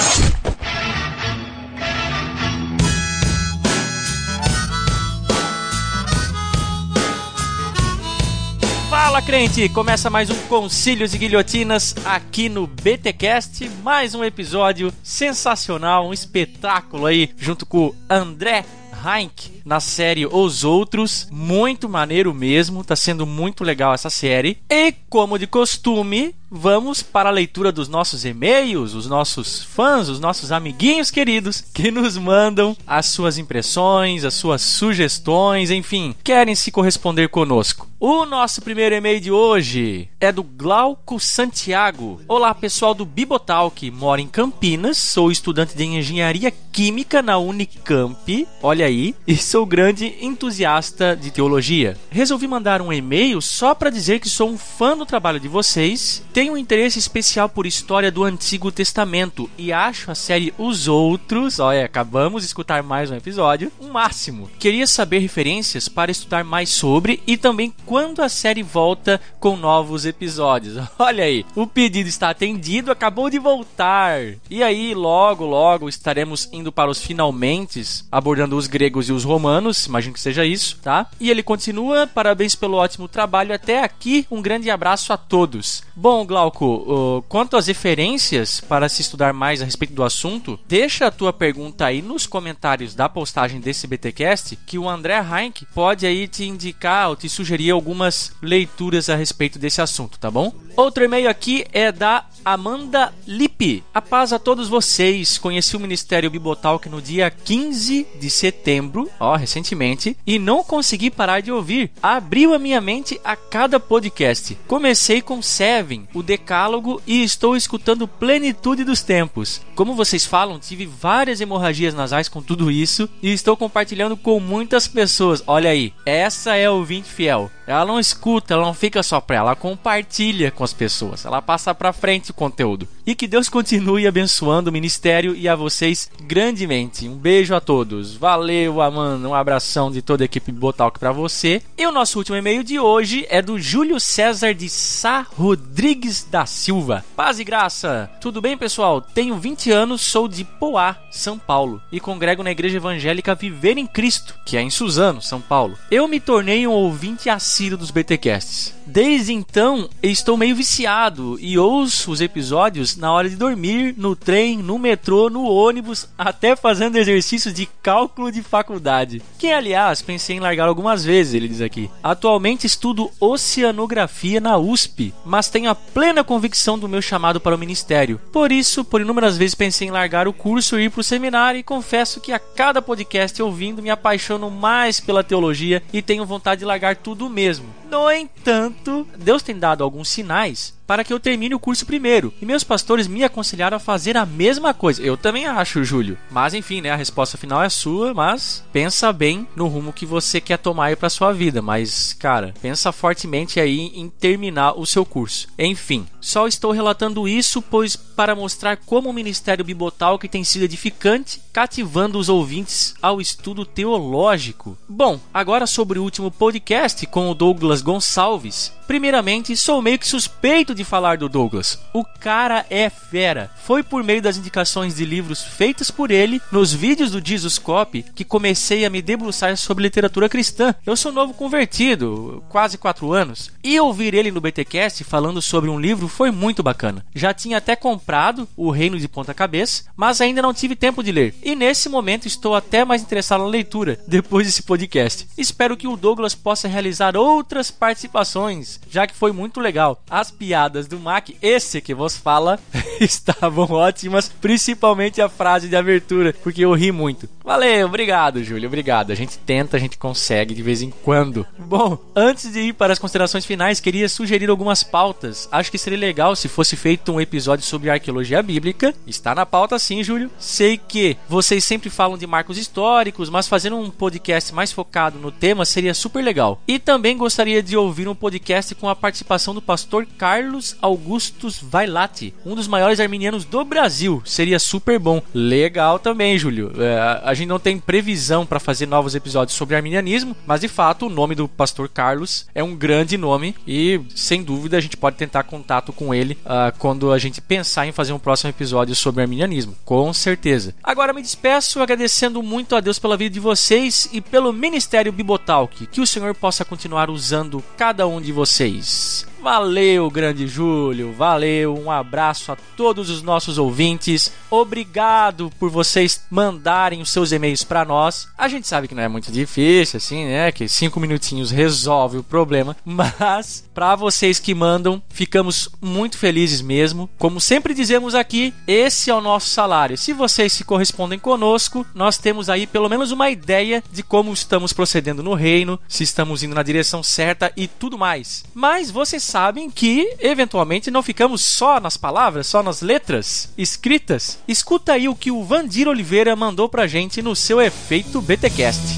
Fala 8.89 9.22
crente! 9.22 9.69
Começa 9.69 10.10
mais 10.10 10.31
um 10.31 10.35
Concílios 10.47 11.14
e 11.14 11.19
Guilhotinas 11.19 11.95
aqui 12.03 12.49
no 12.49 12.65
BTcast, 12.65 13.69
mais 13.84 14.15
um 14.15 14.23
episódio 14.23 14.91
sensacional, 15.03 16.07
um 16.07 16.14
espetáculo 16.14 17.06
aí 17.06 17.30
junto 17.38 17.65
com 17.65 17.88
o 17.88 17.95
André 18.10 18.65
Heinck 19.06 19.61
na 19.64 19.80
série 19.80 20.26
Os 20.26 20.64
Outros. 20.64 21.27
Muito 21.32 21.88
maneiro 21.88 22.34
mesmo, 22.34 22.84
tá 22.84 22.95
sendo 22.95 23.26
muito 23.26 23.64
legal 23.64 23.94
essa 23.94 24.10
série. 24.10 24.57
E 24.69 24.94
como 25.10 25.38
de 25.38 25.45
costume, 25.45 26.34
vamos 26.49 27.01
para 27.01 27.30
a 27.30 27.31
leitura 27.31 27.72
dos 27.72 27.88
nossos 27.88 28.26
e-mails, 28.26 28.93
os 28.93 29.07
nossos 29.07 29.63
fãs, 29.63 30.09
os 30.09 30.19
nossos 30.19 30.51
amiguinhos 30.51 31.11
queridos 31.11 31.61
que 31.73 31.91
nos 31.91 32.17
mandam 32.17 32.76
as 32.85 33.07
suas 33.07 33.38
impressões, 33.38 34.23
as 34.23 34.34
suas 34.34 34.61
sugestões, 34.61 35.72
enfim, 35.72 36.15
querem 36.23 36.55
se 36.55 36.72
corresponder 36.72 37.30
conosco. 37.30 37.88
O 37.99 38.26
nosso 38.26 38.61
primeiro 38.61 38.93
e-mail 38.93 39.19
de 39.19 39.31
hoje 39.31 40.09
é 40.19 40.31
do 40.31 40.43
Glauco 40.43 41.19
Santiago. 41.19 42.22
Olá, 42.27 42.53
pessoal 42.53 42.93
do 42.93 43.05
Bibotalk, 43.05 43.89
moro 43.89 44.22
em 44.22 44.27
Campinas, 44.27 44.97
sou 44.97 45.31
estudante 45.31 45.76
de 45.76 45.84
engenharia 45.84 46.51
química 46.51 47.22
na 47.22 47.38
Unicamp. 47.38 48.47
Olha 48.61 48.85
aí, 48.85 49.15
e 49.26 49.35
sou 49.35 49.65
grande 49.65 50.13
entusiasta 50.22 51.15
de 51.15 51.31
teologia. 51.31 51.97
Resolvi 52.11 52.47
mandar 52.47 52.81
um 52.81 52.93
e-mail 52.93 53.41
só 53.41 53.73
para 53.73 53.89
dizer 53.89 54.19
que 54.19 54.30
sou 54.30 54.49
um 54.49 54.57
fã 54.57 54.95
do 54.95 55.05
trabalho 55.05 55.39
de 55.39 55.47
vocês, 55.47 56.22
tenho 56.35 56.51
um 56.51 56.57
interesse 56.57 56.99
especial 56.99 57.47
por 57.47 57.65
história 57.65 58.11
do 58.11 58.21
Antigo 58.21 58.69
Testamento 58.69 59.49
e 59.57 59.71
acho 59.71 60.11
a 60.11 60.15
série 60.15 60.53
Os 60.57 60.85
Outros, 60.85 61.59
olha, 61.59 61.85
acabamos 61.85 62.41
de 62.41 62.47
escutar 62.47 62.83
mais 62.83 63.09
um 63.09 63.15
episódio, 63.15 63.71
um 63.79 63.87
máximo. 63.87 64.49
Queria 64.59 64.85
saber 64.85 65.19
referências 65.19 65.87
para 65.87 66.11
estudar 66.11 66.43
mais 66.43 66.67
sobre 66.67 67.23
e 67.25 67.37
também 67.37 67.73
quando 67.85 68.21
a 68.21 68.27
série 68.27 68.63
volta 68.63 69.21
com 69.39 69.55
novos 69.55 70.05
episódios. 70.05 70.75
Olha 70.99 71.23
aí, 71.23 71.45
o 71.55 71.65
pedido 71.65 72.09
está 72.09 72.31
atendido, 72.31 72.91
acabou 72.91 73.29
de 73.29 73.39
voltar. 73.39 74.19
E 74.49 74.61
aí, 74.61 74.93
logo, 74.93 75.45
logo 75.45 75.87
estaremos 75.87 76.49
indo 76.51 76.69
para 76.69 76.91
os 76.91 77.01
finalmente, 77.01 77.81
abordando 78.11 78.57
os 78.57 78.67
gregos 78.67 79.07
e 79.07 79.13
os 79.13 79.23
romanos, 79.23 79.85
imagino 79.85 80.13
que 80.13 80.19
seja 80.19 80.45
isso, 80.45 80.79
tá? 80.83 81.07
E 81.17 81.31
ele 81.31 81.41
continua, 81.41 82.05
parabéns 82.07 82.55
pelo 82.55 82.75
ótimo 82.75 83.07
trabalho 83.07 83.55
até 83.55 83.81
aqui, 83.81 84.27
um 84.29 84.41
grande 84.41 84.69
abraço 84.69 85.13
a 85.13 85.17
todos. 85.17 85.81
Bom, 85.95 86.24
Glauco, 86.26 86.65
uh, 86.65 87.22
quanto 87.23 87.57
às 87.57 87.68
referências 87.68 88.60
para 88.60 88.89
se 88.89 89.02
estudar 89.02 89.34
mais 89.34 89.61
a 89.61 89.65
respeito 89.65 89.93
do 89.93 90.03
assunto, 90.03 90.60
deixa 90.68 91.07
a 91.07 91.11
tua 91.11 91.31
pergunta 91.31 91.85
aí 91.85 92.02
nos 92.02 92.26
comentários 92.26 92.95
da 92.95 93.07
postagem 93.07 93.60
desse 93.60 93.88
BTcast 93.88 94.56
que 94.65 94.77
o 94.77 94.89
André 94.89 95.19
Heinck 95.19 95.65
pode 95.73 96.06
aí 96.06 96.27
te 96.27 96.45
indicar 96.45 97.10
ou 97.10 97.15
te 97.15 97.30
sugerir 97.30 97.72
algumas 97.72 98.31
leituras 98.41 99.10
a 99.10 99.15
respeito 99.15 99.60
desse 99.60 99.81
assunto, 99.81 100.19
tá 100.19 100.30
bom? 100.30 100.53
Outro 100.76 101.06
e-mail 101.06 101.30
aqui 101.30 101.65
é 101.72 101.89
da 101.89 102.26
Amanda 102.43 103.14
Lippe. 103.26 103.81
A 103.93 104.02
paz 104.02 104.34
a 104.34 104.38
todos 104.38 104.68
vocês. 104.68 105.38
Conheci 105.38 105.76
o 105.77 105.80
Ministério 105.80 106.30
Bibotalk 106.30 106.89
no 106.89 107.02
dia 107.02 107.31
15 107.31 108.06
de 108.19 108.30
setembro, 108.30 109.10
ó, 109.19 109.35
recentemente, 109.35 110.18
e 110.27 110.38
não 110.38 110.64
consegui 110.64 111.10
parar 111.10 111.39
de 111.39 111.52
ouvir. 111.52 111.91
Abriu 112.03 112.53
a 112.53 112.60
minha 112.60 112.81
mente 112.81 113.19
a 113.23 113.38
cada 113.38 113.80
podcast. 113.80 114.56
Comecei 114.68 115.22
com 115.22 115.41
Seven, 115.41 116.07
o 116.14 116.22
Decálogo, 116.22 117.02
e 117.07 117.23
estou 117.23 117.56
escutando 117.56 118.07
Plenitude 118.07 118.84
dos 118.84 119.02
Tempos. 119.02 119.61
Como 119.76 119.95
vocês 119.95 120.26
falam, 120.26 120.60
tive 120.60 120.85
várias 120.85 121.39
hemorragias 121.39 121.95
nasais 121.95 122.27
com 122.27 122.41
tudo 122.41 122.69
isso 122.69 123.10
e 123.23 123.31
estou 123.31 123.56
compartilhando 123.56 124.18
com 124.18 124.39
muitas 124.39 124.88
pessoas. 124.88 125.41
Olha 125.47 125.69
aí, 125.69 125.93
essa 126.06 126.56
é 126.56 126.69
ouvinte 126.69 127.10
fiel. 127.10 127.49
Ela 127.67 127.85
não 127.85 127.99
escuta, 127.99 128.53
ela 128.53 128.65
não 128.65 128.73
fica 128.73 129.01
só 129.01 129.19
pra 129.19 129.37
ela, 129.37 129.45
ela 129.45 129.55
compartilha 129.55 130.51
com 130.51 130.63
as 130.63 130.73
pessoas. 130.73 131.25
Ela 131.25 131.41
passa 131.41 131.73
pra 131.73 131.93
frente 131.93 132.31
o 132.31 132.33
conteúdo. 132.33 132.87
E 133.05 133.13
que 133.13 133.27
Deus 133.27 133.49
continue 133.49 134.07
abençoando 134.07 134.69
o 134.69 134.73
ministério 134.73 135.35
e 135.35 135.47
a 135.47 135.55
vocês 135.55 136.09
grandemente. 136.23 137.07
Um 137.07 137.15
beijo 137.15 137.53
a 137.53 137.61
todos. 137.61 138.15
Valeu, 138.15 138.81
Amanda. 138.81 139.27
Um 139.27 139.35
abração 139.35 139.91
de 139.91 140.01
toda 140.01 140.23
a 140.23 140.25
equipe 140.25 140.51
Botalk 140.51 140.99
para 140.99 141.11
você. 141.11 141.61
E 141.77 141.85
o 141.85 141.91
nosso 141.91 142.17
último 142.17 142.37
e-mail 142.37 142.63
de 142.63 142.79
hoje 142.79 143.25
é 143.29 143.41
do 143.41 143.59
Júlio 143.59 143.99
César 143.99 144.53
de 144.53 144.69
Sá 144.69 145.25
Rodrigues 145.37 146.23
da 146.23 146.45
Silva. 146.45 147.05
Paz 147.15 147.39
e 147.39 147.43
graça. 147.43 148.09
Tudo 148.19 148.41
bem, 148.41 148.57
pessoal? 148.57 149.01
Tenho 149.01 149.37
20 149.37 149.71
anos, 149.71 150.01
sou 150.01 150.27
de 150.27 150.43
Poá, 150.43 150.95
São 151.11 151.37
Paulo, 151.37 151.81
e 151.91 151.99
congrego 151.99 152.43
na 152.43 152.51
Igreja 152.51 152.77
Evangélica 152.77 153.35
Viver 153.35 153.77
em 153.77 153.85
Cristo, 153.85 154.33
que 154.45 154.57
é 154.57 154.61
em 154.61 154.69
Suzano, 154.69 155.21
São 155.21 155.39
Paulo. 155.39 155.77
Eu 155.91 156.07
me 156.07 156.19
tornei 156.19 156.65
um 156.65 156.71
ouvinte 156.71 157.29
assíduo 157.29 157.55
assíduo 157.56 157.77
dos 157.77 157.90
BTcasts. 157.90 158.73
Desde 158.85 159.33
então, 159.33 159.89
estou 160.01 160.37
meio 160.37 160.55
viciado 160.55 161.37
e 161.39 161.57
ouço 161.57 162.11
os 162.11 162.21
episódios 162.21 162.95
na 162.95 163.11
hora 163.11 163.27
de 163.27 163.35
dormir, 163.35 163.95
no 163.97 164.15
trem, 164.15 164.57
no 164.57 164.77
metrô, 164.77 165.29
no 165.29 165.43
ônibus, 165.43 166.07
até 166.17 166.55
fazendo 166.55 166.97
exercícios 166.97 167.53
de 167.53 167.65
cálculo 167.81 168.31
de 168.31 168.43
faculdade. 168.43 169.21
Que, 169.39 169.51
aliás, 169.51 170.01
pensei 170.01 170.37
em 170.37 170.39
largar 170.39 170.67
algumas 170.67 171.03
vezes, 171.03 171.33
ele 171.33 171.47
diz 171.47 171.61
aqui. 171.61 171.89
Atualmente 172.03 172.67
estudo 172.67 173.11
oceanografia 173.19 174.39
na 174.39 174.57
USP, 174.57 175.13
mas 175.25 175.49
tenho 175.49 175.69
a 175.69 175.75
plena 175.75 176.23
convicção 176.23 176.77
do 176.77 176.87
meu 176.87 177.01
chamado 177.01 177.41
para 177.41 177.55
o 177.55 177.59
ministério. 177.59 178.21
Por 178.31 178.51
isso, 178.51 178.85
por 178.85 179.01
inúmeras 179.01 179.35
vezes 179.35 179.55
pensei 179.55 179.87
em 179.87 179.91
largar 179.91 180.27
o 180.27 180.33
curso 180.33 180.79
e 180.79 180.85
ir 180.85 180.91
para 180.91 181.01
o 181.01 181.03
seminário 181.03 181.59
e 181.59 181.63
confesso 181.63 182.21
que 182.21 182.31
a 182.31 182.39
cada 182.39 182.81
podcast 182.81 183.41
ouvindo 183.41 183.81
me 183.81 183.89
apaixono 183.89 184.51
mais 184.51 184.99
pela 184.99 185.23
teologia 185.23 185.81
e 185.91 186.01
tenho 186.01 186.25
vontade 186.25 186.59
de 186.59 186.65
largar 186.65 186.95
tudo 186.95 187.29
mesmo. 187.29 187.65
No 187.89 188.11
entanto, 188.11 188.74
Deus 189.18 189.43
tem 189.43 189.57
dado 189.57 189.84
alguns 189.84 190.10
sinais 190.10 190.73
para 190.85 191.03
que 191.03 191.11
eu 191.11 191.19
termine 191.19 191.55
o 191.55 191.59
curso 191.59 191.85
primeiro. 191.85 192.33
E 192.41 192.45
meus 192.45 192.63
pastores 192.63 193.07
me 193.07 193.23
aconselharam 193.23 193.77
a 193.77 193.79
fazer 193.79 194.17
a 194.17 194.25
mesma 194.25 194.73
coisa. 194.73 195.01
Eu 195.01 195.17
também 195.17 195.45
acho, 195.45 195.83
Júlio. 195.83 196.17
Mas 196.29 196.53
enfim, 196.53 196.81
né, 196.81 196.91
a 196.91 196.95
resposta 196.95 197.37
final 197.37 197.63
é 197.63 197.69
sua, 197.69 198.13
mas 198.13 198.63
pensa 198.71 199.11
bem 199.11 199.47
no 199.55 199.67
rumo 199.67 199.93
que 199.93 200.05
você 200.05 200.39
quer 200.39 200.57
tomar 200.57 200.85
aí 200.85 200.95
para 200.95 201.09
sua 201.09 201.31
vida, 201.33 201.61
mas 201.61 202.13
cara, 202.13 202.53
pensa 202.61 202.91
fortemente 202.91 203.59
aí 203.59 203.91
em 203.95 204.09
terminar 204.09 204.73
o 204.73 204.85
seu 204.85 205.05
curso. 205.05 205.47
Enfim, 205.57 206.07
só 206.21 206.47
estou 206.47 206.71
relatando 206.71 207.27
isso 207.27 207.61
pois 207.61 207.95
para 207.95 208.35
mostrar 208.35 208.77
como 208.77 209.09
o 209.09 209.13
Ministério 209.13 209.65
Bibotal 209.65 210.17
que 210.17 210.29
tem 210.29 210.43
sido 210.43 210.63
edificante, 210.63 211.41
cativando 211.51 212.17
os 212.17 212.29
ouvintes 212.29 212.93
ao 213.01 213.19
estudo 213.19 213.65
teológico. 213.65 214.77
Bom, 214.87 215.19
agora 215.33 215.67
sobre 215.67 215.99
o 215.99 216.03
último 216.03 216.31
podcast 216.31 217.05
com 217.07 217.29
o 217.29 217.35
Douglas 217.35 217.81
Gonçalves. 217.81 218.73
Primeiramente, 218.87 219.57
sou 219.57 219.81
meio 219.81 219.97
que 219.97 220.07
suspeito 220.07 220.75
de 220.75 220.83
falar 220.83 221.17
do 221.17 221.27
Douglas. 221.27 221.79
O 221.93 222.03
cara 222.03 222.65
é 222.69 222.89
fera. 222.89 223.49
Foi 223.57 223.81
por 223.81 224.03
meio 224.03 224.21
das 224.21 224.37
indicações 224.37 224.95
de 224.95 225.05
livros 225.05 225.43
feitas 225.43 225.89
por 225.89 226.11
ele 226.11 226.39
nos 226.51 226.71
vídeos 226.71 227.11
do 227.11 227.25
Jesus 227.25 227.57
Cop 227.57 228.03
que 228.13 228.23
comecei 228.23 228.85
a 228.85 228.89
me 228.89 229.01
debruçar 229.01 229.57
sobre 229.57 229.83
literatura 229.83 230.29
cristã. 230.29 230.75
Eu 230.85 230.95
sou 230.95 231.11
novo 231.11 231.33
convertido, 231.33 232.43
quase 232.49 232.77
4 232.77 233.11
anos, 233.11 233.51
e 233.63 233.79
ouvir 233.79 234.13
ele 234.13 234.31
no 234.31 234.41
BTcast 234.41 235.03
falando 235.03 235.41
sobre 235.41 235.69
um 235.69 235.79
livro 235.79 236.07
foi 236.07 236.29
muito 236.29 236.61
bacana. 236.61 237.05
Já 237.13 237.33
tinha 237.33 237.57
até 237.57 237.75
comprado 237.75 238.47
O 238.55 238.69
Reino 238.69 238.99
de 238.99 239.07
Ponta 239.07 239.33
Cabeça, 239.33 239.85
mas 239.95 240.21
ainda 240.21 240.41
não 240.41 240.53
tive 240.53 240.75
tempo 240.75 241.03
de 241.03 241.11
ler. 241.11 241.35
E 241.41 241.55
nesse 241.55 241.89
momento 241.89 242.27
estou 242.27 242.53
até 242.53 242.85
mais 242.85 243.01
interessado 243.01 243.41
na 243.41 243.49
leitura 243.49 243.99
depois 244.07 244.45
desse 244.45 244.61
podcast. 244.61 245.27
Espero 245.37 245.75
que 245.75 245.87
o 245.87 245.97
Douglas 245.97 246.35
possa 246.35 246.67
realizar 246.67 247.17
outras 247.17 247.71
participações 247.71 248.74
já 248.89 249.07
que 249.07 249.15
foi 249.15 249.31
muito 249.31 249.60
legal. 249.60 250.02
As 250.10 250.31
piadas 250.31 250.88
do 250.88 250.99
Mac, 250.99 251.30
esse 251.41 251.81
que 251.81 251.93
vos 251.93 252.18
fala, 252.18 252.60
estavam 252.99 253.72
ótimas, 253.72 254.30
principalmente 254.30 255.22
a 255.22 255.30
frase 255.30 255.68
de 255.68 255.76
abertura, 255.76 256.34
porque 256.43 256.64
eu 256.64 256.73
ri 256.73 256.91
muito. 256.91 257.30
Valeu, 257.43 257.85
obrigado, 257.85 258.43
Júlio, 258.43 258.68
obrigado. 258.68 259.11
A 259.11 259.15
gente 259.15 259.38
tenta, 259.38 259.77
a 259.77 259.80
gente 259.80 259.97
consegue 259.97 260.56
de 260.56 260.64
vez 260.64 260.81
em 260.81 260.89
quando. 260.89 261.45
Bom, 261.60 261.97
antes 262.15 262.52
de 262.52 262.60
ir 262.60 262.73
para 262.73 262.91
as 262.91 262.99
considerações 262.99 263.45
finais, 263.45 263.80
queria 263.80 264.10
sugerir 264.10 264.49
algumas 264.49 264.84
pautas. 264.84 265.47
Acho 265.52 265.69
que 265.69 265.77
seria 265.77 265.99
legal 265.99 266.35
se 266.35 266.47
fosse 266.47 266.76
feito 266.76 267.11
um 267.11 267.22
episódio 267.22 267.64
sobre 267.64 267.89
arqueologia 267.89 268.41
bíblica. 268.41 268.95
Está 269.06 269.35
na 269.35 269.45
pauta 269.45 269.77
sim, 269.77 270.03
Júlio. 270.03 270.31
Sei 270.39 270.77
que 270.77 271.18
vocês 271.30 271.64
sempre 271.64 271.89
falam 271.89 272.18
de 272.18 272.26
marcos 272.26 272.57
históricos, 272.57 273.30
mas 273.30 273.47
fazendo 273.47 273.77
um 273.77 273.91
podcast 273.91 274.53
mais 274.53 274.72
focado 274.72 275.19
no 275.19 275.31
tema 275.31 275.65
seria 275.65 275.93
super 275.93 276.23
legal. 276.23 276.60
E 276.68 276.80
também 276.80 277.15
gostaria 277.18 277.61
de 277.61 277.77
ouvir 277.77 278.07
um 278.07 278.15
podcast 278.15 278.64
com 278.73 278.89
a 278.89 278.95
participação 278.95 279.53
do 279.53 279.61
pastor 279.61 280.07
Carlos 280.17 280.75
Augustus 280.81 281.59
Vailate, 281.61 282.33
um 282.45 282.55
dos 282.55 282.67
maiores 282.67 282.99
arminianos 282.99 283.45
do 283.45 283.63
Brasil. 283.63 284.21
Seria 284.25 284.57
super 284.57 284.97
bom. 284.97 285.21
Legal 285.33 285.99
também, 285.99 286.37
Júlio. 286.37 286.71
É, 286.81 287.21
a 287.23 287.33
gente 287.33 287.49
não 287.49 287.59
tem 287.59 287.77
previsão 287.77 288.45
para 288.45 288.59
fazer 288.59 288.87
novos 288.87 289.13
episódios 289.13 289.57
sobre 289.57 289.75
arminianismo, 289.75 290.35
mas 290.47 290.61
de 290.61 290.67
fato 290.67 291.05
o 291.05 291.09
nome 291.09 291.35
do 291.35 291.47
pastor 291.47 291.89
Carlos 291.89 292.47
é 292.55 292.63
um 292.63 292.75
grande 292.75 293.17
nome 293.17 293.55
e 293.67 294.01
sem 294.15 294.41
dúvida 294.41 294.77
a 294.77 294.81
gente 294.81 294.97
pode 294.97 295.17
tentar 295.17 295.43
contato 295.43 295.93
com 295.93 296.13
ele 296.13 296.37
uh, 296.45 296.75
quando 296.79 297.11
a 297.11 297.17
gente 297.17 297.41
pensar 297.41 297.85
em 297.85 297.91
fazer 297.91 298.13
um 298.13 298.19
próximo 298.19 298.49
episódio 298.49 298.95
sobre 298.95 299.21
arminianismo. 299.21 299.75
Com 299.83 300.11
certeza. 300.13 300.73
Agora 300.83 301.13
me 301.13 301.21
despeço 301.21 301.81
agradecendo 301.81 302.41
muito 302.41 302.75
a 302.75 302.79
Deus 302.79 302.97
pela 302.97 303.17
vida 303.17 303.33
de 303.33 303.39
vocês 303.39 304.09
e 304.11 304.21
pelo 304.21 304.53
Ministério 304.53 305.11
Bibotalk. 305.11 305.85
Que 305.87 306.01
o 306.01 306.07
Senhor 306.07 306.33
possa 306.33 306.63
continuar 306.63 307.09
usando 307.09 307.63
cada 307.77 308.07
um 308.07 308.21
de 308.21 308.31
vocês 308.31 308.55
vocês. 308.56 309.26
Valeu, 309.45 310.09
grande 310.09 310.47
Júlio, 310.47 311.13
valeu, 311.13 311.77
um 311.77 311.91
abraço 311.91 312.51
a 312.51 312.55
todos 312.76 313.11
os 313.11 313.22
nossos 313.22 313.59
ouvintes. 313.59 314.31
Obrigado 314.49 315.51
por 315.59 315.69
vocês 315.69 316.23
mandarem 316.31 316.99
os 316.99 317.11
seus 317.11 317.31
e-mails 317.31 317.63
para 317.63 317.85
nós. 317.85 318.27
A 318.35 318.47
gente 318.47 318.67
sabe 318.67 318.88
que 318.88 318.95
não 318.95 319.03
é 319.03 319.07
muito 319.07 319.31
difícil, 319.31 319.97
assim, 319.97 320.26
né? 320.26 320.51
Que 320.51 320.67
cinco 320.67 320.99
minutinhos 320.99 321.51
resolve 321.51 322.17
o 322.17 322.23
problema, 322.23 322.76
mas 322.84 323.63
para 323.72 323.95
vocês 323.95 324.39
que 324.39 324.55
mandam, 324.55 324.99
ficamos 325.09 325.69
muito 325.80 326.17
felizes 326.17 326.61
mesmo. 326.61 327.07
Como 327.15 327.39
sempre 327.39 327.76
dizemos 327.76 328.15
aqui, 328.15 328.51
esse 328.65 329.11
é 329.11 329.13
o 329.13 329.22
nosso 329.22 329.49
salário. 329.49 329.95
Se 329.95 330.11
vocês 330.11 330.53
se 330.53 330.63
correspondem 330.63 331.19
conosco, 331.19 331.85
nós 331.93 332.17
temos 332.17 332.49
aí 332.49 332.65
pelo 332.65 332.89
menos 332.89 333.11
uma 333.11 333.30
ideia 333.30 333.84
de 333.91 334.01
como 334.01 334.34
estamos 334.34 334.73
procedendo 334.73 335.22
no 335.22 335.35
reino, 335.35 335.80
se 335.88 336.03
estamos 336.03 336.41
indo 336.41 336.55
na 336.55 336.63
direção 336.63 337.03
certa 337.03 337.51
e 337.55 337.67
tudo 337.67 337.95
mais. 337.95 338.43
Mas 338.55 338.89
vocês 338.89 339.34
sabem 339.35 339.69
que, 339.69 340.15
eventualmente, 340.21 340.89
não 340.89 341.03
ficamos 341.03 341.43
só 341.43 341.77
nas 341.77 341.97
palavras, 341.97 342.47
só 342.47 342.63
nas 342.63 342.81
letras 342.81 343.51
escritas. 343.57 344.39
Escuta 344.47 344.93
aí 344.93 345.09
o 345.09 345.15
que 345.15 345.29
o 345.29 345.43
Vandir 345.43 345.89
Oliveira 345.89 346.33
mandou 346.37 346.69
pra 346.69 346.87
gente 346.87 347.21
no 347.21 347.35
seu 347.35 347.59
Efeito 347.59 348.21
BTcast. 348.21 348.97